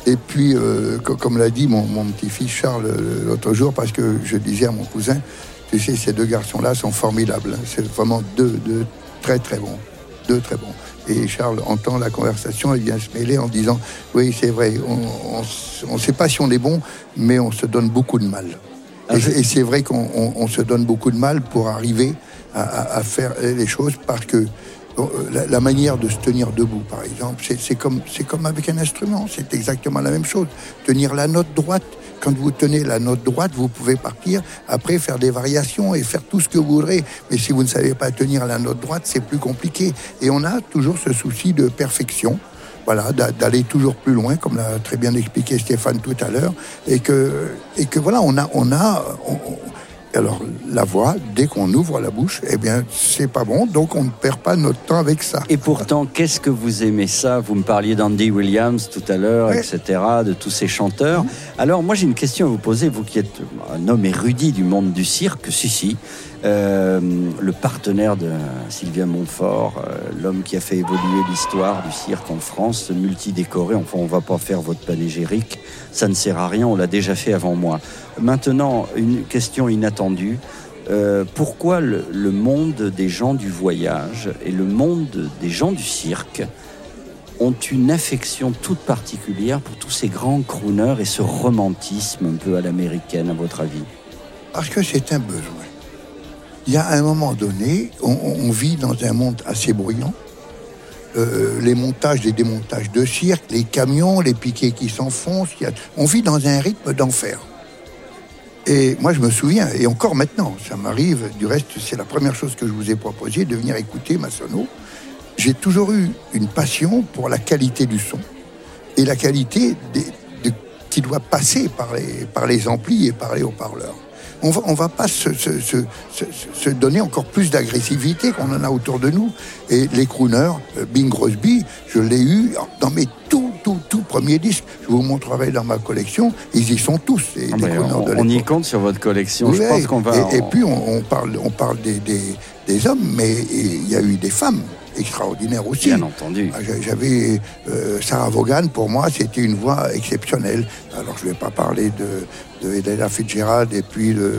Et 0.07 0.17
puis, 0.17 0.55
euh, 0.55 0.99
co- 0.99 1.17
comme 1.17 1.39
l'a 1.39 1.51
dit 1.51 1.67
mon, 1.67 1.83
mon 1.83 2.05
petit-fils 2.05 2.51
Charles 2.51 2.87
euh, 2.87 3.25
l'autre 3.27 3.53
jour, 3.55 3.73
parce 3.73 3.91
que 3.93 4.17
je 4.25 4.37
disais 4.37 4.67
à 4.67 4.71
mon 4.71 4.85
cousin, 4.85 5.17
tu 5.71 5.79
sais, 5.79 5.97
ces 5.97 6.13
deux 6.13 6.27
garçons-là 6.27 6.75
sont 6.75 6.91
formidables. 6.93 7.55
hein. 7.55 7.63
C'est 7.67 7.87
vraiment 7.87 8.23
deux, 8.37 8.51
deux 8.67 8.85
très 9.23 9.39
très 9.39 9.59
bons, 9.59 9.79
deux 10.29 10.41
très 10.41 10.57
bons. 10.57 10.73
Et 11.09 11.27
Charles 11.27 11.61
entend 11.67 11.99
la 11.99 12.11
conversation, 12.11 12.75
il 12.75 12.83
vient 12.83 12.99
se 12.99 13.09
mêler 13.19 13.39
en 13.39 13.49
disant, 13.49 13.79
oui, 14.15 14.35
c'est 14.39 14.51
vrai, 14.51 14.75
on 14.87 15.93
ne 15.95 15.99
sait 15.99 16.13
pas 16.13 16.29
si 16.29 16.41
on 16.41 16.51
est 16.51 16.59
bon, 16.59 16.81
mais 17.17 17.39
on 17.39 17.51
se 17.51 17.67
donne 17.67 17.89
beaucoup 17.89 18.19
de 18.19 18.27
mal. 18.27 18.47
Ah, 19.09 19.17
Et, 19.17 19.41
et 19.41 19.43
c'est 19.43 19.63
vrai 19.63 19.83
qu'on 19.83 20.09
on- 20.15 20.33
on 20.37 20.49
se 20.49 20.63
donne 20.63 20.85
beaucoup 20.85 21.11
de 21.11 21.17
mal 21.19 21.41
pour 21.43 21.69
arriver 21.69 22.15
à, 22.55 23.03
faire 23.03 23.33
les 23.43 23.67
choses 23.67 23.95
parce 24.07 24.25
que 24.27 24.47
euh, 24.99 25.03
la, 25.51 25.61
manière 25.61 25.99
de 25.99 26.09
se 26.09 26.17
tenir 26.19 26.53
debout, 26.53 26.83
par 26.89 27.03
exemple, 27.03 27.43
c'est- 27.45 27.75
comme, 27.75 28.01
comme 28.29 28.47
avec 28.47 28.69
un 28.69 28.79
instrument, 28.79 29.27
c'est 29.29 29.53
exactement 29.53 30.01
la 30.01 30.11
même 30.11 30.25
chose. 30.25 30.47
Tenir 30.87 31.15
la 31.15 31.27
note 31.27 31.49
droite, 31.57 31.83
quand 32.21 32.33
vous 32.37 32.53
tenez 32.53 32.85
la 32.85 33.01
note 33.01 33.25
droite, 33.25 33.51
vous 33.57 33.67
pouvez 33.69 33.97
partir, 33.97 34.41
après 34.69 34.99
faire 34.99 35.19
des 35.19 35.31
variations 35.31 35.95
et 35.97 36.03
faire 36.05 36.23
tout 36.23 36.39
ce 36.41 36.49
que 36.49 36.59
vous 36.59 36.75
voudrez. 36.77 37.03
Mais 37.31 37.39
si 37.39 37.53
vous 37.53 37.63
ne 37.65 37.69
savez 37.69 37.95
pas 37.95 38.11
tenir 38.13 38.47
la 38.47 38.59
note 38.59 38.79
droite, 38.81 39.03
c'est 39.05 39.21
plus 39.25 39.39
compliqué. 39.39 39.93
Et 40.23 40.31
on 40.31 40.45
a 40.45 40.61
toujours 40.61 40.97
ce 40.99 41.13
souci 41.13 41.53
de 41.53 41.69
perfection 41.69 42.39
voilà, 42.87 43.13
d'a- 43.13 43.33
d'aller 43.33 43.63
toujours 43.63 43.95
plus 43.97 44.13
loin, 44.13 44.37
comme 44.37 44.59
l'a 44.59 44.79
très 44.79 44.99
bien 44.99 45.15
expliqué 45.15 45.59
Stéphane 45.59 46.01
tout 46.01 46.15
à 46.21 46.29
l'heure, 46.29 46.53
et 46.87 46.99
que, 46.99 47.49
et 47.79 47.87
que 47.87 47.99
voilà, 47.99 48.21
on 48.21 48.37
a, 48.37 48.47
on 48.53 48.73
a, 48.73 49.03
on- 49.27 49.39
alors 50.17 50.41
la 50.71 50.85
voix, 50.85 51.17
dès 51.35 51.47
qu'on 51.47 51.73
ouvre 51.73 52.01
la 52.01 52.11
bouche, 52.11 52.41
eh 52.49 52.57
bien, 52.57 52.85
c'est 52.91 53.31
pas 53.31 53.45
bon, 53.45 53.67
donc 53.67 53.95
on 53.95 54.05
ne 54.05 54.11
perd 54.11 54.39
pas 54.39 54.57
notre 54.57 54.81
temps 54.81 54.99
avec 54.99 55.23
ça. 55.23 55.43
Et 55.49 55.57
pourtant, 55.57 56.07
qu'est-ce 56.07 56.41
que 56.41 56.51
vous 56.51 56.83
aimez 56.83 57.07
ça? 57.07 57.41
Vous 57.41 57.55
me 57.55 57.63
parliez 57.63 57.95
d'Andy 57.95 58.31
Williams 58.31 58.89
tout 58.91 59.03
à 59.09 59.17
l'heure, 59.17 59.53
etc., 59.53 60.01
de 60.25 60.33
tous 60.33 60.51
ces 60.51 60.69
chanteurs. 60.69 61.25
Alors, 61.59 61.83
moi, 61.83 61.95
j'ai 61.95 62.07
une 62.07 62.15
question 62.15 62.47
à 62.47 62.49
vous 62.49 62.59
poser, 62.59 62.89
vous 62.89 63.05
qui 63.05 63.19
êtes 63.19 63.41
un 63.73 63.89
homme 63.89 64.05
érudit 64.05 64.53
du 64.53 64.65
monde 64.65 64.93
du 64.93 65.05
cirque, 65.05 65.47
si, 65.51 65.69
si, 65.69 65.97
euh, 66.45 67.01
le 67.41 67.53
partenaire 67.53 68.17
de 68.17 68.31
Sylvia 68.69 69.07
Montfort, 69.07 69.77
euh, 69.79 69.97
l'homme 70.21 70.43
qui 70.43 70.59
a 70.59 70.61
fait 70.61 70.77
évoluer 70.77 71.23
l'histoire 71.31 71.83
du 71.83 71.91
cirque 71.91 72.31
en 72.31 72.39
France, 72.39 72.91
multidécoré, 72.91 73.75
enfin, 73.75 73.97
on 73.99 74.07
va 74.07 74.21
pas 74.21 74.37
faire 74.37 74.61
votre 74.61 74.81
panégyrique, 74.81 75.59
ça 75.91 76.07
ne 76.07 76.13
sert 76.13 76.37
à 76.37 76.49
rien, 76.49 76.67
on 76.67 76.77
l'a 76.77 76.87
déjà 76.87 77.15
fait 77.15 77.33
avant 77.33 77.55
moi. 77.55 77.81
Maintenant, 78.21 78.87
une 78.95 79.25
question 79.25 79.71
inattendue. 79.71 80.39
Euh, 80.91 81.25
pourquoi 81.35 81.81
le, 81.81 82.05
monde 82.31 82.93
des 82.95 83.09
gens 83.09 83.33
du 83.33 83.49
voyage 83.49 84.29
et 84.45 84.51
le 84.51 84.65
monde 84.65 85.31
des 85.41 85.49
gens 85.49 85.73
du 85.73 85.83
cirque 85.83 86.43
ont 87.41 87.55
une 87.73 87.91
affection 87.91 88.53
toute 88.53 88.81
particulière 88.81 89.61
pour 89.61 89.77
tous 89.77 89.91
ces 89.91 90.09
grands 90.09 90.43
crooners 90.43 90.97
et 91.01 91.07
ce 91.07 91.23
romantisme 91.23 92.27
un 92.27 92.37
peu 92.37 92.57
à 92.57 92.61
l'américaine, 92.61 93.31
à 93.31 93.33
votre 93.33 93.63
avis? 93.63 93.83
Parce 94.53 94.69
que 94.69 94.83
c'est 94.83 95.11
un 95.15 95.21
besoin. 95.21 95.74
Il 96.67 96.73
y 96.73 96.77
a 96.77 96.89
un 96.89 97.03
moment 97.03 97.35
donné, 97.35 97.91
on, 98.03 98.51
vit 98.51 98.77
dans 98.77 98.95
un 99.05 99.13
monde 99.13 99.43
assez 99.47 99.73
bruyant. 99.73 100.15
Euh, 101.17 101.61
les 101.61 101.75
montages, 101.75 102.25
les 102.25 102.33
démontages 102.33 102.91
de 102.91 103.05
cirque, 103.05 103.45
les 103.51 103.65
camions, 103.65 104.21
les 104.21 104.35
piquets 104.35 104.73
qui 104.73 104.89
s'enfoncent. 104.89 105.51
On 105.97 106.07
vit 106.07 106.23
dans 106.23 106.47
un 106.47 106.61
rythme 106.61 106.95
d'enfer. 106.95 107.39
Et 108.67 108.97
moi, 109.01 109.13
je 109.13 109.21
me 109.21 109.31
souviens, 109.31 109.69
et 109.79 109.87
encore 109.87 110.15
maintenant, 110.15 110.57
ça 110.67 110.77
m'arrive, 110.77 111.29
du 111.39 111.45
reste, 111.45 111.67
c'est 111.79 111.97
la 111.97 112.05
première 112.05 112.35
chose 112.35 112.55
que 112.57 112.67
je 112.67 112.73
vous 112.73 112.91
ai 112.91 112.97
proposé, 112.97 113.45
de 113.45 113.57
venir 113.57 113.77
écouter 113.77 114.17
ma 114.17 114.31
sono. 114.31 114.67
J'ai 115.37 115.53
toujours 115.53 115.93
eu 115.93 116.09
une 116.33 116.49
passion 116.49 117.03
pour 117.03 117.29
la 117.29 117.39
qualité 117.39 117.85
du 117.85 117.99
son 117.99 118.19
et 118.97 119.05
la 119.05 119.17
qualité 119.17 119.77
qui 120.89 121.01
doit 121.03 121.21
passer 121.21 121.69
par 121.69 121.93
les, 121.93 122.25
par 122.33 122.47
les 122.47 122.69
amplis 122.69 123.09
et 123.09 123.13
par 123.13 123.35
les 123.35 123.43
haut-parleurs. 123.43 123.97
On 124.43 124.51
va, 124.51 124.61
on 124.67 124.75
va 124.75 124.89
pas 124.89 125.09
se, 125.09 125.33
se- 125.33 125.61
se- 125.61 125.85
se- 126.13 126.25
se 126.55 126.71
donner 126.71 127.01
encore 127.01 127.25
plus 127.25 127.51
d'agressivité 127.51 128.33
qu'on 128.33 128.53
en 128.55 128.63
a 128.63 128.69
autour 128.71 128.99
de 128.99 129.11
nous. 129.11 129.31
Et 129.71 129.89
les 129.95 130.07
crooners, 130.07 130.53
euh, 130.79 130.85
Bing 130.93 131.09
Crosby, 131.09 131.65
je 131.89 132.01
l'ai 132.01 132.21
eu 132.21 132.55
dans 132.81 132.91
mes 132.91 133.07
tout, 133.31 133.51
tout, 133.63 133.79
tout 133.89 134.03
premiers 134.03 134.39
disques. 134.39 134.65
Je 134.83 134.89
vous 134.89 135.03
montrerai 135.03 135.51
dans 135.51 135.65
ma 135.65 135.79
collection. 135.79 136.33
Ils 136.53 136.71
y 136.73 136.79
sont 136.79 136.99
tous, 136.99 137.23
les, 137.37 137.49
Ah 137.53 137.57
les 137.57 137.63
ben, 137.63 137.75
de 138.05 138.15
on, 138.19 138.29
y 138.29 138.43
compte 138.43 138.65
sur 138.67 138.81
votre 138.81 139.01
collection. 139.01 139.53
Je 139.53 139.63
pense 139.63 139.87
qu'on 139.87 140.01
va. 140.01 140.15
Et, 140.33 140.43
puis 140.51 140.63
on, 140.65 140.97
on 140.97 141.01
parle, 141.01 141.39
on 141.43 141.51
parle 141.51 141.81
des, 141.81 141.95
des, 142.01 142.21
des 142.67 142.87
hommes, 142.87 143.15
mais 143.17 143.33
il 143.51 143.89
y 143.89 143.97
a 143.97 144.03
eu 144.03 144.17
des 144.17 144.31
femmes 144.31 144.61
extraordinaires 144.97 145.67
aussi. 145.67 145.87
Bien 145.89 146.03
entendu. 146.03 146.51
Ah, 146.55 146.59
j'a- 146.63 146.81
J'avais 146.81 147.41
euh, 147.69 147.99
Sarah 148.01 148.29
Vaughan, 148.29 148.69
pour 148.73 148.89
moi, 148.89 149.07
c'était 149.11 149.41
une 149.41 149.55
voix 149.57 149.93
exceptionnelle. 149.95 150.67
Alors 150.97 151.17
je 151.19 151.25
ne 151.27 151.31
vais 151.31 151.37
pas 151.37 151.51
parler 151.51 151.91
de, 151.99 152.27
de 152.65 153.09
Fitzgerald 153.09 153.73
et 153.73 153.83
puis 153.83 154.15
de, 154.15 154.33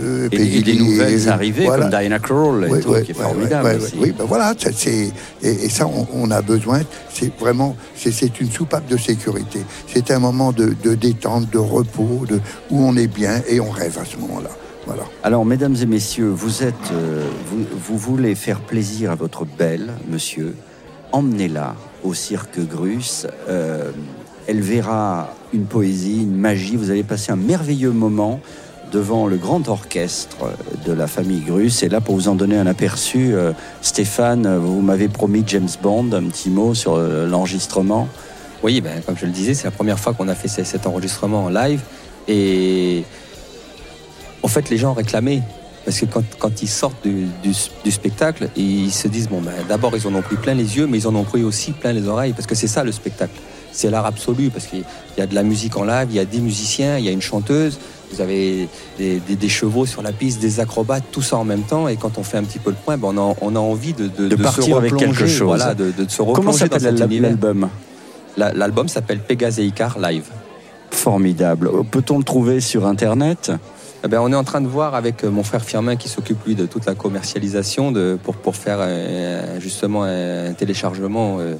de 0.00 0.26
Et, 0.26 0.28
Peggy 0.30 0.58
et 0.58 0.62
des 0.62 0.74
nouvelles 0.76 1.24
et- 1.26 1.28
arrivées 1.28 1.64
voilà. 1.66 1.82
comme 1.84 1.90
Diana 1.90 2.18
Krall 2.18 2.64
et 2.64 2.80
tout, 2.80 2.92
qui 3.04 3.10
est 3.10 3.14
formidable 3.14 3.78
aussi. 3.82 3.94
Oui, 3.98 4.12
ben 4.16 4.24
voilà, 4.24 4.54
c'est, 4.58 4.90
et, 4.90 5.12
et 5.42 5.68
ça, 5.68 5.86
on, 5.86 6.06
on 6.14 6.30
a 6.30 6.42
besoin, 6.42 6.80
c'est 7.12 7.36
vraiment, 7.38 7.76
c'est, 7.94 8.12
c'est 8.12 8.40
une 8.40 8.50
soupape 8.50 8.86
de 8.88 8.96
sécurité. 8.96 9.60
C'est 9.92 10.10
un 10.10 10.18
moment 10.18 10.52
de, 10.52 10.74
de 10.82 10.94
détente, 10.94 11.50
de 11.50 11.58
repos, 11.58 12.24
de, 12.28 12.40
où 12.70 12.80
on 12.82 12.96
est 12.96 13.06
bien 13.06 13.42
et 13.48 13.60
on 13.60 13.70
rêve 13.70 13.98
à 14.00 14.04
ce 14.04 14.16
moment-là. 14.18 14.50
Voilà. 14.86 15.02
Alors, 15.24 15.44
mesdames 15.44 15.74
et 15.82 15.86
messieurs, 15.86 16.28
vous 16.30 16.62
êtes, 16.62 16.74
euh, 16.92 17.26
vous, 17.50 17.64
vous 17.88 17.98
voulez 17.98 18.34
faire 18.36 18.60
plaisir 18.60 19.10
à 19.10 19.14
votre 19.16 19.44
belle, 19.44 19.92
monsieur, 20.08 20.54
emmenez-la 21.12 21.74
au 22.04 22.14
cirque 22.14 22.60
Grus. 22.60 23.26
Euh, 23.48 23.90
elle 24.46 24.60
verra 24.60 25.34
une 25.52 25.64
poésie, 25.64 26.22
une 26.22 26.36
magie. 26.36 26.76
Vous 26.76 26.90
allez 26.90 27.02
passer 27.02 27.32
un 27.32 27.36
merveilleux 27.36 27.92
moment. 27.92 28.40
devant 28.92 29.26
le 29.26 29.36
grand 29.36 29.68
orchestre 29.68 30.36
de 30.86 30.92
la 30.92 31.08
famille 31.08 31.40
Grus. 31.40 31.82
Et 31.82 31.88
là, 31.88 32.00
pour 32.00 32.14
vous 32.14 32.28
en 32.28 32.36
donner 32.36 32.56
un 32.56 32.68
aperçu, 32.68 33.34
euh, 33.34 33.52
Stéphane, 33.82 34.46
vous 34.58 34.80
m'avez 34.80 35.08
promis 35.08 35.42
James 35.48 35.68
Bond, 35.82 36.12
un 36.12 36.22
petit 36.28 36.50
mot 36.50 36.72
sur 36.72 36.94
euh, 36.94 37.26
l'enregistrement. 37.26 38.06
Oui, 38.62 38.80
ben, 38.80 39.02
comme 39.04 39.16
je 39.18 39.26
le 39.26 39.32
disais, 39.32 39.54
c'est 39.54 39.64
la 39.64 39.72
première 39.72 39.98
fois 39.98 40.14
qu'on 40.14 40.28
a 40.28 40.36
fait 40.36 40.46
ce- 40.46 40.62
cet 40.62 40.86
enregistrement 40.86 41.46
en 41.46 41.48
live. 41.48 41.80
Et 42.28 43.02
en 44.44 44.48
fait, 44.48 44.70
les 44.70 44.78
gens 44.78 44.92
réclamaient. 44.94 45.42
Parce 45.84 45.98
que 46.00 46.06
quand, 46.38 46.62
ils 46.62 46.68
sortent 46.68 47.04
du 47.04 47.90
spectacle, 47.92 48.48
ils 48.56 48.92
se 48.92 49.08
disent 49.08 49.28
bon, 49.28 49.40
ben, 49.40 49.52
d'abord, 49.68 49.96
ils 49.96 50.06
en 50.06 50.14
ont 50.14 50.22
pris 50.22 50.36
plein 50.36 50.54
les 50.54 50.76
yeux, 50.76 50.86
mais 50.86 50.98
ils 50.98 51.08
en 51.08 51.14
ont 51.16 51.24
pris 51.24 51.42
aussi 51.42 51.72
plein 51.72 51.92
les 51.92 52.06
oreilles. 52.06 52.32
Parce 52.34 52.46
que 52.46 52.54
c'est 52.54 52.68
ça 52.68 52.84
le 52.84 52.92
spectacle. 52.92 53.34
C'est 53.76 53.90
l'art 53.90 54.06
absolu. 54.06 54.50
Parce 54.50 54.66
qu'il 54.66 54.84
y 55.18 55.20
a 55.20 55.26
de 55.26 55.34
la 55.34 55.42
musique 55.42 55.76
en 55.76 55.84
live, 55.84 56.08
il 56.10 56.16
y 56.16 56.20
a 56.20 56.24
des 56.24 56.40
musiciens, 56.40 56.98
il 56.98 57.04
y 57.04 57.08
a 57.08 57.12
une 57.12 57.20
chanteuse, 57.22 57.78
vous 58.12 58.20
avez 58.20 58.68
des, 58.98 59.20
des- 59.20 59.36
des 59.36 59.48
chevaux 59.48 59.84
sur 59.86 60.00
la 60.02 60.12
piste, 60.12 60.40
des 60.40 60.60
acrobates, 60.60 61.04
tout 61.12 61.22
ça 61.22 61.36
en 61.36 61.44
même 61.44 61.62
temps. 61.62 61.88
Et 61.88 61.96
quand 61.96 62.18
on 62.18 62.22
fait 62.22 62.38
un 62.38 62.44
petit 62.44 62.58
peu 62.58 62.70
le 62.70 62.76
point, 62.76 62.96
ben, 62.96 63.08
on, 63.16 63.30
a, 63.32 63.36
on 63.40 63.56
a 63.56 63.58
envie 63.58 63.92
de, 63.92 64.06
de, 64.08 64.28
De 64.28 64.36
partir 64.36 64.76
avec 64.78 64.96
quelque 64.96 65.26
chose. 65.26 65.46
Voilà, 65.58 65.74
de, 65.74 65.92
se 66.08 66.22
replonger 66.22 66.34
Comment 66.34 66.52
s'appelle 66.52 66.94
l'album 67.22 67.68
La- 68.36 68.52
L'album 68.52 68.88
s'appelle 68.88 69.18
Pégase 69.20 69.58
et 69.58 69.64
Icar 69.64 69.98
Live. 69.98 70.24
Formidable. 70.90 71.70
Peut-on 71.90 72.18
le 72.18 72.24
trouver 72.24 72.60
sur 72.60 72.86
Internet? 72.86 73.52
Eh 74.04 74.08
ben, 74.08 74.20
on 74.20 74.30
est 74.32 74.36
en 74.36 74.44
train 74.44 74.60
de 74.60 74.68
voir 74.68 74.94
avec 74.94 75.24
euh, 75.24 75.30
mon 75.30 75.42
frère 75.42 75.64
Firmin 75.64 75.96
qui 75.96 76.08
s'occupe 76.08 76.44
lui 76.46 76.54
de 76.54 76.64
toute 76.66 76.86
la 76.86 76.94
commercialisation 76.94 77.90
de, 77.92 78.18
pour, 78.22 78.34
pour 78.36 78.54
faire 78.54 78.76
euh, 78.80 79.58
justement 79.58 80.04
un 80.04 80.52
téléchargement. 80.52 81.38
euh. 81.40 81.54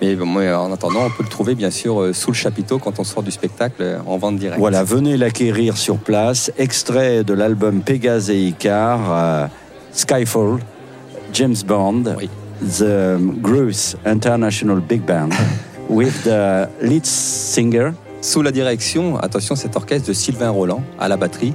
Mais 0.00 0.16
bon, 0.16 0.36
en 0.36 0.72
attendant, 0.72 1.06
on 1.06 1.10
peut 1.10 1.22
le 1.22 1.28
trouver 1.28 1.54
bien 1.54 1.70
sûr 1.70 2.00
euh, 2.00 2.12
sous 2.12 2.30
le 2.30 2.36
chapiteau 2.36 2.78
quand 2.78 2.98
on 2.98 3.04
sort 3.04 3.22
du 3.22 3.30
spectacle 3.30 3.80
euh, 3.80 3.98
en 4.06 4.18
vente 4.18 4.36
directe. 4.36 4.58
Voilà, 4.58 4.84
venez 4.84 5.16
l'acquérir 5.16 5.76
sur 5.76 5.98
place. 5.98 6.50
Extrait 6.58 7.24
de 7.24 7.32
l'album 7.32 7.82
Pégase 7.82 8.30
et 8.30 8.40
Icar, 8.40 9.00
euh, 9.12 9.46
Skyfall, 9.92 10.58
James 11.32 11.56
Bond, 11.66 12.16
The 12.60 13.18
Grues 13.40 13.96
International 14.04 14.80
Big 14.80 15.02
Band, 15.02 15.30
with 15.88 16.24
the 16.24 16.68
lead 16.82 17.06
singer. 17.06 17.92
Sous 18.20 18.42
la 18.42 18.52
direction, 18.52 19.18
attention, 19.18 19.54
cet 19.54 19.76
orchestre 19.76 20.08
de 20.08 20.14
Sylvain 20.14 20.48
Roland 20.48 20.82
à 20.98 21.08
la 21.08 21.18
batterie, 21.18 21.54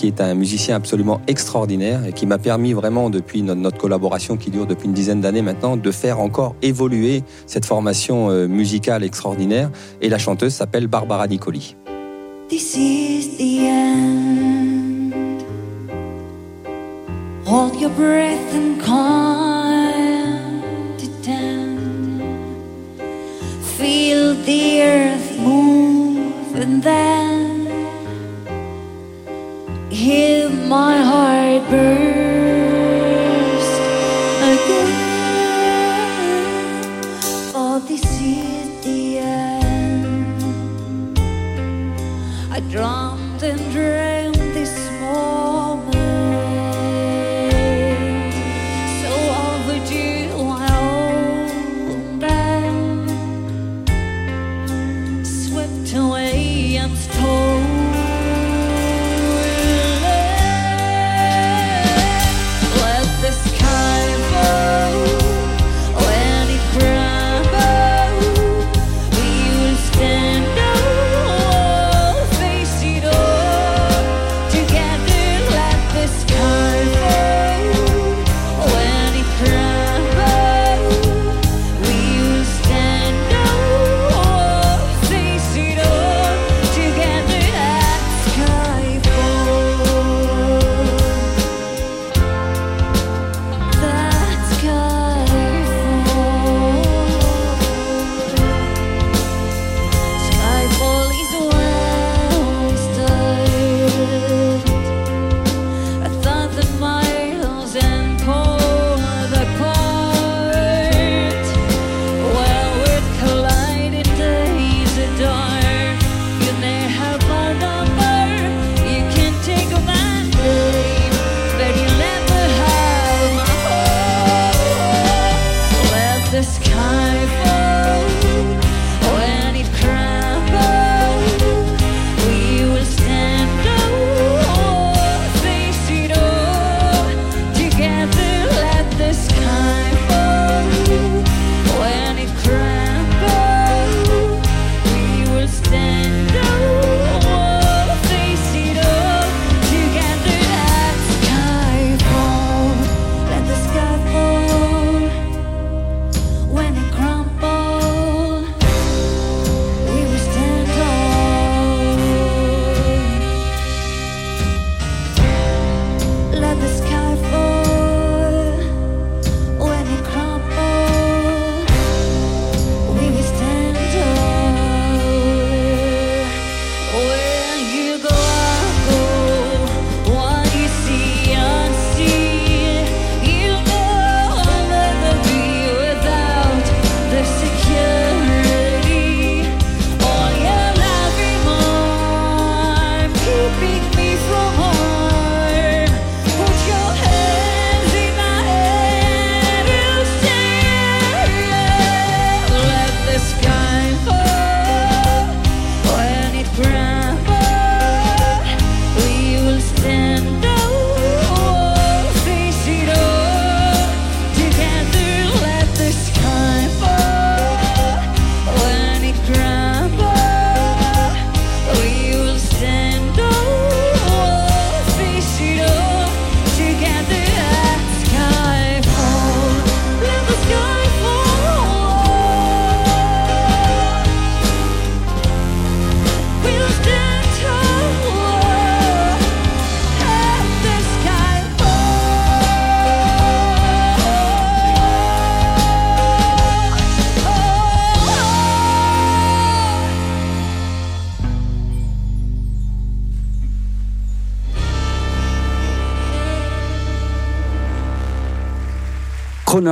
qui 0.00 0.06
est 0.06 0.22
un 0.22 0.32
musicien 0.32 0.76
absolument 0.76 1.20
extraordinaire 1.26 2.06
et 2.06 2.14
qui 2.14 2.24
m'a 2.24 2.38
permis 2.38 2.72
vraiment, 2.72 3.10
depuis 3.10 3.42
notre, 3.42 3.76
collaboration 3.76 4.38
qui 4.38 4.50
dure 4.50 4.66
depuis 4.66 4.86
une 4.86 4.94
dizaine 4.94 5.20
d'années 5.20 5.42
maintenant, 5.42 5.76
de 5.76 5.90
faire 5.90 6.20
encore 6.20 6.54
évoluer 6.62 7.22
cette 7.46 7.66
formation 7.66 8.30
euh, 8.30 8.48
musicale 8.48 9.04
extraordinaire. 9.04 9.70
Et 10.00 10.08
la 10.08 10.16
chanteuse 10.16 10.54
s'appelle 10.54 10.86
Barbara 10.86 11.28
Nicoli. 11.28 11.76
This 12.48 12.76
is 12.78 13.36
the 13.36 13.66
end. 13.66 15.12
Hold 17.44 17.78
your 17.78 17.90
breath 17.90 18.54
and 18.54 18.80
ten. 21.22 22.22
Feel 23.76 24.34
the 24.46 24.80
earth 24.80 25.38
move 25.38 26.56
and 26.56 26.82
then 26.82 27.29
Hear 30.00 30.48
my 30.48 30.96
heart 30.96 31.70
burn. 31.70 31.99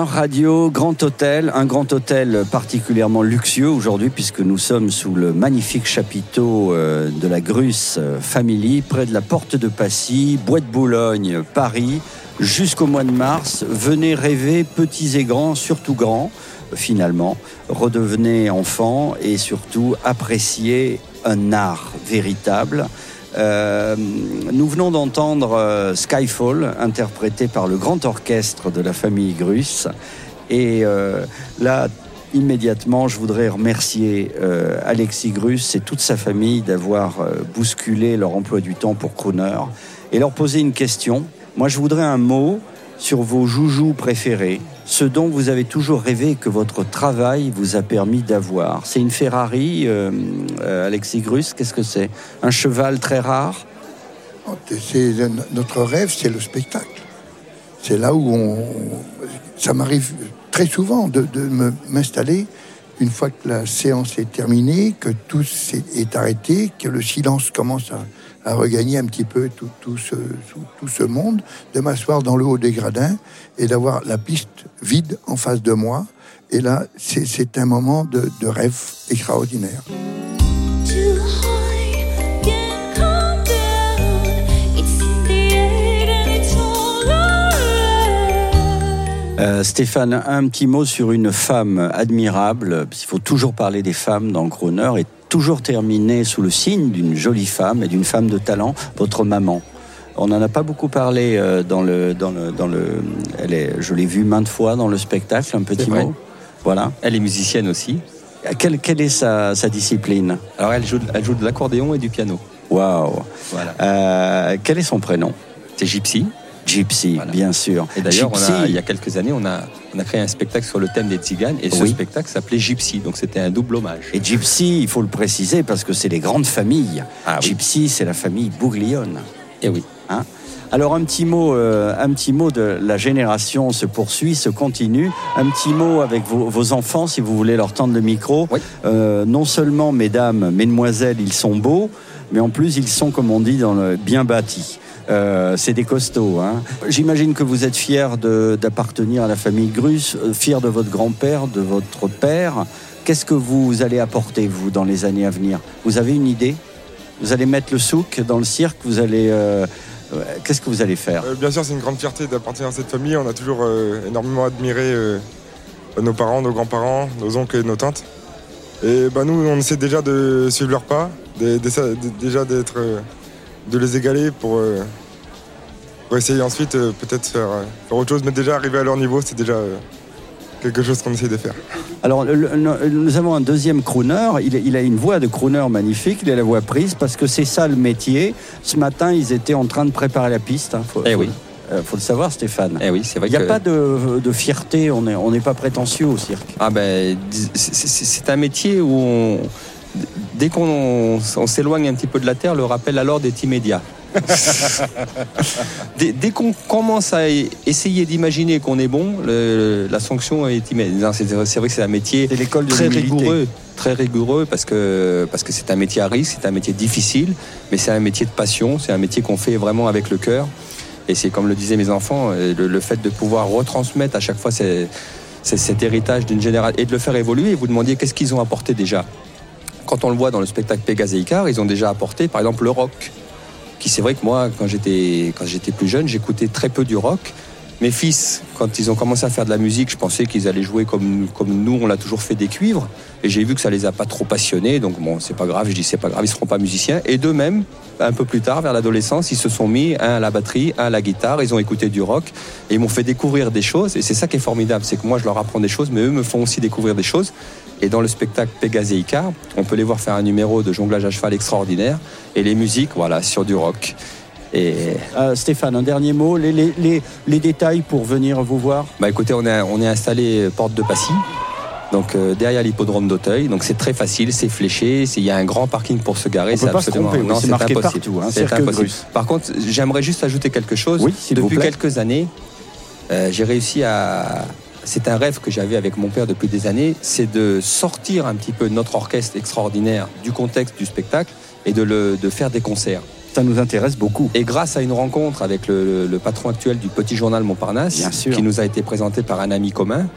Radio, 0.05 0.71
Grand 0.71 1.03
Hôtel, 1.03 1.51
un 1.55 1.65
grand 1.65 1.93
hôtel 1.93 2.45
particulièrement 2.51 3.23
luxueux 3.23 3.69
aujourd'hui 3.69 4.11
puisque 4.11 4.41
nous 4.41 4.59
sommes 4.59 4.91
sous 4.91 5.15
le 5.15 5.33
magnifique 5.33 5.87
chapiteau 5.87 6.73
euh, 6.73 7.11
de 7.11 7.27
la 7.29 7.41
Grusse 7.41 7.99
Family, 8.21 8.83
près 8.83 9.07
de 9.07 9.13
la 9.13 9.21
porte 9.21 9.57
de 9.57 9.69
Passy, 9.69 10.39
Bois 10.47 10.61
de 10.61 10.67
Boulogne, 10.67 11.43
Paris, 11.55 12.01
jusqu'au 12.39 12.87
mois 12.87 13.05
de 13.05 13.11
mars. 13.11 13.65
Venez 13.69 14.15
rêver, 14.15 14.65
petits 14.65 15.17
et 15.17 15.25
grands, 15.25 15.55
surtout 15.55 15.95
grands, 15.95 16.31
finalement. 16.75 17.37
Redevenez 17.69 18.51
enfants 18.51 19.15
et 19.21 19.37
surtout 19.37 19.97
appréciez 20.05 21.01
un 21.25 21.53
art 21.53 21.93
véritable. 22.07 22.87
Euh, 23.39 23.95
nous 23.97 24.67
venons 24.67 24.91
d'entendre 24.91 25.53
euh, 25.53 25.95
Skyfall, 25.95 26.75
interprété 26.79 27.47
par 27.47 27.69
le 27.69 27.77
grand 27.77 28.05
orchestre 28.05 28.71
de 28.71 28.81
la 28.81 28.93
famille 28.93 29.33
Grus. 29.35 29.87
Et 30.51 30.85
euh, 30.85 31.25
là, 31.61 31.89
immédiatement, 32.35 33.07
je 33.07 33.19
voudrais 33.19 33.49
remercier 33.49 34.33
Alexis 34.85 35.31
Grus 35.31 35.75
et 35.77 35.81
toute 35.81 36.01
sa 36.01 36.17
famille 36.19 36.61
d'avoir 36.61 37.27
bousculé 37.55 38.19
leur 38.19 38.37
emploi 38.37 38.61
du 38.61 38.75
temps 38.75 38.95
pour 38.95 39.15
Crooner 39.15 39.59
et 40.13 40.19
leur 40.19 40.33
poser 40.33 40.61
une 40.61 40.73
question. 40.73 41.25
Moi, 41.57 41.69
je 41.69 41.79
voudrais 41.79 42.03
un 42.03 42.19
mot 42.19 42.61
sur 42.99 43.23
vos 43.23 43.47
joujoux 43.47 43.93
préférés, 43.93 44.61
ce 44.85 45.05
dont 45.05 45.29
vous 45.29 45.49
avez 45.49 45.65
toujours 45.65 46.03
rêvé 46.03 46.35
que 46.35 46.49
votre 46.49 46.89
travail 46.89 47.53
vous 47.55 47.77
a 47.77 47.83
permis 47.83 48.23
d'avoir. 48.23 48.87
C'est 48.87 49.01
une 49.01 49.11
Ferrari, 49.11 49.85
euh, 49.87 50.11
euh, 50.61 50.87
Alexis 50.87 51.21
Grus, 51.21 51.55
qu'est-ce 51.55 51.75
que 51.75 51.83
c'est? 51.83 52.11
Un 52.43 52.51
cheval 52.51 52.99
très 52.99 53.21
rare? 53.21 53.67
C'est 54.81 55.15
notre 55.53 55.83
rêve, 55.83 56.13
c'est 56.15 56.31
le 56.31 56.41
spectacle. 56.41 57.03
C'est 57.83 57.99
là 57.99 58.15
où 58.15 58.35
on. 58.35 58.65
Ça 59.57 59.75
m'arrive 59.75 60.13
très 60.51 60.67
souvent 60.67 61.09
de, 61.09 61.21
de 61.21 61.73
m'installer 61.89 62.47
une 63.01 63.11
fois 63.11 63.31
que 63.31 63.49
la 63.49 63.67
séance 63.67 64.19
est 64.19 64.31
terminée, 64.31 64.95
que 64.99 65.11
tout 65.29 65.45
est 65.95 66.17
arrêté, 66.17 66.73
que 66.79 66.89
le 66.89 67.03
silence 67.03 67.51
commence 67.51 67.93
à, 67.93 68.01
à 68.45 68.55
regagner 68.55 68.99
un 68.99 69.07
petit 69.07 69.25
peu 69.25 69.49
tout, 69.55 69.69
tout 69.81 69.97
ce, 69.99 70.15
tout, 70.15 70.63
tout 70.81 70.89
ce 70.89 71.03
monde, 71.03 71.43
de 71.75 71.81
m'asseoir 71.81 72.23
dans 72.23 72.37
le 72.37 72.45
haut 72.45 72.59
des 72.59 72.73
gradins 72.73 73.17
et 73.59 73.67
d'avoir 73.67 74.03
la 74.05 74.19
piste 74.19 74.65
vide 74.83 75.19
en 75.27 75.37
face 75.37 75.63
de 75.63 75.73
moi. 75.73 76.07
Et 76.51 76.61
là, 76.61 76.85
c'est- 76.97 77.27
c'est 77.27 77.59
un 77.59 77.67
moment 77.67 78.05
de, 78.05 78.31
de 78.41 78.47
rêve 78.47 78.77
extraordinaire. 79.11 79.83
Euh, 89.41 89.63
Stéphane, 89.63 90.15
un 90.27 90.49
petit 90.49 90.67
mot 90.67 90.85
sur 90.85 91.13
une 91.13 91.33
femme 91.33 91.79
admirable. 91.95 92.89
Il 92.91 93.07
faut 93.07 93.21
toujours 93.21 93.53
parler 93.55 93.83
des 93.85 93.93
femmes 93.93 94.33
dans 94.33 94.49
Croner 94.49 94.91
et 94.99 95.07
toujours 95.29 95.63
terminer 95.63 96.25
sous 96.25 96.43
le 96.43 96.51
signe 96.51 96.91
d'une 96.91 97.15
jolie 97.15 97.47
femme 97.47 97.83
et 97.83 97.89
d'une 97.89 98.05
femme 98.05 98.29
de 98.29 98.39
talent, 98.39 98.75
votre 98.97 99.25
maman. 99.25 99.63
On 100.17 100.27
n'en 100.27 100.43
a 100.43 100.49
pas 100.49 100.65
beaucoup 100.65 100.89
parlé 100.89 101.37
euh, 101.37 101.63
dans 101.63 101.83
le, 101.83 102.13
dans 102.13 102.33
le, 102.33 102.51
dans 102.51 102.67
le. 102.67 103.03
Elle 103.39 103.55
est, 103.55 103.77
je 103.79 103.95
l'ai 103.95 104.07
vue 104.07 104.25
maintes 104.25 104.49
fois 104.49 104.75
dans 104.75 104.89
le 104.89 104.99
spectacle. 104.99 105.57
Un 105.57 105.63
petit 105.63 105.89
mot. 105.89 106.13
Voilà. 106.65 106.91
Elle 107.03 107.15
est 107.15 107.21
musicienne 107.21 107.69
aussi. 107.69 108.01
Quelle, 108.59 108.79
quelle 108.79 109.01
est 109.01 109.09
sa, 109.09 109.55
sa 109.55 109.69
discipline? 109.69 110.39
Alors 110.59 110.73
elle 110.73 110.85
joue, 110.85 110.99
elle 111.15 111.25
joue 111.25 111.35
de 111.35 111.45
l'accordéon 111.45 111.95
et 111.95 111.99
du 111.99 112.09
piano. 112.09 112.41
Waouh. 112.71 113.23
Voilà. 113.53 113.75
Euh, 113.81 114.57
quel 114.63 114.79
est 114.79 114.83
son 114.83 114.99
prénom? 114.99 115.33
C'est 115.77 115.87
Gypsy. 115.87 116.27
Gypsy, 116.69 117.15
Voilà. 117.17 117.33
bien 117.33 117.53
sûr. 117.53 117.87
Et 117.97 118.01
d'ailleurs, 118.03 118.31
il 118.67 118.73
y 118.73 118.79
a 118.79 118.83
quelques 118.83 119.17
années, 119.17 119.33
on 119.33 119.45
a, 119.45 119.63
on 119.95 119.99
a 119.99 120.05
créé 120.05 120.21
un 120.21 120.27
spectacle 120.27 120.67
sur 120.67 120.79
le 120.79 120.89
thème 120.95 121.09
des 121.09 121.17
tziganes. 121.17 121.57
Et 121.63 121.71
ce 121.71 121.83
Oui. 121.83 121.91
spectacle 121.91 122.29
s'appelait 122.29 122.59
Gypsy. 122.59 122.99
Donc 122.99 123.17
c'était 123.17 123.41
un 123.41 123.51
double 123.51 123.77
hommage. 123.77 124.05
Et 124.13 124.21
Gypsy, 124.23 124.81
il 124.83 124.89
faut 124.89 125.03
le 125.03 125.09
préciser 125.09 125.63
parce 125.63 125.85
que 125.85 125.93
c'est 125.93 126.09
les 126.09 126.21
grandes 126.21 126.47
familles. 126.47 127.05
Ah 127.27 127.39
oui. 127.43 127.49
Gypsy, 127.49 127.89
c'est 127.89 128.05
la 128.05 128.15
famille 128.15 128.51
Bouglione. 128.61 129.19
Et 129.63 129.69
oui. 129.69 129.83
Hein 130.11 130.25
Alors 130.71 130.95
un 130.95 131.03
petit 131.05 131.25
mot, 131.25 131.55
euh, 131.55 131.95
un 131.99 132.11
petit 132.13 132.33
mot 132.35 132.51
de 132.51 132.79
la 132.83 132.99
génération 132.99 133.73
se 133.73 133.87
poursuit, 133.87 134.35
se 134.35 134.51
continue. 134.51 135.11
Un 135.37 135.47
petit 135.47 135.71
mot 135.71 136.03
avec 136.03 136.25
vos, 136.27 136.49
vos 136.51 136.73
enfants, 136.73 137.07
si 137.07 137.21
vous 137.23 137.35
voulez 137.37 137.57
leur 137.57 137.73
tendre 137.73 137.95
le 137.95 138.01
micro. 138.03 138.47
Oui. 138.51 138.61
Euh, 138.85 139.25
non 139.25 139.45
seulement, 139.47 139.93
mesdames, 139.93 140.51
mesdemoiselles, 140.51 141.21
ils 141.21 141.33
sont 141.33 141.57
beaux, 141.57 141.91
mais 142.33 142.41
en 142.41 142.49
plus 142.49 142.77
ils 142.77 142.89
sont, 142.89 143.11
comme 143.11 143.31
on 143.31 143.41
dit, 143.41 143.61
bien 144.05 144.25
bâtis. 144.25 144.79
Euh, 145.11 145.57
c'est 145.57 145.73
des 145.73 145.85
costauds. 145.85 146.39
Hein. 146.41 146.63
J'imagine 146.87 147.33
que 147.33 147.43
vous 147.43 147.65
êtes 147.65 147.77
fiers 147.77 148.09
d'appartenir 148.61 149.23
à 149.23 149.27
la 149.27 149.37
famille 149.37 149.69
Grus, 149.69 150.17
euh, 150.17 150.35
fiers 150.35 150.61
de 150.61 150.69
votre 150.69 150.91
grand-père, 150.91 151.47
de 151.47 151.63
votre 151.63 152.09
père. 152.09 152.67
Qu'est-ce 153.07 153.25
que 153.25 153.33
vous 153.33 153.81
allez 153.81 154.01
apporter, 154.01 154.47
vous, 154.47 154.71
dans 154.71 154.85
les 154.85 155.07
années 155.07 155.25
à 155.25 155.31
venir? 155.31 155.61
Vous 155.87 155.97
avez 155.97 156.15
une 156.15 156.27
idée? 156.27 156.55
Vous 157.23 157.33
allez 157.33 157.47
mettre 157.47 157.73
le 157.73 157.79
souk 157.79 158.21
dans 158.21 158.37
le 158.37 158.45
cirque 158.45 158.77
Vous 158.85 158.99
allez... 158.99 159.29
euh, 159.31 159.67
Qu'est-ce 160.45 160.61
que 160.61 160.69
vous 160.69 160.83
allez 160.83 160.97
faire? 160.97 161.23
Bien 161.41 161.51
sûr, 161.51 161.65
c'est 161.65 161.73
une 161.73 161.81
grande 161.81 161.99
fierté 161.99 162.27
d'appartenir 162.27 162.69
à 162.69 162.73
cette 162.73 162.91
famille. 162.91 163.17
On 163.17 163.27
a 163.27 163.33
toujours 163.35 163.67
énormément 164.07 164.47
admiré 164.47 164.95
nos 166.01 166.15
parents, 166.15 166.41
nos 166.41 166.53
grands-parents, 166.53 167.11
nos 167.21 167.37
oncles 167.37 167.57
et 167.57 167.63
nos 167.63 167.77
tantes. 167.77 168.05
Et 168.85 169.09
bah, 169.13 169.25
nous, 169.25 169.33
on 169.47 169.57
essaie 169.57 169.77
déjà 169.77 170.03
de 170.03 170.49
suivre 170.51 170.71
leurs 170.71 170.83
pas, 170.83 171.11
de- 171.41 171.59
de- 171.59 171.69
de- 171.69 171.97
déjà 172.21 172.45
d'être, 172.45 172.75
euh, 172.77 173.01
de 173.71 173.79
les 173.79 173.97
égaler 173.97 174.31
pour, 174.31 174.59
euh, 174.59 174.83
pour 176.09 176.17
essayer 176.17 176.41
ensuite 176.43 176.75
euh, 176.77 176.93
peut-être 176.99 177.27
faire, 177.27 177.49
faire 177.89 177.97
autre 177.99 178.09
chose. 178.11 178.23
Mais 178.25 178.31
déjà 178.31 178.55
arriver 178.57 178.79
à 178.79 178.85
leur 178.85 178.97
niveau, 178.97 179.21
c'est 179.21 179.37
déjà 179.37 179.57
quelque 180.63 180.83
chose 180.83 181.03
qu'on 181.03 181.13
essaie 181.13 181.29
de 181.29 181.37
faire. 181.37 181.55
Alors, 182.05 182.25
le- 182.25 182.35
le- 182.35 182.89
nous 182.89 183.17
avons 183.17 183.35
un 183.35 183.41
deuxième 183.41 183.83
crooner. 183.83 184.31
Il, 184.43 184.55
il 184.55 184.77
a 184.77 184.81
une 184.81 184.97
voix 184.97 185.19
de 185.19 185.27
crooner 185.27 185.67
magnifique. 185.69 186.21
Il 186.23 186.31
a 186.31 186.37
la 186.37 186.43
voix 186.45 186.61
prise 186.61 186.95
parce 186.95 187.17
que 187.17 187.27
c'est 187.27 187.45
ça 187.45 187.67
le 187.67 187.75
métier. 187.77 188.35
Ce 188.63 188.77
matin, 188.77 189.13
ils 189.13 189.33
étaient 189.33 189.55
en 189.55 189.67
train 189.67 189.85
de 189.85 189.91
préparer 189.91 190.31
la 190.31 190.39
piste. 190.39 190.75
hein. 190.75 190.83
Faut, 190.87 191.03
Eh 191.05 191.15
faut- 191.15 191.25
oui. 191.71 191.77
euh, 191.77 191.83
faut 191.83 191.97
le 191.97 192.03
savoir, 192.03 192.33
Stéphane. 192.33 192.79
Eh 192.81 192.91
oui, 192.91 193.03
c'est 193.05 193.19
vrai 193.19 193.29
Il 193.29 193.31
n'y 193.33 193.37
a 193.37 193.41
que- 193.41 193.47
pas 193.47 193.59
de, 193.59 194.21
de 194.23 194.33
fierté. 194.33 194.91
On 194.91 195.03
n'est 195.03 195.15
on 195.15 195.31
pas 195.41 195.55
prétentieux 195.55 196.07
au 196.07 196.17
cirque. 196.17 196.55
Ah 196.59 196.71
ben, 196.71 197.17
c'est- 197.55 198.29
un 198.31 198.37
métier 198.37 198.81
où 198.81 198.91
on- 198.95 199.41
dès 200.35 200.49
qu'on 200.49 201.19
on 201.37 201.47
s'éloigne 201.47 201.89
un 201.89 201.95
petit 201.95 202.07
peu 202.07 202.21
de 202.21 202.27
la 202.27 202.35
terre, 202.35 202.55
le 202.55 202.65
rappel 202.65 202.99
alors 202.99 203.21
est 203.25 203.43
immédiat. 203.43 203.81
dès 205.99 206.13
dès 206.13 206.31
qu'on 206.31 206.53
commence 206.69 207.13
à 207.13 207.29
essayer 207.67 208.07
d'imaginer 208.07 208.61
qu'on 208.61 208.79
est 208.79 208.89
bon, 208.89 209.17
le- 209.25 209.87
la 209.91 210.01
sanction 210.01 210.49
est 210.49 210.71
immédiate. 210.71 211.15
C'est 211.15 211.25
vrai 211.59 211.69
que 211.69 211.75
c'est 211.75 211.83
un 211.83 211.89
métier 211.89 212.27
l'école 212.29 212.67
très 212.67 212.89
rigoureux, 212.89 213.47
très 213.77 213.93
rigoureux 213.93 214.47
parce 214.47 214.65
que 214.65 215.27
parce 215.31 215.43
que 215.43 215.53
c'est 215.53 215.71
un 215.71 215.77
métier 215.77 216.01
à 216.03 216.09
risque, 216.09 216.39
c'est 216.41 216.47
un 216.49 216.51
métier 216.53 216.73
difficile, 216.73 217.35
mais 217.71 217.79
c'est 217.79 217.91
un 217.91 218.01
métier 218.01 218.27
de 218.27 218.31
passion, 218.31 218.79
c'est 218.79 218.93
un 218.93 218.99
métier 218.99 219.23
qu'on 219.23 219.37
fait 219.37 219.57
vraiment 219.57 219.89
avec 219.89 220.11
le 220.11 220.17
cœur. 220.19 220.49
Et 221.09 221.15
c'est 221.15 221.31
comme 221.31 221.49
le 221.49 221.55
disaient 221.55 221.77
mes 221.77 221.91
enfants, 221.91 222.31
euh, 222.33 222.55
le, 222.57 222.81
fait 222.81 223.01
de 223.01 223.09
pouvoir 223.09 223.49
retransmettre 223.49 224.15
à 224.17 224.21
chaque 224.21 224.37
fois 224.37 224.51
cet 224.51 225.83
héritage 225.83 226.27
d'une 226.27 226.41
génération 226.41 226.77
et 226.79 226.85
de 226.85 226.93
le 226.93 226.99
faire 226.99 227.17
évoluer. 227.17 227.51
Et 227.51 227.55
vous 227.55 227.67
demandiez 227.67 227.97
qu'est-ce 227.97 228.15
qu'ils 228.15 228.35
ont 228.35 228.41
apporté 228.41 228.75
déjà. 228.75 229.05
Quand 229.87 230.05
on 230.05 230.11
le 230.11 230.17
voit 230.17 230.31
dans 230.31 230.41
le 230.41 230.47
spectacle 230.47 230.83
Pégase 230.85 231.15
et 231.15 231.25
ils 231.49 231.61
ont 231.61 231.65
déjà 231.65 231.89
apporté 231.89 232.29
par 232.29 232.43
exemple 232.43 232.65
le 232.65 232.71
rock. 232.71 233.11
Qui 233.79 233.89
c'est 233.89 234.03
vrai 234.03 234.15
que 234.15 234.25
moi, 234.25 234.51
quand 234.59 234.67
j'étais 234.67 235.33
plus 235.77 235.89
jeune, 235.89 236.09
j'écoutais 236.09 236.49
très 236.49 236.69
peu 236.69 236.85
du 236.85 236.97
rock. 236.97 237.33
Mes 237.81 237.93
fils, 237.93 238.43
quand 238.59 238.81
ils 238.81 238.91
ont 238.91 238.97
commencé 238.97 239.25
à 239.25 239.31
faire 239.31 239.45
de 239.45 239.51
la 239.51 239.57
musique, 239.57 239.89
je 239.89 239.97
pensais 239.97 240.27
qu'ils 240.27 240.49
allaient 240.49 240.65
jouer 240.65 240.85
comme, 240.85 241.29
comme 241.33 241.63
nous, 241.63 241.79
on 241.81 241.87
l'a 241.87 241.97
toujours 241.97 242.23
fait 242.23 242.35
des 242.35 242.49
cuivres. 242.49 242.89
Et 243.23 243.29
j'ai 243.29 243.45
vu 243.45 243.55
que 243.55 243.61
ça 243.61 243.71
les 243.71 243.87
a 243.87 243.93
pas 243.93 244.05
trop 244.05 244.25
passionnés. 244.25 244.81
Donc 244.81 244.99
bon, 244.99 245.21
c'est 245.21 245.37
pas 245.37 245.47
grave, 245.47 245.69
je 245.69 245.75
dis 245.75 245.85
c'est 245.85 245.97
pas 245.97 246.09
grave, 246.09 246.25
ils 246.25 246.29
seront 246.29 246.47
pas 246.47 246.59
musiciens. 246.59 247.01
Et 247.07 247.19
d'eux-mêmes, 247.19 247.63
un 248.01 248.13
peu 248.13 248.25
plus 248.25 248.41
tard, 248.41 248.63
vers 248.63 248.73
l'adolescence, 248.73 249.31
ils 249.31 249.37
se 249.37 249.49
sont 249.49 249.69
mis, 249.69 249.95
un 250.01 250.17
à 250.17 250.21
la 250.21 250.33
batterie, 250.33 250.75
un 250.77 250.87
à 250.87 250.91
la 250.91 251.01
guitare, 251.01 251.41
ils 251.41 251.55
ont 251.55 251.61
écouté 251.61 251.89
du 251.89 252.03
rock. 252.03 252.25
Et 252.69 252.75
ils 252.75 252.81
m'ont 252.81 252.89
fait 252.89 253.05
découvrir 253.05 253.53
des 253.53 253.63
choses. 253.63 253.97
Et 253.97 254.03
c'est 254.03 254.15
ça 254.15 254.27
qui 254.27 254.39
est 254.39 254.41
formidable, 254.41 254.85
c'est 254.85 255.01
que 255.01 255.07
moi 255.07 255.19
je 255.19 255.25
leur 255.25 255.39
apprends 255.39 255.61
des 255.61 255.69
choses, 255.69 255.91
mais 255.93 256.01
eux 256.01 256.11
me 256.11 256.25
font 256.25 256.43
aussi 256.43 256.61
découvrir 256.61 256.97
des 256.97 257.05
choses. 257.05 257.33
Et 257.81 257.89
dans 257.89 258.01
le 258.01 258.09
spectacle 258.09 258.51
Pégase 258.61 258.93
et 258.93 258.97
Icar, 258.97 259.33
on 259.57 259.63
peut 259.63 259.77
les 259.77 259.85
voir 259.85 260.01
faire 260.01 260.15
un 260.15 260.23
numéro 260.23 260.65
de 260.65 260.73
jonglage 260.73 261.05
à 261.05 261.11
cheval 261.11 261.33
extraordinaire. 261.33 262.01
Et 262.35 262.43
les 262.43 262.57
musiques, 262.57 262.91
voilà, 262.97 263.23
sur 263.23 263.45
du 263.45 263.55
rock. 263.55 263.95
Et 264.55 264.75
Euh, 265.17 265.35
Stéphane, 265.35 265.77
un 265.77 265.83
dernier 265.83 266.13
mot. 266.13 266.37
Les, 266.37 266.53
les- 266.53 266.73
les- 266.79 267.03
les 267.27 267.39
détails 267.41 267.83
pour 267.83 268.05
venir 268.05 268.43
vous 268.43 268.59
voir? 268.59 268.87
Bah 269.01 269.09
écoutez, 269.09 269.35
on 269.35 269.45
est, 269.45 269.61
on 269.63 269.81
est 269.81 269.87
installé 269.87 270.49
porte 270.57 270.75
de 270.75 270.83
Passy, 270.83 271.13
donc 271.93 272.15
euh, 272.15 272.35
derrière 272.35 272.63
l'hippodrome 272.63 273.09
d'Auteuil. 273.09 273.49
Donc 273.49 273.63
c'est 273.65 273.77
très 273.77 273.93
facile, 273.93 274.33
c'est 274.33 274.49
fléché, 274.49 275.05
il 275.17 275.23
y 275.23 275.31
a 275.31 275.37
un 275.37 275.45
grand 275.45 275.67
parking 275.67 275.99
pour 275.99 276.17
se 276.17 276.29
garer. 276.29 276.57
C'est 276.57 276.69
absolument- 276.69 277.11
oui, 277.13 277.19
non, 277.27 277.35
c'est 277.41 277.53
impossible. 277.53 277.81
partout, 277.81 278.21
hein, 278.23 278.31
impossible. 278.63 278.91
Par 279.13 279.27
contre, 279.27 279.53
j'aimerais 279.67 280.03
juste 280.03 280.25
ajouter 280.25 280.51
quelque 280.51 280.77
chose. 280.77 281.03
Oui, 281.03 281.13
Depuis 281.33 281.57
quelques 281.59 281.99
années, 281.99 282.27
euh, 283.11 283.29
j'ai 283.31 283.45
réussi 283.45 283.83
à. 283.83 284.47
C'est 284.85 285.09
un 285.09 285.19
rêve 285.19 285.41
que 285.41 285.51
j'avais 285.51 285.77
avec 285.77 285.99
mon 285.99 286.09
père 286.09 286.27
depuis 286.27 286.49
des 286.49 286.67
années, 286.67 286.95
c'est 287.03 287.31
de 287.31 287.61
sortir 287.61 288.27
un 288.27 288.35
petit 288.35 288.53
peu 288.53 288.69
notre 288.69 288.95
orchestre 288.95 289.37
extraordinaire 289.37 290.09
du 290.25 290.33
contexte 290.33 290.79
du 290.79 290.87
spectacle 290.87 291.31
et 291.67 291.73
de, 291.75 291.83
le, 291.83 292.17
de 292.17 292.31
faire 292.31 292.49
des 292.49 292.63
concerts. 292.63 293.03
Ça 293.35 293.43
nous 293.43 293.59
intéresse 293.59 293.97
beaucoup. 293.97 294.31
Et 294.35 294.43
grâce 294.45 294.77
à 294.77 294.83
une 294.83 294.93
rencontre 294.93 295.43
avec 295.43 295.67
le, 295.69 295.85
le- 295.85 296.07
le 296.07 296.19
patron 296.19 296.49
actuel 296.49 296.79
du 296.79 296.89
Petit 296.89 297.15
Journal 297.17 297.43
Montparnasse, 297.45 298.01
qui 298.35 298.43
nous 298.43 298.59
a 298.61 298.65
été 298.65 298.83
présenté 298.83 299.23
par 299.23 299.41
un 299.41 299.51
ami 299.51 299.71
commun, 299.71 300.09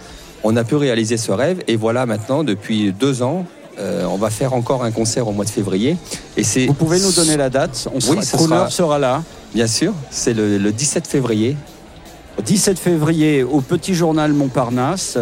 on 0.43 0.55
a 0.55 0.64
pu 0.64 0.76
réaliser 0.76 1.18
ce 1.18 1.32
rêve. 1.32 1.62
Et 1.68 1.76
voilà 1.76 2.05
maintenant, 2.05 2.43
depuis 2.43 2.91
deux 2.93 3.22
ans, 3.22 3.45
euh, 3.80 4.05
on 4.09 4.18
va 4.18 4.30
faire 4.30 4.53
encore 4.53 4.84
un 4.84 4.91
concert 4.91 5.28
au 5.28 5.34
mois 5.34 5.45
de 5.45 5.49
février. 5.51 5.97
Et 6.36 6.43
c'est 6.43 6.66
Vous 6.66 6.74
pouvez 6.74 6.99
nous 6.99 7.12
donner 7.12 7.38
la 7.38 7.49
date 7.49 7.88
On 7.93 7.99
sera, 7.99 8.16
Oui, 8.20 8.26
ce 8.26 8.36
Crooner 8.36 8.55
sera- 8.55 8.70
sera 8.70 8.99
là. 8.99 9.24
Bien 9.53 9.68
sûr, 9.68 9.93
c'est 10.09 10.34
le, 10.34 10.57
le 10.57 10.72
17 10.72 11.05
février. 11.05 11.55
17 12.43 12.80
février 12.80 13.43
au 13.43 13.62
Petit 13.62 13.93
Journal 13.93 14.32
Montparnasse. 14.34 15.18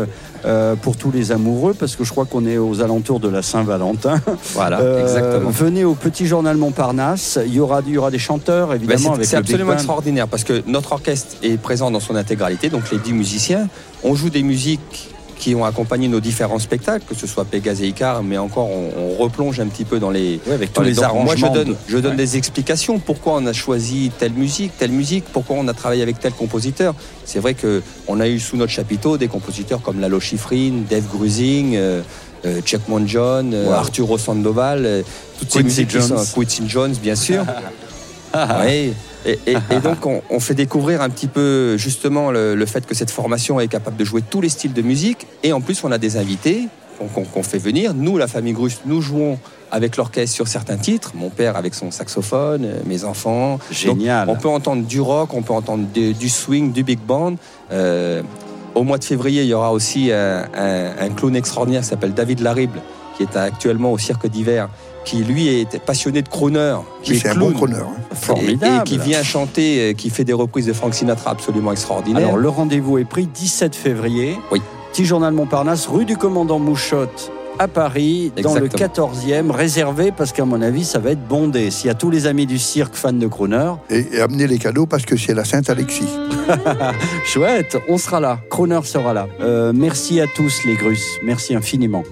Euh, 0.46 0.76
pour 0.76 0.96
tous 0.98 1.12
les 1.12 1.32
amoureux, 1.32 1.74
parce 1.78 1.96
que 1.96 2.04
je 2.04 2.12
crois 2.12 2.26
qu'on 2.26 2.46
est 2.46 2.58
aux 2.58 2.82
alentours 2.82 3.20
de 3.20 3.28
la 3.30 3.42
Saint-Valentin. 3.42 4.22
Voilà, 4.54 4.80
Euh, 4.80 5.02
exactement. 5.02 5.50
Venez 5.50 5.84
au 5.86 5.94
Petit 5.96 6.26
Journal 6.26 6.56
Montparnasse. 6.58 7.40
Il 7.46 7.54
y 7.54 7.60
aura, 7.60 7.82
il 7.86 7.94
y 7.94 7.98
aura 7.98 8.12
des 8.12 8.20
chanteurs, 8.20 8.70
Ben, 8.70 8.76
évidemment, 8.76 9.16
c'est 9.22 9.36
absolument 9.38 9.74
extraordinaire 9.74 10.28
parce 10.28 10.44
que 10.44 10.62
notre 10.68 10.92
orchestre 10.94 11.36
est 11.44 11.58
présent 11.58 11.92
dans 11.92 12.00
son 12.00 12.16
intégralité, 12.16 12.70
donc 12.70 12.90
les 12.92 12.98
10 12.98 13.14
musiciens. 13.14 13.68
On 14.04 14.16
joue 14.16 14.30
des 14.30 14.44
musiques 14.44 15.10
qui 15.40 15.56
ont 15.56 15.66
accompagné 15.66 16.08
nos 16.08 16.20
différents 16.20 16.60
spectacles, 16.60 17.06
que 17.10 17.16
ce 17.16 17.26
soit 17.26 17.46
Pégase 17.46 17.82
et 17.82 17.88
Icar, 17.88 18.22
mais 18.22 18.38
encore 18.38 18.70
on, 18.70 18.92
on 18.98 19.16
replonge 19.16 19.60
un 19.60 19.68
petit 19.68 19.86
peu 19.86 19.98
dans 20.00 20.12
les, 20.12 20.40
Oui, 20.46 20.54
avec 20.54 20.74
dans 20.74 20.82
tous 20.82 20.88
les 20.88 20.94
donc, 20.94 21.06
Moi, 21.14 21.36
je 21.36 21.46
arrangements 21.46 21.54
donne, 21.54 21.76
je 21.88 21.98
donne 21.98 22.12
Ouais. 22.12 22.18
des 22.18 22.38
explications 22.38 23.00
pourquoi 23.00 23.34
on 23.38 23.46
a 23.48 23.54
choisi 23.54 24.12
telle 24.20 24.34
musique, 24.34 24.74
telle 24.78 24.92
musique, 24.92 25.24
pourquoi 25.32 25.56
on 25.58 25.68
a 25.68 25.74
travaillé 25.74 26.04
avec 26.04 26.20
tel 26.20 26.34
compositeur? 26.34 26.94
C'est 27.26 27.40
vrai 27.40 27.54
que 27.56 27.82
on 28.08 28.20
a 28.20 28.28
eu 28.28 28.40
sous 28.40 28.58
notre 28.58 28.72
chapiteau 28.74 29.18
des 29.18 29.28
compositeurs 29.30 29.82
comme 29.82 30.00
Lalo 30.00 30.20
Schifrin, 30.20 30.84
Dave 30.90 31.08
Grusing. 31.12 31.76
euh, 31.76 32.02
euh, 32.46 32.62
Chuck 32.62 32.88
Monjohn, 32.88 33.54
euh, 33.54 33.66
Wow. 33.68 33.74
Arturo 33.74 34.18
Sandoval, 34.18 35.04
toutes 35.40 35.52
ces 35.52 35.64
musiques 35.64 35.90
qui 35.90 36.02
sont 36.02 36.16
Jones. 36.16 36.26
Quincy 36.36 36.64
Jones, 36.68 36.96
bien 37.02 37.16
sûr. 37.16 37.44
Oui. 38.66 38.94
Et, 39.26 39.38
et- 39.48 39.58
et 39.72 39.80
donc, 39.84 40.06
on, 40.06 40.22
on 40.30 40.40
fait 40.40 40.54
découvrir 40.56 41.02
un 41.02 41.10
petit 41.10 41.28
peu 41.28 41.78
justement 41.78 42.32
le, 42.32 42.56
le 42.56 42.66
fait 42.66 42.86
que 42.86 42.96
cette 42.96 43.12
formation 43.12 43.60
est 43.60 43.68
capable 43.68 43.98
de 43.98 44.06
jouer 44.06 44.22
tous 44.22 44.42
les 44.42 44.50
styles 44.50 44.74
de 44.74 44.82
musique. 44.82 45.28
Et 45.44 45.54
en 45.54 45.62
plus, 45.62 45.84
on 45.84 45.92
a 45.92 45.98
des 45.98 46.18
invités 46.18 46.68
qu'on 47.34 47.44
fait 47.44 47.60
venir. 47.60 47.94
Nous, 47.94 48.18
la 48.18 48.28
famille 48.28 48.52
Grus, 48.52 48.82
nous 48.86 49.02
jouons 49.02 49.40
avec 49.72 49.96
l'orchestre 49.96 50.36
sur 50.36 50.48
certains 50.50 50.76
titres. 50.76 51.12
Mon 51.16 51.30
père 51.30 51.56
avec 51.56 51.74
son 51.74 51.92
saxophone, 51.92 52.66
euh, 52.66 52.80
mes 52.86 53.06
enfants. 53.06 53.58
Génial. 53.72 54.28
Donc, 54.28 54.36
on 54.38 54.40
peut 54.42 54.50
entendre 54.50 54.84
du 54.86 55.00
rock, 55.00 55.34
on 55.34 55.42
peut 55.42 55.54
entendre 55.54 55.86
de- 55.94 56.12
du 56.12 56.28
swing, 56.28 56.74
du 56.74 56.84
big 56.84 57.00
band. 57.00 57.36
Euh, 57.72 58.22
au 58.76 58.84
mois 58.84 58.98
de 58.98 59.04
février, 59.06 59.44
il 59.44 59.48
y 59.48 59.54
aura 59.54 59.72
aussi 59.72 60.12
un, 60.12 60.46
un- 60.54 60.92
un 61.00 61.10
clown 61.10 61.36
extraordinaire 61.38 61.82
qui 61.84 61.88
s'appelle 61.88 62.14
David 62.14 62.42
Larible, 62.42 62.82
qui 63.16 63.24
est 63.24 63.36
actuellement 63.38 63.92
au 63.94 63.98
cirque 63.98 64.28
d'hiver, 64.28 64.70
qui 65.06 65.18
lui 65.24 65.48
est 65.48 65.80
passionné 65.80 66.22
de 66.22 66.30
crooner, 66.30 66.76
qui 67.04 67.12
Oui, 67.12 67.18
est 67.18 67.22
c'est 67.22 67.30
un 67.30 67.36
bon 67.36 67.52
crooner. 67.54 67.76
hein. 67.76 67.88
Et, 68.12 68.16
Formidable. 68.16 68.82
et 68.82 68.84
qui 68.84 68.98
vient 68.98 69.24
chanter, 69.24 69.92
euh, 69.92 69.94
qui 69.94 70.10
fait 70.10 70.24
des 70.24 70.34
reprises 70.34 70.66
de 70.66 70.74
Frank 70.74 70.94
Sinatra 70.94 71.32
absolument 71.32 71.72
extraordinaires. 71.72 72.24
Alors, 72.28 72.38
le 72.38 72.50
rendez-vous 72.50 72.98
est 72.98 73.06
pris 73.06 73.26
17 73.28 73.76
février. 73.76 74.38
Oui. 74.52 74.62
Petit 74.92 75.06
Journal 75.06 75.34
Montparnasse, 75.34 75.88
rue 75.88 76.06
du 76.06 76.18
Commandant 76.18 76.60
Mouchotte 76.60 77.32
à 77.60 77.68
Paris, 77.68 78.32
dans 78.42 78.56
le 78.56 78.66
Exactement. 78.66 79.10
14e, 79.12 79.52
réservé 79.52 80.12
parce 80.16 80.32
qu'à 80.32 80.46
mon 80.46 80.62
avis, 80.62 80.86
ça 80.86 80.98
va 81.00 81.12
être 81.12 81.28
bondé. 81.28 81.72
S'il 81.72 81.88
y 81.88 81.90
a 81.90 81.94
tous 81.94 82.10
les 82.10 82.26
amis 82.26 82.46
du 82.46 82.58
cirque 82.58 82.96
fans 82.96 83.12
de 83.12 83.28
crooner, 83.28 83.74
Et, 83.90 84.06
et 84.14 84.22
amenez 84.22 84.48
les 84.48 84.58
cadeaux 84.58 84.86
parce 84.86 85.04
que 85.06 85.18
c'est 85.18 85.34
la 85.34 85.44
Sainte-Alexis. 85.44 86.08
chouette, 87.26 87.78
on 87.90 87.98
sera 87.98 88.20
là. 88.20 88.40
Crooner 88.50 88.80
sera 88.84 89.14
là. 89.14 89.28
Euh, 89.42 89.74
merci 89.76 90.22
à 90.22 90.26
tous 90.28 90.64
les 90.66 90.76
Grusses. 90.76 91.18
Merci 91.24 91.54
infiniment. 91.56 92.04